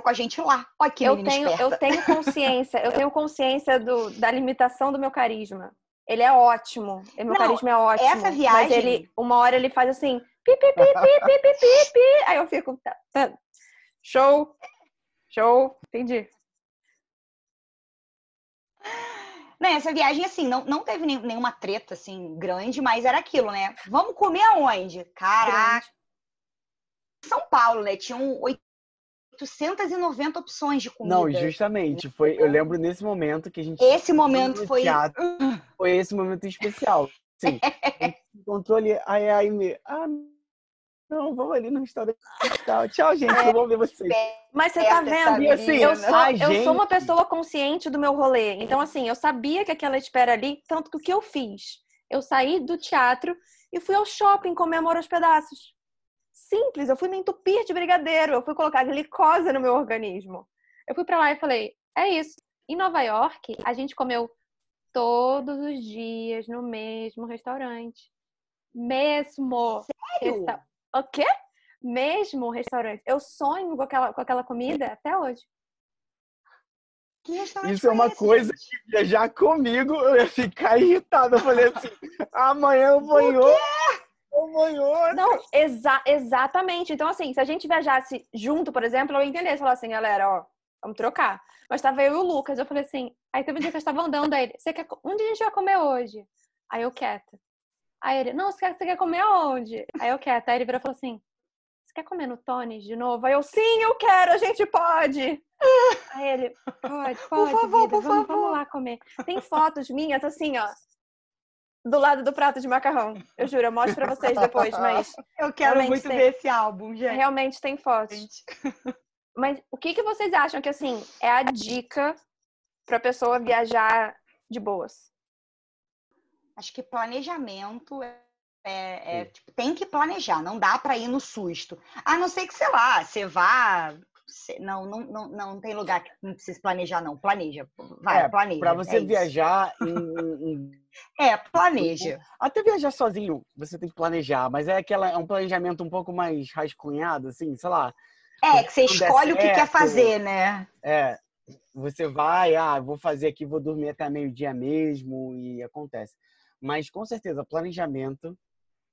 com 0.01 0.09
a 0.09 0.13
gente 0.13 0.39
lá. 0.39 0.65
Olha 0.79 0.91
que 0.91 1.03
eu 1.03 1.21
tenho, 1.23 1.49
esperta. 1.49 1.63
eu 1.63 1.77
tenho 1.77 2.05
consciência, 2.05 2.77
eu 2.79 2.91
tenho 2.91 3.11
consciência 3.11 3.79
do, 3.79 4.09
da 4.11 4.31
limitação 4.31 4.91
do 4.91 4.99
meu 4.99 5.11
carisma. 5.11 5.75
Ele 6.07 6.23
é 6.23 6.31
ótimo. 6.31 7.03
Meu 7.17 7.27
Não, 7.27 7.35
carisma 7.35 7.69
é 7.69 7.75
ótimo. 7.75 8.09
Essa 8.09 8.31
viagem. 8.31 8.69
Mas 8.69 8.71
ele, 8.71 9.11
uma 9.15 9.37
hora 9.37 9.55
ele 9.55 9.69
faz 9.69 9.89
assim, 9.89 10.19
pi, 10.43 10.55
pi, 10.55 10.73
pi, 10.73 10.85
pi, 10.85 10.93
pi, 10.93 11.39
pi, 11.39 11.53
pi, 11.59 11.91
pi. 11.93 12.23
Aí 12.25 12.37
eu 12.37 12.47
fico, 12.47 12.79
tá, 12.83 12.95
tá. 13.11 13.33
show, 14.01 14.55
show, 15.29 15.77
entendi. 15.87 16.27
Né, 19.59 19.73
essa 19.73 19.93
viagem, 19.93 20.23
assim, 20.23 20.47
não, 20.47 20.63
não 20.63 20.83
teve 20.83 21.05
nenhuma 21.05 21.51
treta, 21.51 21.93
assim, 21.93 22.37
grande, 22.37 22.81
mas 22.81 23.03
era 23.03 23.17
aquilo, 23.17 23.51
né? 23.51 23.75
Vamos 23.87 24.15
comer 24.15 24.41
aonde? 24.41 25.03
Caraca! 25.15 25.85
São 27.25 27.41
Paulo, 27.49 27.83
né? 27.83 27.97
Tinham 27.97 28.39
890 28.41 30.39
opções 30.39 30.81
de 30.81 30.89
comida. 30.89 31.15
Não, 31.15 31.31
justamente. 31.31 32.09
Foi, 32.09 32.35
eu 32.39 32.47
lembro 32.49 32.77
nesse 32.77 33.03
momento 33.03 33.51
que 33.51 33.59
a 33.59 33.63
gente. 33.63 33.83
Esse 33.83 34.13
momento 34.13 34.65
foi. 34.65 34.83
Teatro, 34.83 35.21
foi 35.77 35.97
esse 35.97 36.15
momento 36.15 36.47
especial. 36.47 37.09
Sim. 37.37 37.59
a 37.61 38.05
gente 38.05 38.17
encontrou 38.35 38.77
ali. 38.77 38.97
Ai, 39.05 39.29
ai, 39.29 39.49
me. 39.49 39.77
Ah, 39.85 40.07
não, 41.09 41.33
vamos 41.33 41.55
ali 41.55 41.71
no 41.71 41.79
restaurante. 41.79 42.19
Tchau, 42.65 42.89
tchau 42.89 43.15
gente. 43.15 43.33
É, 43.33 43.51
vamos 43.51 43.69
ver 43.69 43.77
vocês. 43.77 44.13
Mas 44.53 44.73
você 44.73 44.83
tá 44.83 45.01
vendo? 45.01 45.51
Assim, 45.51 45.77
eu, 45.77 45.95
sou, 45.95 46.51
eu 46.51 46.63
sou 46.63 46.73
uma 46.73 46.85
pessoa 46.85 47.25
consciente 47.25 47.89
do 47.89 47.97
meu 47.97 48.13
rolê. 48.15 48.53
Então, 48.53 48.79
assim, 48.79 49.07
eu 49.07 49.15
sabia 49.15 49.65
que 49.65 49.71
aquela 49.71 49.97
espera 49.97 50.33
ali, 50.33 50.61
tanto 50.67 50.91
que 50.91 50.97
o 50.97 50.99
que 50.99 51.11
eu 51.11 51.21
fiz? 51.21 51.79
Eu 52.09 52.21
saí 52.21 52.59
do 52.59 52.77
teatro 52.77 53.35
e 53.73 53.79
fui 53.79 53.95
ao 53.95 54.05
shopping 54.05 54.53
comemorar 54.53 55.01
os 55.01 55.07
pedaços. 55.07 55.73
Simples, 56.31 56.89
eu 56.89 56.97
fui 56.97 57.09
me 57.09 57.17
entupir 57.17 57.65
de 57.65 57.73
brigadeiro, 57.73 58.33
eu 58.33 58.41
fui 58.43 58.53
colocar 58.55 58.83
glicose 58.83 59.51
no 59.51 59.59
meu 59.59 59.73
organismo. 59.73 60.47
Eu 60.87 60.95
fui 60.95 61.05
para 61.05 61.17
lá 61.17 61.31
e 61.31 61.39
falei: 61.39 61.73
é 61.97 62.07
isso. 62.07 62.35
Em 62.67 62.75
Nova 62.75 63.01
York, 63.01 63.57
a 63.63 63.73
gente 63.73 63.95
comeu 63.95 64.29
todos 64.93 65.57
os 65.59 65.83
dias 65.83 66.47
no 66.47 66.61
mesmo 66.61 67.25
restaurante. 67.25 68.11
Mesmo. 68.73 69.81
Sério? 70.21 70.45
Resta... 70.45 70.69
O 70.95 71.03
quê? 71.03 71.25
Mesmo 71.81 72.49
restaurante. 72.49 73.01
Eu 73.05 73.19
sonho 73.19 73.75
com 73.75 73.83
aquela, 73.83 74.13
com 74.13 74.21
aquela 74.21 74.43
comida 74.43 74.87
até 74.87 75.17
hoje. 75.17 75.41
Isso 77.27 77.87
é 77.87 77.91
uma 77.91 78.07
esse, 78.07 78.15
coisa 78.15 78.51
gente? 78.51 78.69
que 78.69 78.91
viajar 78.91 79.29
comigo 79.29 79.93
eu 79.93 80.15
ia 80.15 80.27
ficar 80.27 80.77
irritado. 80.79 81.35
Eu 81.35 81.39
falei 81.39 81.65
assim: 81.65 81.89
amanhã 82.31 82.89
eu 82.89 83.01
vou 83.01 83.21
em 83.21 83.37
outro. 83.37 85.15
Não, 85.15 85.39
exa 85.53 86.01
exatamente. 86.05 86.93
Então, 86.93 87.07
assim, 87.07 87.33
se 87.33 87.39
a 87.39 87.43
gente 87.43 87.67
viajasse 87.67 88.27
junto, 88.33 88.71
por 88.71 88.83
exemplo, 88.83 89.15
eu 89.15 89.21
ia 89.21 89.27
entender. 89.27 89.57
Falar 89.57 89.73
assim, 89.73 89.89
galera, 89.89 90.29
ó, 90.29 90.45
vamos 90.81 90.97
trocar. 90.97 91.41
Mas 91.69 91.81
tava 91.81 92.01
eu 92.01 92.13
e 92.13 92.17
o 92.17 92.23
Lucas. 92.23 92.57
Eu 92.57 92.65
falei 92.65 92.83
assim, 92.83 93.15
aí 93.33 93.43
teve 93.43 93.57
um 93.57 93.61
dia 93.61 93.69
que 93.69 93.77
eu 93.77 93.79
estava 93.79 94.01
andando, 94.01 94.33
aí 94.33 94.43
ele, 94.43 94.55
você 94.57 94.73
quer, 94.73 94.87
onde 95.03 95.23
a 95.23 95.27
gente 95.27 95.39
vai 95.39 95.51
comer 95.51 95.77
hoje? 95.77 96.25
Aí 96.71 96.81
eu 96.81 96.91
quieta. 96.91 97.39
Aí 98.01 98.19
ele, 98.19 98.33
não, 98.33 98.51
você 98.51 98.59
quer, 98.59 98.77
você 98.77 98.85
quer 98.85 98.97
comer 98.97 99.19
aonde? 99.19 99.85
Aí 99.99 100.09
eu 100.09 100.19
quero. 100.19 100.43
Aí 100.47 100.55
ele 100.55 100.65
virou 100.65 100.79
e 100.79 100.81
falou 100.81 100.95
assim: 100.95 101.21
Você 101.85 101.93
quer 101.93 102.03
comer 102.03 102.27
no 102.27 102.37
Tony 102.37 102.79
de 102.79 102.95
novo? 102.95 103.25
Aí 103.25 103.33
eu, 103.33 103.43
sim, 103.43 103.81
eu 103.81 103.95
quero, 103.95 104.31
a 104.31 104.37
gente 104.37 104.65
pode. 104.65 105.43
Aí 106.13 106.27
ele, 106.27 106.53
pode, 106.81 107.19
pode, 107.27 107.29
por 107.29 107.49
favor, 107.49 107.81
vida, 107.81 107.89
por 107.89 108.01
vamos, 108.01 108.27
favor. 108.27 108.27
vamos 108.27 108.51
lá 108.51 108.65
comer. 108.65 108.99
Tem 109.25 109.41
fotos 109.41 109.89
minhas 109.89 110.23
assim, 110.23 110.57
ó, 110.57 110.67
do 111.85 111.97
lado 111.97 112.23
do 112.23 112.33
prato 112.33 112.59
de 112.59 112.67
macarrão. 112.67 113.15
Eu 113.37 113.47
juro, 113.47 113.65
eu 113.65 113.71
mostro 113.71 113.95
pra 113.95 114.15
vocês 114.15 114.37
depois, 114.37 114.71
mas. 114.71 115.11
Eu 115.39 115.53
quero 115.53 115.81
muito 115.83 116.07
tem, 116.07 116.17
ver 116.17 116.35
esse 116.35 116.47
álbum, 116.47 116.95
gente. 116.95 117.15
Realmente 117.15 117.61
tem 117.61 117.77
fotos. 117.77 118.17
Gente. 118.17 118.43
Mas 119.37 119.61
o 119.71 119.77
que, 119.77 119.93
que 119.93 120.03
vocês 120.03 120.33
acham 120.33 120.61
que, 120.61 120.67
assim, 120.67 121.01
é 121.21 121.29
a 121.29 121.43
dica 121.43 122.13
pra 122.85 122.99
pessoa 122.99 123.39
viajar 123.39 124.13
de 124.51 124.59
boas? 124.59 125.13
Acho 126.59 126.73
que 126.73 126.83
planejamento 126.83 128.03
é, 128.03 128.17
é, 128.65 129.21
é 129.21 129.25
tipo, 129.25 129.49
tem 129.53 129.73
que 129.73 129.85
planejar, 129.85 130.43
não 130.43 130.59
dá 130.59 130.77
para 130.77 130.97
ir 130.97 131.07
no 131.07 131.21
susto. 131.21 131.79
A 132.03 132.17
não 132.17 132.27
ser 132.27 132.45
que, 132.47 132.53
sei 132.53 132.69
lá, 132.69 133.01
você 133.01 133.25
vá. 133.25 133.97
não, 134.59 134.85
não, 134.85 134.99
não, 135.07 135.29
não 135.29 135.61
tem 135.61 135.73
lugar 135.73 136.03
que 136.03 136.11
não 136.21 136.33
precisa 136.33 136.59
planejar, 136.61 136.99
não. 137.01 137.17
Planeja. 137.17 137.65
Vai, 138.01 138.25
é, 138.25 138.27
planeja. 138.27 138.59
Para 138.59 138.73
você 138.73 138.97
é 138.97 138.99
viajar 138.99 139.73
em, 139.81 140.51
em, 140.51 140.71
É, 141.17 141.37
planeja. 141.37 142.19
Até 142.37 142.61
viajar 142.61 142.91
sozinho, 142.91 143.41
você 143.55 143.79
tem 143.79 143.87
que 143.87 143.95
planejar, 143.95 144.49
mas 144.49 144.67
é, 144.67 144.75
aquela, 144.75 145.09
é 145.09 145.15
um 145.15 145.25
planejamento 145.25 145.81
um 145.81 145.89
pouco 145.89 146.11
mais 146.11 146.51
rascunhado, 146.53 147.29
assim, 147.29 147.55
sei 147.55 147.69
lá. 147.69 147.93
É, 148.43 148.63
que 148.63 148.71
você 148.73 148.83
escolhe 148.83 149.31
o 149.31 149.37
que 149.37 149.53
quer 149.53 149.67
fazer, 149.67 150.19
né? 150.19 150.67
É, 150.83 151.17
você 151.73 152.05
vai, 152.05 152.57
ah, 152.57 152.81
vou 152.81 152.97
fazer 152.97 153.27
aqui, 153.27 153.45
vou 153.45 153.61
dormir 153.61 153.89
até 153.89 154.09
meio-dia 154.09 154.53
mesmo, 154.53 155.33
e 155.33 155.63
acontece. 155.63 156.15
Mas 156.61 156.89
com 156.89 157.05
certeza, 157.05 157.45
planejamento, 157.45 158.37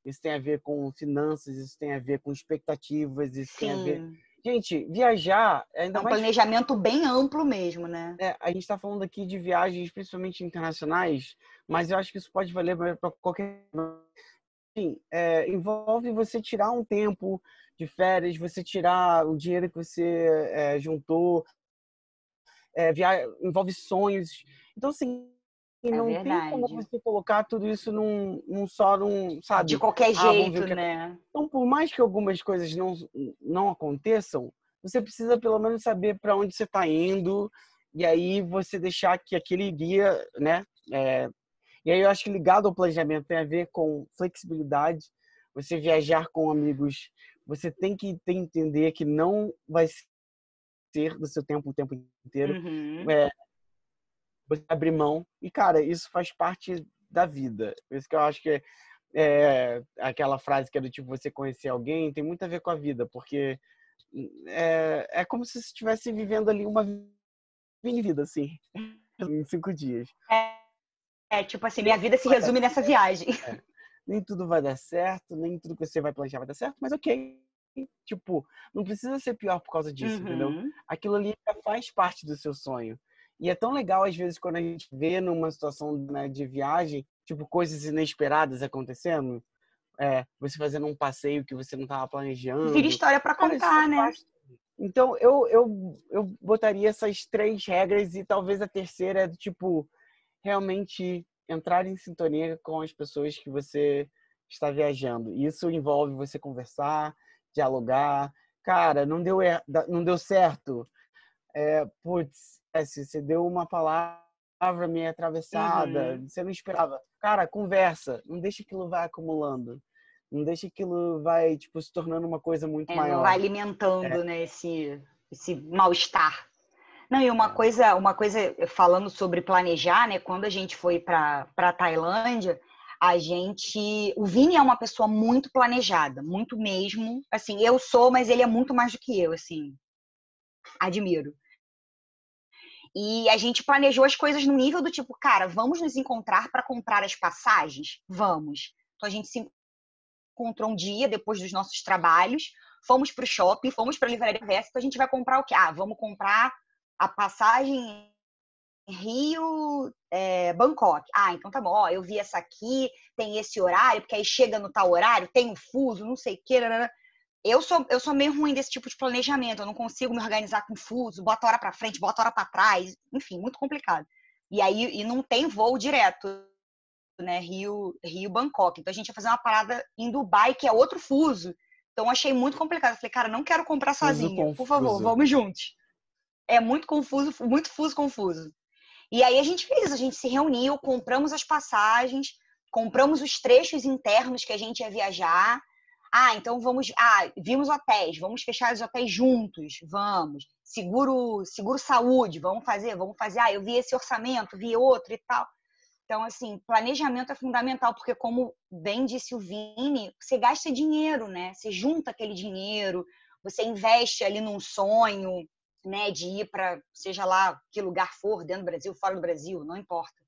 isso 0.05 0.21
tem 0.21 0.33
a 0.33 0.39
ver 0.39 0.61
com 0.61 0.91
finanças, 0.93 1.57
isso 1.57 1.77
tem 1.79 1.93
a 1.93 1.99
ver 1.99 2.21
com 2.21 2.31
expectativas, 2.33 3.37
isso 3.37 3.53
Sim. 3.55 3.59
tem 3.59 3.71
a 3.71 3.77
ver. 3.77 4.27
Gente, 4.45 4.85
viajar 4.85 5.67
ainda 5.75 5.99
é 5.99 6.01
um 6.01 6.05
mais. 6.05 6.17
planejamento 6.19 6.77
bem 6.77 7.05
amplo 7.05 7.45
mesmo, 7.45 7.89
né? 7.89 8.17
É, 8.21 8.37
a 8.39 8.49
gente 8.49 8.61
está 8.61 8.79
falando 8.79 9.03
aqui 9.03 9.27
de 9.27 9.41
viagens, 9.41 9.91
principalmente 9.91 10.45
internacionais, 10.45 11.37
mas 11.67 11.91
eu 11.91 11.99
acho 11.99 12.13
que 12.13 12.19
isso 12.19 12.31
pode 12.31 12.53
valer 12.53 12.77
para 12.77 13.11
qualquer. 13.21 13.67
Sim, 14.79 15.01
é, 15.11 15.49
envolve 15.51 16.13
você 16.13 16.41
tirar 16.41 16.71
um 16.71 16.85
tempo 16.85 17.43
de 17.77 17.89
férias, 17.89 18.37
você 18.37 18.63
tirar 18.63 19.27
o 19.27 19.37
dinheiro 19.37 19.69
que 19.69 19.75
você 19.75 20.29
é, 20.53 20.79
juntou, 20.79 21.45
é, 22.77 22.93
via... 22.93 23.27
envolve 23.41 23.73
sonhos. 23.73 24.45
Então, 24.77 24.91
assim, 24.91 25.29
e 25.87 25.91
não 25.91 26.09
é 26.09 26.23
tem 26.23 26.51
como 26.51 26.69
você 26.69 27.01
colocar 27.01 27.45
tudo 27.45 27.67
isso 27.67 27.93
num, 27.93 28.43
num 28.47 28.67
só, 28.67 28.97
num, 28.97 29.41
sabe? 29.43 29.69
De 29.69 29.79
qualquer 29.79 30.11
ah, 30.11 30.13
jeito, 30.13 30.65
que... 30.65 30.75
né? 30.75 31.19
Então, 31.31 31.49
por 31.49 31.67
mais 31.67 31.93
que 31.93 32.01
algumas 32.01 32.43
coisas 32.43 32.75
não, 32.75 32.95
não 33.41 33.71
aconteçam, 33.71 34.53
você 34.83 35.01
precisa 35.01 35.39
pelo 35.39 35.59
menos 35.59 35.83
saber 35.83 36.19
para 36.19 36.37
onde 36.37 36.55
você 36.55 36.65
está 36.65 36.87
indo 36.87 37.51
e 37.95 38.05
aí 38.05 38.43
você 38.43 38.79
deixar 38.79 39.19
que 39.19 39.35
aquele 39.35 39.71
guia, 39.71 40.23
né? 40.39 40.65
É... 40.93 41.29
E 41.85 41.91
aí 41.91 42.01
eu 42.01 42.11
acho 42.11 42.25
que 42.25 42.31
ligado 42.31 42.67
ao 42.67 42.75
planejamento 42.75 43.27
tem 43.27 43.39
a 43.39 43.45
ver 43.45 43.69
com 43.73 44.07
flexibilidade. 44.17 45.07
Você 45.55 45.81
viajar 45.81 46.27
com 46.33 46.51
amigos, 46.51 47.11
você 47.47 47.71
tem 47.71 47.97
que 47.97 48.19
entender 48.27 48.93
que 48.93 49.05
não 49.05 49.53
vai 49.69 49.89
ser 50.93 51.17
do 51.19 51.27
seu 51.27 51.45
tempo 51.45 51.71
o 51.71 51.75
tempo 51.75 51.95
inteiro. 52.27 52.55
Uhum. 52.55 53.11
É, 53.11 53.31
você 54.49 54.65
abrir 54.69 54.93
mão. 54.93 55.27
E, 55.41 55.51
cara, 55.51 55.81
isso 55.83 56.11
faz 56.11 56.33
parte 56.33 56.87
da 57.11 57.27
vida. 57.27 57.75
Por 57.89 57.97
isso 57.97 58.09
que 58.09 58.17
eu 58.17 58.21
acho 58.21 58.43
que 58.43 58.63
é, 59.15 59.83
aquela 59.99 60.39
frase 60.39 60.71
que 60.71 60.79
é 60.79 60.81
do 60.81 60.91
tipo 60.91 61.09
você 61.09 61.31
conhecer 61.31 61.69
alguém 61.69 62.13
tem 62.13 62.23
muito 62.23 62.43
a 62.43 62.49
ver 62.49 62.61
com 62.61 62.71
a 62.71 62.75
vida, 62.75 63.07
porque 63.07 63.59
é, 64.47 65.07
é 65.11 65.25
como 65.25 65.45
se 65.45 65.53
você 65.53 65.59
estivesse 65.61 66.13
vivendo 66.13 66.51
ali 66.51 66.67
uma 66.67 66.85
mini 67.83 68.03
vida, 68.03 68.23
assim, 68.23 68.59
em 69.21 69.45
cinco 69.45 69.73
dias. 69.73 70.09
É, 70.31 71.39
é 71.39 71.45
tipo 71.45 71.67
assim, 71.67 71.83
minha 71.83 71.97
vida 71.97 72.17
se 72.17 72.29
resume 72.29 72.61
nessa 72.61 72.83
viagem. 72.83 73.29
É. 73.31 73.61
Nem 74.07 74.23
tudo 74.23 74.47
vai 74.47 74.63
dar 74.63 74.77
certo, 74.77 75.35
nem 75.35 75.59
tudo 75.59 75.77
que 75.77 75.85
você 75.85 76.01
vai 76.01 76.13
planejar 76.13 76.39
vai 76.39 76.47
dar 76.47 76.55
certo, 76.55 76.77
mas 76.81 76.93
ok. 76.93 77.41
Tipo, 78.07 78.47
não 78.73 78.85
precisa 78.85 79.19
ser 79.19 79.35
pior 79.35 79.61
por 79.61 79.71
causa 79.71 79.93
disso, 79.93 80.17
uhum. 80.17 80.23
entendeu? 80.23 80.51
Aquilo 80.87 81.17
ali 81.17 81.35
faz 81.63 81.91
parte 81.91 82.25
do 82.25 82.37
seu 82.37 82.55
sonho. 82.55 82.99
E 83.39 83.51
é 83.51 83.55
tão 83.55 83.73
legal, 83.73 84.05
às 84.05 84.17
vezes, 84.17 84.39
quando 84.39 84.57
a 84.57 84.63
gente 84.63 84.89
vê 84.93 85.21
numa 85.21 85.51
situação 85.51 85.97
né, 85.97 86.29
de 86.29 86.47
viagem, 86.47 87.07
tipo, 87.27 87.47
coisas 87.47 87.85
inesperadas 87.85 88.63
acontecendo. 88.63 89.43
É, 89.99 90.27
você 90.39 90.59
fazendo 90.59 90.87
um 90.87 90.95
passeio 90.95 91.45
que 91.45 91.55
você 91.55 91.75
não 91.75 91.85
estava 91.85 92.07
planejando. 92.07 92.73
Vira 92.73 92.87
história 92.87 93.19
para 93.19 93.35
contar, 93.35 93.89
né? 93.89 94.13
Então, 94.79 95.17
eu, 95.19 95.47
eu, 95.49 96.03
eu 96.11 96.37
botaria 96.41 96.91
essas 96.91 97.27
três 97.27 97.65
regras 97.65 98.15
e 98.15 98.25
talvez 98.25 98.61
a 98.61 98.69
terceira 98.69 99.23
é 99.23 99.29
tipo, 99.29 99.89
realmente 100.45 101.27
entrar 101.49 101.87
em 101.87 101.97
sintonia 101.97 102.59
com 102.63 102.83
as 102.83 102.93
pessoas 102.93 103.39
que 103.39 103.49
você 103.49 104.09
está 104.51 104.71
viajando. 104.71 105.33
Isso 105.33 105.71
envolve 105.71 106.15
você 106.15 106.39
conversar, 106.39 107.15
dialogar. 107.55 108.31
Cara, 108.63 109.07
não 109.07 109.23
deu, 109.23 109.39
não 109.89 110.05
deu 110.05 110.19
certo. 110.19 110.89
É, 111.59 111.87
putz, 112.03 112.61
se 112.85 113.03
você 113.07 113.23
deu 113.23 113.47
uma 113.47 113.65
palavra 113.65 114.87
meio 114.87 115.09
atravessada, 115.09 116.17
Uhum. 116.17 116.29
você 116.29 116.45
não 116.45 116.51
esperava. 116.51 117.01
Cara, 117.19 117.47
conversa, 117.49 118.23
não 118.27 118.39
deixa 118.39 118.63
aquilo 118.63 118.91
vai 118.91 119.07
acumulando. 119.07 119.81
Não 120.31 120.45
deixa 120.45 120.67
aquilo 120.67 121.23
vai, 121.23 121.57
tipo, 121.57 121.81
se 121.81 121.91
tornando 121.91 122.27
uma 122.27 122.39
coisa 122.39 122.69
muito 122.69 122.91
É, 122.93 122.95
maior. 122.95 123.15
não 123.17 123.23
vai 123.23 123.33
alimentando, 123.35 124.23
né, 124.23 124.43
esse, 124.43 125.01
esse 125.33 125.55
mal-estar. 125.55 126.47
Não, 127.09 127.23
e 127.23 127.31
uma 127.31 127.49
coisa, 127.49 127.95
uma 127.95 128.13
coisa 128.13 128.55
falando 128.67 129.09
sobre 129.09 129.41
planejar, 129.41 130.07
né? 130.09 130.19
Quando 130.19 130.45
a 130.45 130.51
gente 130.51 130.77
foi 130.77 130.99
para 131.01 131.47
para 131.57 131.73
Tailândia, 131.73 132.61
a 133.01 133.17
gente, 133.17 134.13
o 134.17 134.27
Vini 134.27 134.57
é 134.57 134.61
uma 134.61 134.77
pessoa 134.77 135.07
muito 135.09 135.51
planejada, 135.53 136.23
muito 136.23 136.59
mesmo. 136.59 137.23
Assim, 137.31 137.65
eu 137.65 137.79
sou, 137.79 138.11
mas 138.11 138.29
ele 138.29 138.43
é 138.43 138.47
muito 138.47 138.75
mais 138.75 138.93
do 138.93 138.99
que 138.99 139.19
eu, 139.19 139.33
assim. 139.33 139.75
Admiro. 140.81 141.33
E 142.99 143.29
a 143.29 143.37
gente 143.37 143.63
planejou 143.63 144.05
as 144.05 144.17
coisas 144.17 144.47
no 144.47 144.55
nível 144.55 144.81
do 144.81 144.91
tipo, 144.91 145.15
cara, 145.21 145.47
vamos 145.47 145.83
nos 145.83 145.97
encontrar 145.97 146.51
para 146.51 146.63
comprar 146.63 147.05
as 147.05 147.15
passagens? 147.15 148.01
Vamos. 148.09 148.73
Então 148.97 149.07
a 149.07 149.11
gente 149.11 149.29
se 149.29 149.47
encontrou 150.33 150.71
um 150.71 150.75
dia 150.75 151.07
depois 151.07 151.39
dos 151.39 151.53
nossos 151.53 151.83
trabalhos, 151.83 152.53
fomos 152.87 153.13
para 153.13 153.25
o 153.25 153.27
shopping, 153.27 153.71
fomos 153.71 153.99
para 153.99 154.09
a 154.09 154.11
livraria 154.11 154.41
Versa, 154.47 154.71
então 154.71 154.81
a 154.81 154.83
gente 154.83 154.97
vai 154.97 155.07
comprar 155.07 155.39
o 155.39 155.45
quê? 155.45 155.55
Ah, 155.55 155.71
vamos 155.73 155.99
comprar 155.99 156.55
a 156.99 157.07
passagem 157.07 158.11
Rio 158.89 159.93
é, 160.11 160.55
Bangkok. 160.55 161.07
Ah, 161.15 161.35
então 161.35 161.51
tá 161.51 161.61
bom, 161.61 161.73
ó, 161.73 161.91
eu 161.91 162.01
vi 162.03 162.19
essa 162.19 162.39
aqui, 162.39 162.89
tem 163.15 163.37
esse 163.37 163.61
horário, 163.61 164.01
porque 164.01 164.15
aí 164.15 164.25
chega 164.25 164.59
no 164.59 164.73
tal 164.73 164.91
horário, 164.91 165.29
tem 165.35 165.51
um 165.51 165.57
fuso, 165.57 166.07
não 166.07 166.17
sei 166.17 166.35
o 166.35 166.41
que. 166.43 166.59
Eu 167.47 167.63
sou, 167.63 167.87
eu 167.89 168.01
sou 168.01 168.13
meio 168.13 168.37
ruim 168.37 168.53
desse 168.53 168.71
tipo 168.71 168.89
de 168.89 168.97
planejamento, 168.97 169.61
eu 169.61 169.67
não 169.67 169.75
consigo 169.75 170.13
me 170.13 170.21
organizar 170.21 170.67
com 170.67 170.75
fuso, 170.75 171.23
bota 171.23 171.47
hora 171.47 171.59
para 171.59 171.73
frente, 171.73 172.01
bota 172.01 172.23
hora 172.23 172.33
para 172.33 172.45
trás, 172.45 172.97
enfim, 173.13 173.39
muito 173.39 173.59
complicado. 173.59 174.07
E 174.51 174.61
aí 174.61 175.01
e 175.01 175.05
não 175.05 175.23
tem 175.23 175.47
voo 175.47 175.79
direto, 175.79 176.29
né? 177.21 177.39
Rio, 177.39 177.97
Rio 178.05 178.31
Bangkok. 178.31 178.81
Então 178.81 178.91
a 178.91 178.95
gente 178.95 179.09
ia 179.09 179.15
fazer 179.15 179.29
uma 179.29 179.39
parada 179.39 179.85
em 179.97 180.11
Dubai, 180.11 180.55
que 180.55 180.67
é 180.67 180.73
outro 180.73 180.99
fuso. 180.99 181.55
Então 181.93 182.11
achei 182.11 182.33
muito 182.33 182.57
complicado. 182.57 182.93
Eu 182.93 182.97
falei, 182.97 183.11
cara, 183.11 183.29
não 183.29 183.45
quero 183.45 183.65
comprar 183.65 183.95
sozinha. 183.95 184.55
Por 184.55 184.67
favor, 184.67 185.01
vamos 185.01 185.29
juntos. 185.29 185.75
É 186.49 186.61
muito 186.61 186.87
confuso, 186.87 187.33
muito 187.45 187.71
fuso 187.71 187.95
confuso. 187.95 188.53
E 189.11 189.23
aí 189.23 189.39
a 189.39 189.43
gente 189.43 189.67
fez 189.67 189.85
isso, 189.85 189.95
a 189.95 189.99
gente 189.99 190.17
se 190.17 190.29
reuniu, 190.29 190.79
compramos 190.79 191.33
as 191.33 191.45
passagens, 191.45 192.35
compramos 192.71 193.23
os 193.23 193.41
trechos 193.41 193.85
internos 193.85 194.45
que 194.45 194.53
a 194.53 194.59
gente 194.59 194.81
ia 194.81 194.91
viajar. 194.91 195.61
Ah, 196.13 196.35
então 196.37 196.61
vamos. 196.61 196.93
Ah, 196.99 197.31
vimos 197.37 197.69
hotéis, 197.69 198.19
vamos 198.19 198.43
fechar 198.43 198.73
os 198.73 198.81
hotéis 198.81 199.11
juntos, 199.11 199.79
vamos. 199.85 200.47
Seguro, 200.63 201.45
seguro 201.45 201.79
saúde, 201.79 202.39
vamos 202.39 202.65
fazer, 202.65 202.97
vamos 202.97 203.17
fazer. 203.19 203.41
Ah, 203.41 203.53
eu 203.53 203.63
vi 203.63 203.77
esse 203.77 203.95
orçamento, 203.95 204.57
vi 204.57 204.77
outro 204.77 205.13
e 205.13 205.19
tal. 205.27 205.47
Então, 206.05 206.23
assim, 206.23 206.59
planejamento 206.67 207.33
é 207.33 207.35
fundamental, 207.35 207.93
porque, 207.93 208.15
como 208.15 208.55
bem 208.71 209.05
disse 209.05 209.35
o 209.35 209.41
Vini, 209.41 210.15
você 210.21 210.39
gasta 210.39 210.71
dinheiro, 210.73 211.27
né? 211.29 211.53
Você 211.53 211.73
junta 211.73 212.13
aquele 212.13 212.33
dinheiro, 212.33 213.05
você 213.43 213.65
investe 213.65 214.23
ali 214.23 214.41
num 214.41 214.61
sonho, 214.61 215.49
né? 215.85 216.13
De 216.13 216.27
ir 216.27 216.51
para, 216.51 216.81
seja 216.93 217.25
lá 217.25 217.61
que 217.73 217.83
lugar 217.83 218.13
for, 218.21 218.45
dentro 218.45 218.63
do 218.63 218.67
Brasil, 218.67 218.95
fora 218.95 219.17
do 219.17 219.21
Brasil, 219.21 219.65
não 219.65 219.77
importa. 219.77 220.26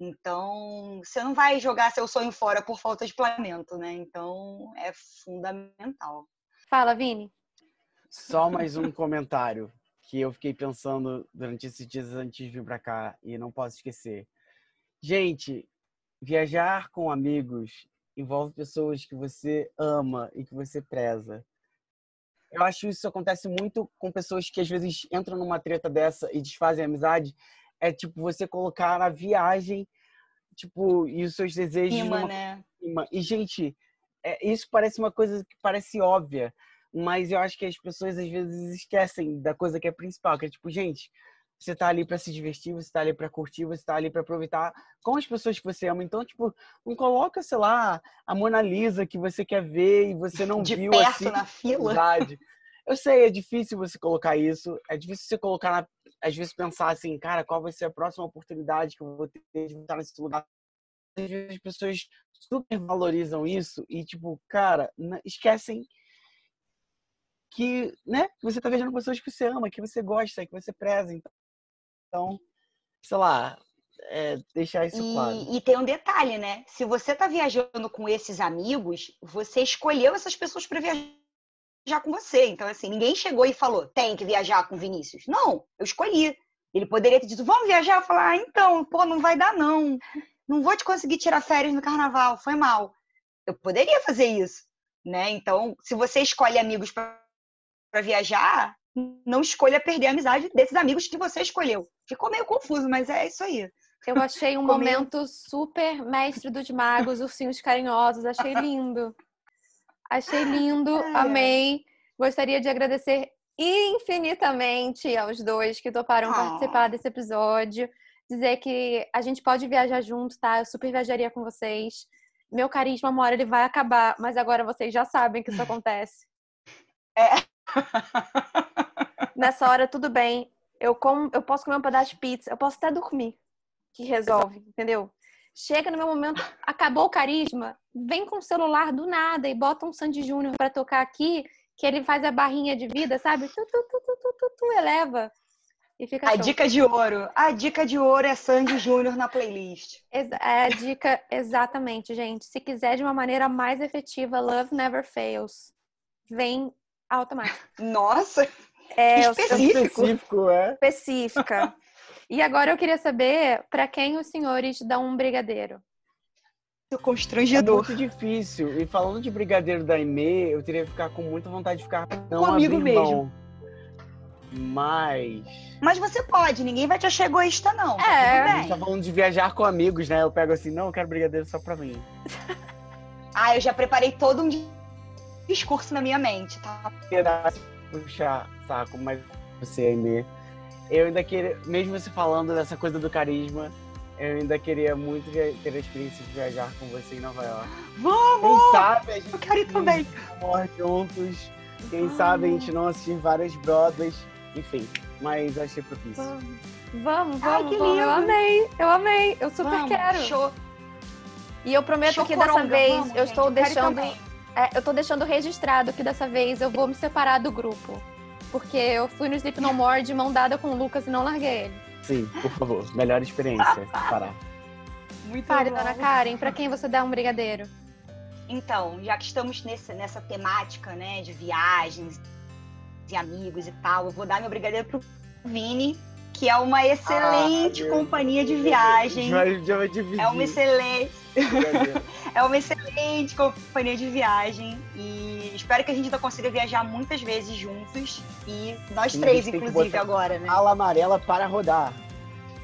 Então, 0.00 1.00
você 1.04 1.22
não 1.22 1.34
vai 1.34 1.58
jogar 1.58 1.90
seu 1.90 2.06
sonho 2.06 2.30
fora 2.30 2.62
por 2.62 2.78
falta 2.78 3.04
de 3.04 3.14
planejamento, 3.14 3.76
né? 3.76 3.92
Então, 3.92 4.72
é 4.76 4.92
fundamental. 5.24 6.28
Fala, 6.70 6.94
Vini. 6.94 7.32
Só 8.10 8.48
mais 8.48 8.76
um 8.76 8.92
comentário 8.92 9.72
que 10.02 10.20
eu 10.20 10.32
fiquei 10.32 10.54
pensando 10.54 11.28
durante 11.34 11.66
esses 11.66 11.86
dias 11.86 12.14
antes 12.14 12.46
de 12.46 12.50
vir 12.50 12.64
para 12.64 12.78
cá 12.78 13.18
e 13.22 13.36
não 13.36 13.50
posso 13.50 13.76
esquecer. 13.76 14.26
Gente, 15.02 15.68
viajar 16.20 16.88
com 16.90 17.10
amigos 17.10 17.88
envolve 18.16 18.54
pessoas 18.54 19.04
que 19.04 19.14
você 19.14 19.70
ama 19.78 20.30
e 20.34 20.44
que 20.44 20.54
você 20.54 20.80
preza. 20.80 21.44
Eu 22.50 22.62
acho 22.64 22.80
que 22.80 22.88
isso 22.88 23.06
acontece 23.06 23.48
muito 23.48 23.90
com 23.98 24.10
pessoas 24.10 24.48
que 24.48 24.60
às 24.60 24.68
vezes 24.68 25.06
entram 25.12 25.36
numa 25.36 25.60
treta 25.60 25.90
dessa 25.90 26.28
e 26.32 26.40
desfazem 26.40 26.84
a 26.84 26.88
amizade. 26.88 27.34
É 27.80 27.92
tipo 27.92 28.20
você 28.20 28.46
colocar 28.46 29.00
a 29.00 29.08
viagem, 29.08 29.86
tipo, 30.56 31.08
e 31.08 31.24
os 31.24 31.34
seus 31.34 31.54
desejos 31.54 32.00
Rima, 32.00 32.18
numa 32.20 32.28
né? 32.28 32.64
E, 33.12 33.20
gente, 33.20 33.76
é, 34.24 34.46
isso 34.48 34.66
parece 34.70 34.98
uma 34.98 35.12
coisa 35.12 35.44
que 35.44 35.56
parece 35.62 36.00
óbvia, 36.00 36.52
mas 36.92 37.30
eu 37.30 37.38
acho 37.38 37.56
que 37.58 37.66
as 37.66 37.76
pessoas 37.78 38.16
às 38.18 38.28
vezes 38.28 38.74
esquecem 38.76 39.40
da 39.40 39.54
coisa 39.54 39.78
que 39.78 39.88
é 39.88 39.92
principal, 39.92 40.38
que 40.38 40.46
é 40.46 40.50
tipo, 40.50 40.70
gente, 40.70 41.10
você 41.58 41.74
tá 41.74 41.88
ali 41.88 42.06
para 42.06 42.18
se 42.18 42.32
divertir, 42.32 42.72
você 42.72 42.90
tá 42.90 43.00
ali 43.00 43.12
para 43.12 43.28
curtir, 43.28 43.64
você 43.64 43.84
tá 43.84 43.96
ali 43.96 44.10
para 44.10 44.20
aproveitar 44.20 44.72
com 45.02 45.16
as 45.16 45.26
pessoas 45.26 45.58
que 45.58 45.64
você 45.64 45.88
ama. 45.88 46.04
Então, 46.04 46.24
tipo, 46.24 46.54
não 46.86 46.94
coloca, 46.94 47.42
sei 47.42 47.58
lá, 47.58 48.00
a 48.24 48.34
Mona 48.34 48.62
Lisa 48.62 49.04
que 49.06 49.18
você 49.18 49.44
quer 49.44 49.62
ver 49.68 50.10
e 50.10 50.14
você 50.14 50.46
não 50.46 50.62
De 50.62 50.76
viu 50.76 50.92
perto 50.92 51.08
assim. 51.08 51.24
na 51.24 51.44
fila. 51.44 51.88
Verdade. 51.88 52.38
Eu 52.86 52.96
sei, 52.96 53.26
é 53.26 53.30
difícil 53.30 53.76
você 53.76 53.98
colocar 53.98 54.36
isso, 54.36 54.78
é 54.88 54.96
difícil 54.96 55.26
você 55.26 55.36
colocar, 55.36 55.70
na- 55.72 55.88
às 56.22 56.36
vezes 56.36 56.54
pensar 56.54 56.90
assim, 56.90 57.18
cara, 57.18 57.44
qual 57.44 57.62
vai 57.62 57.72
ser 57.72 57.86
a 57.86 57.90
próxima 57.90 58.24
oportunidade 58.24 58.96
que 58.96 59.02
eu 59.02 59.16
vou 59.16 59.28
ter 59.28 59.66
de 59.66 59.78
estar 59.78 59.96
nesse 59.96 60.20
lugar. 60.20 60.46
Às 61.16 61.28
vezes 61.28 61.50
as 61.50 61.58
pessoas 61.58 62.08
super 62.32 62.78
valorizam 62.78 63.46
isso 63.46 63.84
e, 63.88 64.04
tipo, 64.04 64.40
cara, 64.48 64.92
esquecem 65.24 65.86
que, 67.52 67.92
né, 68.06 68.28
você 68.42 68.60
tá 68.60 68.68
viajando 68.68 68.90
com 68.90 68.98
pessoas 68.98 69.20
que 69.20 69.30
você 69.30 69.46
ama, 69.46 69.70
que 69.70 69.80
você 69.80 70.02
gosta, 70.02 70.46
que 70.46 70.52
você 70.52 70.72
preza. 70.72 71.12
Então, 72.08 72.38
sei 73.02 73.16
lá, 73.16 73.58
é, 74.10 74.38
deixar 74.54 74.86
isso 74.86 74.98
claro. 75.12 75.34
E, 75.34 75.56
e 75.56 75.60
tem 75.60 75.76
um 75.76 75.84
detalhe, 75.84 76.38
né? 76.38 76.64
Se 76.68 76.84
você 76.84 77.14
tá 77.14 77.26
viajando 77.26 77.90
com 77.90 78.08
esses 78.08 78.40
amigos, 78.40 79.10
você 79.22 79.62
escolheu 79.62 80.14
essas 80.14 80.36
pessoas 80.36 80.66
para 80.66 80.80
viajar 80.80 81.18
com 82.00 82.10
você. 82.10 82.46
Então, 82.46 82.66
assim, 82.68 82.90
ninguém 82.90 83.14
chegou 83.14 83.44
e 83.46 83.52
falou, 83.52 83.86
tem 83.86 84.16
que 84.16 84.24
viajar 84.24 84.68
com 84.68 84.76
Vinícius. 84.76 85.24
Não, 85.26 85.64
eu 85.78 85.84
escolhi. 85.84 86.36
Ele 86.74 86.86
poderia 86.86 87.18
ter 87.18 87.26
dito, 87.26 87.44
vamos 87.44 87.66
viajar? 87.66 87.96
Eu 87.96 88.02
falar, 88.02 88.30
ah, 88.30 88.36
então, 88.36 88.84
pô, 88.84 89.04
não 89.04 89.20
vai 89.20 89.36
dar, 89.36 89.54
não. 89.54 89.98
Não 90.46 90.62
vou 90.62 90.76
te 90.76 90.84
conseguir 90.84 91.18
tirar 91.18 91.40
férias 91.40 91.74
no 91.74 91.82
carnaval, 91.82 92.36
foi 92.36 92.54
mal. 92.54 92.92
Eu 93.46 93.54
poderia 93.54 94.00
fazer 94.00 94.26
isso, 94.26 94.64
né? 95.04 95.30
Então, 95.30 95.76
se 95.82 95.94
você 95.94 96.20
escolhe 96.20 96.58
amigos 96.58 96.90
para 96.92 97.18
viajar, 98.02 98.76
não 99.26 99.40
escolha 99.40 99.80
perder 99.80 100.08
a 100.08 100.10
amizade 100.10 100.50
desses 100.54 100.76
amigos 100.76 101.06
que 101.06 101.16
você 101.16 101.40
escolheu. 101.40 101.88
Ficou 102.06 102.30
meio 102.30 102.44
confuso, 102.44 102.88
mas 102.88 103.08
é 103.08 103.26
isso 103.26 103.42
aí. 103.42 103.70
Eu 104.06 104.16
achei 104.16 104.56
um 104.56 104.66
Comigo. 104.66 104.72
momento 104.72 105.26
super 105.26 106.02
mestre 106.04 106.50
dos 106.50 106.70
magos, 106.70 107.20
ursinhos 107.20 107.60
carinhosos. 107.60 108.24
Achei 108.24 108.54
lindo. 108.54 109.14
Achei 110.10 110.44
lindo, 110.44 110.94
amei. 111.14 111.84
Gostaria 112.18 112.60
de 112.60 112.68
agradecer 112.68 113.30
infinitamente 113.58 115.16
aos 115.16 115.42
dois 115.42 115.80
que 115.80 115.92
toparam 115.92 116.30
Ah. 116.30 116.34
participar 116.34 116.88
desse 116.88 117.08
episódio. 117.08 117.88
Dizer 118.30 118.56
que 118.58 119.08
a 119.12 119.20
gente 119.20 119.42
pode 119.42 119.66
viajar 119.66 120.00
junto, 120.00 120.38
tá? 120.38 120.58
Eu 120.60 120.66
super 120.66 120.90
viajaria 120.90 121.30
com 121.30 121.42
vocês. 121.42 122.06
Meu 122.50 122.68
carisma, 122.68 123.10
uma 123.10 123.22
hora 123.24 123.34
ele 123.34 123.44
vai 123.44 123.64
acabar, 123.64 124.16
mas 124.18 124.36
agora 124.36 124.64
vocês 124.64 124.92
já 124.92 125.04
sabem 125.04 125.42
que 125.42 125.50
isso 125.50 125.60
acontece. 125.62 126.26
É. 127.16 127.30
Nessa 129.36 129.68
hora, 129.68 129.86
tudo 129.86 130.08
bem. 130.08 130.50
Eu, 130.80 130.94
como, 130.94 131.30
eu 131.32 131.42
posso 131.42 131.64
comer 131.64 131.76
um 131.76 131.82
pedaço 131.82 132.10
de 132.10 132.16
pizza, 132.16 132.50
eu 132.50 132.56
posso 132.56 132.76
até 132.76 132.90
dormir. 132.90 133.36
Que 133.92 134.04
resolve, 134.04 134.58
entendeu? 134.66 135.10
Chega 135.60 135.90
no 135.90 135.98
meu 135.98 136.06
momento, 136.06 136.40
acabou 136.62 137.06
o 137.06 137.10
carisma, 137.10 137.76
vem 137.92 138.24
com 138.24 138.38
o 138.38 138.42
celular 138.42 138.92
do 138.92 139.08
nada 139.08 139.48
e 139.48 139.54
bota 139.56 139.84
um 139.86 139.92
Sandy 139.92 140.22
Júnior 140.22 140.54
pra 140.56 140.70
tocar 140.70 141.00
aqui, 141.00 141.44
que 141.76 141.84
ele 141.84 142.04
faz 142.04 142.22
a 142.22 142.30
barrinha 142.30 142.76
de 142.76 142.86
vida, 142.86 143.18
sabe? 143.18 143.48
Tu, 143.48 143.54
tu, 143.66 143.82
tu, 143.90 144.00
tu, 144.06 144.16
tu, 144.22 144.34
tu, 144.38 144.50
tu, 144.56 144.72
eleva. 144.72 145.32
E 145.98 146.06
fica 146.06 146.28
A 146.28 146.34
show. 146.34 146.38
dica 146.42 146.68
de 146.68 146.80
ouro. 146.80 147.28
A 147.34 147.50
dica 147.50 147.84
de 147.84 147.98
ouro 147.98 148.24
é 148.24 148.36
Sandy 148.36 148.78
Júnior 148.78 149.16
na 149.16 149.26
playlist. 149.26 149.98
É 150.12 150.28
a 150.66 150.68
dica, 150.68 151.20
exatamente, 151.28 152.14
gente. 152.14 152.44
Se 152.44 152.60
quiser 152.60 152.96
de 152.96 153.02
uma 153.02 153.12
maneira 153.12 153.48
mais 153.48 153.80
efetiva, 153.80 154.38
Love 154.38 154.72
Never 154.72 155.04
Fails. 155.04 155.72
Vem 156.30 156.72
automático. 157.10 157.58
Nossa, 157.80 158.48
É, 158.96 159.20
Específico. 159.28 159.78
específico, 159.88 160.50
é. 160.50 160.72
específica. 160.74 161.74
E 162.30 162.42
agora 162.42 162.70
eu 162.70 162.76
queria 162.76 162.98
saber 162.98 163.62
para 163.70 163.88
quem 163.88 164.18
os 164.18 164.26
senhores 164.26 164.80
dão 164.82 165.06
um 165.06 165.16
brigadeiro. 165.16 165.80
É 166.92 166.96
constrangedor. 166.96 167.86
muito 167.86 167.96
difícil. 167.96 168.80
E 168.80 168.86
falando 168.86 169.20
de 169.20 169.30
brigadeiro 169.30 169.84
da 169.84 169.94
Aimee, 169.94 170.50
eu 170.52 170.62
teria 170.62 170.84
que 170.84 170.90
ficar 170.90 171.10
com 171.10 171.22
muita 171.22 171.48
vontade 171.50 171.78
de 171.78 171.84
ficar 171.84 172.06
não 172.30 172.42
Um 172.42 172.46
amigo 172.46 172.78
mão. 172.80 173.30
Mas. 174.50 175.42
Mas 175.82 175.98
você 175.98 176.22
pode, 176.22 176.64
ninguém 176.64 176.86
vai 176.86 176.98
te 176.98 177.06
achar 177.06 177.26
egoísta, 177.26 177.72
não. 177.74 177.96
Tá 177.98 178.10
É. 178.10 178.40
tudo 178.40 178.50
A 178.50 178.56
gente 178.56 178.68
tá 178.68 178.76
falando 178.78 179.02
de 179.02 179.12
viajar 179.12 179.54
com 179.54 179.64
amigos, 179.64 180.08
né? 180.08 180.22
Eu 180.22 180.32
pego 180.32 180.52
assim, 180.52 180.70
não, 180.70 180.86
eu 180.86 180.92
quero 180.92 181.08
brigadeiro 181.08 181.44
só 181.46 181.58
pra 181.58 181.76
mim. 181.76 182.00
Ah, 183.40 183.54
eu 183.54 183.60
já 183.60 183.72
preparei 183.72 184.10
todo 184.10 184.42
um 184.42 184.48
di- 184.48 184.66
discurso 185.46 185.94
na 185.94 186.00
minha 186.00 186.18
mente, 186.18 186.58
tá? 186.60 186.90
Puxar 187.92 188.48
saco, 188.66 188.98
mas 188.98 189.20
você, 189.60 189.82
Aimee. 189.88 190.26
Eu 190.90 191.06
ainda 191.06 191.22
queria, 191.22 191.58
mesmo 191.66 191.98
você 191.98 192.10
falando 192.10 192.54
dessa 192.54 192.76
coisa 192.76 192.98
do 192.98 193.08
carisma, 193.10 193.70
eu 194.18 194.36
ainda 194.38 194.58
queria 194.58 194.96
muito 194.96 195.30
ter 195.32 195.74
a 195.74 195.78
experiência 195.78 196.24
de 196.24 196.32
viajar 196.32 196.70
com 196.80 196.86
você 196.86 197.16
em 197.16 197.20
Nova 197.20 197.42
York. 197.44 197.68
Vamos! 197.98 198.60
Quem 198.62 198.70
sabe 198.72 199.12
a 199.12 199.14
gente 199.14 199.32
Eu 199.32 199.38
quero 199.38 199.58
ir 199.60 199.66
também. 199.66 200.06
morre 200.40 200.68
juntos. 200.76 201.50
Quem 201.90 202.10
sabe 202.16 202.46
a 202.46 202.48
gente 202.48 202.72
não 202.72 202.88
assistir 202.88 203.16
várias 203.18 203.54
Broadways. 203.56 204.14
Enfim, 204.56 204.88
mas 205.20 205.56
eu 205.56 205.62
achei 205.62 205.82
propício. 205.82 206.22
Vamos, 206.24 207.38
vamos, 207.38 207.42
Ai, 207.44 207.64
que 207.68 207.76
vamos. 207.76 207.80
Eu 207.80 207.94
lindo. 207.94 208.10
amei, 208.10 208.68
eu 208.78 208.88
amei. 208.88 209.36
Eu 209.40 209.50
super 209.50 209.70
Vamos, 209.70 209.88
quero. 209.88 210.18
Show. 210.22 210.50
E 211.64 211.74
eu 211.74 211.82
prometo 211.82 212.24
que 212.24 212.34
dessa 212.34 212.46
Chocoronga, 212.48 212.68
vez 212.76 212.90
vamos, 212.92 213.08
eu 213.10 213.16
gente, 213.18 213.28
estou 213.28 213.44
eu 213.44 213.50
deixando. 213.50 214.00
é, 214.00 214.70
eu 214.74 214.82
tô 214.82 214.92
deixando 214.92 215.24
registrado 215.24 215.92
que 215.92 216.02
dessa 216.02 216.26
vez 216.26 216.60
eu 216.60 216.70
vou 216.70 216.88
me 216.88 216.94
separar 216.94 217.38
do 217.38 217.52
grupo. 217.52 218.02
Porque 218.50 218.76
eu 218.76 219.08
fui 219.08 219.28
no 219.28 219.34
Sleep 219.34 219.60
No 219.60 219.74
More 219.74 220.02
de 220.02 220.14
mão 220.14 220.32
dada 220.32 220.56
com 220.56 220.68
o 220.68 220.76
Lucas 220.76 221.06
e 221.06 221.10
não 221.10 221.24
larguei 221.24 221.64
ele. 221.64 221.74
Sim, 222.02 222.26
por 222.40 222.50
favor. 222.52 222.96
Melhor 222.96 223.20
experiência. 223.20 223.86
parar. 224.08 224.34
Muito 225.26 225.46
Fale, 225.46 225.70
bom. 225.70 225.76
dona 225.76 225.94
Karen, 225.94 226.36
pra 226.38 226.50
quem 226.50 226.68
você 226.68 226.88
dá 226.88 227.04
um 227.04 227.10
brigadeiro? 227.10 227.68
Então, 228.48 228.98
já 229.02 229.16
que 229.18 229.24
estamos 229.24 229.62
nesse, 229.62 229.92
nessa 229.92 230.20
temática, 230.22 230.92
né, 230.92 231.20
de 231.20 231.32
viagens 231.32 232.18
e 233.10 233.16
amigos 233.16 233.66
e 233.68 233.72
tal, 233.82 234.06
eu 234.06 234.10
vou 234.10 234.24
dar 234.24 234.40
meu 234.40 234.48
brigadeiro 234.48 234.88
pro 234.88 235.00
Vini, 235.44 235.98
que 236.32 236.48
é 236.48 236.56
uma 236.56 236.86
excelente 236.86 237.82
meu 237.82 237.92
companhia 237.92 238.44
de 238.44 238.54
viagem. 238.56 239.30
É 240.18 240.28
uma 240.28 240.44
excelente. 240.44 241.10
É 242.34 242.42
uma 242.42 242.56
excelente 242.56 243.34
companhia 243.34 243.96
de 243.96 244.08
viagem 244.08 244.78
e 244.94 245.52
espero 245.54 245.84
que 245.84 245.90
a 245.90 245.94
gente 245.94 246.04
ainda 246.04 246.18
consiga 246.18 246.50
viajar 246.50 246.84
muitas 246.84 247.22
vezes 247.22 247.56
juntos 247.56 248.22
e 248.46 248.76
nós 248.94 249.12
três 249.12 249.46
inclusive 249.46 249.96
agora, 249.96 250.38
né? 250.38 250.48
Ala 250.48 250.72
amarela 250.72 251.18
para 251.18 251.46
rodar. 251.46 251.92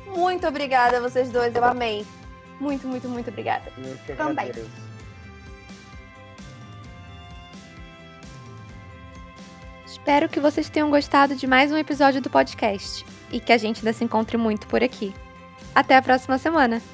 Muito 0.07 0.47
obrigada 0.47 0.99
a 0.99 1.01
vocês 1.01 1.31
dois, 1.31 1.55
eu 1.55 1.64
amei. 1.64 2.07
Muito, 2.61 2.87
muito, 2.87 3.09
muito 3.09 3.31
obrigada. 3.31 3.72
Também. 4.16 4.49
agradeço. 4.49 4.85
Espero 9.87 10.29
que 10.29 10.39
vocês 10.39 10.68
tenham 10.68 10.91
gostado 10.91 11.35
de 11.35 11.47
mais 11.47 11.72
um 11.72 11.77
episódio 11.79 12.20
do 12.20 12.29
podcast 12.29 13.07
e 13.33 13.41
que 13.41 13.53
a 13.53 13.57
gente 13.59 13.79
ainda 13.79 13.93
se 13.93 14.05
encontre 14.05 14.37
muito 14.37 14.66
por 14.66 14.83
aqui. 14.83 15.14
Até 15.75 15.97
a 15.97 16.03
próxima 16.03 16.37
semana! 16.39 16.94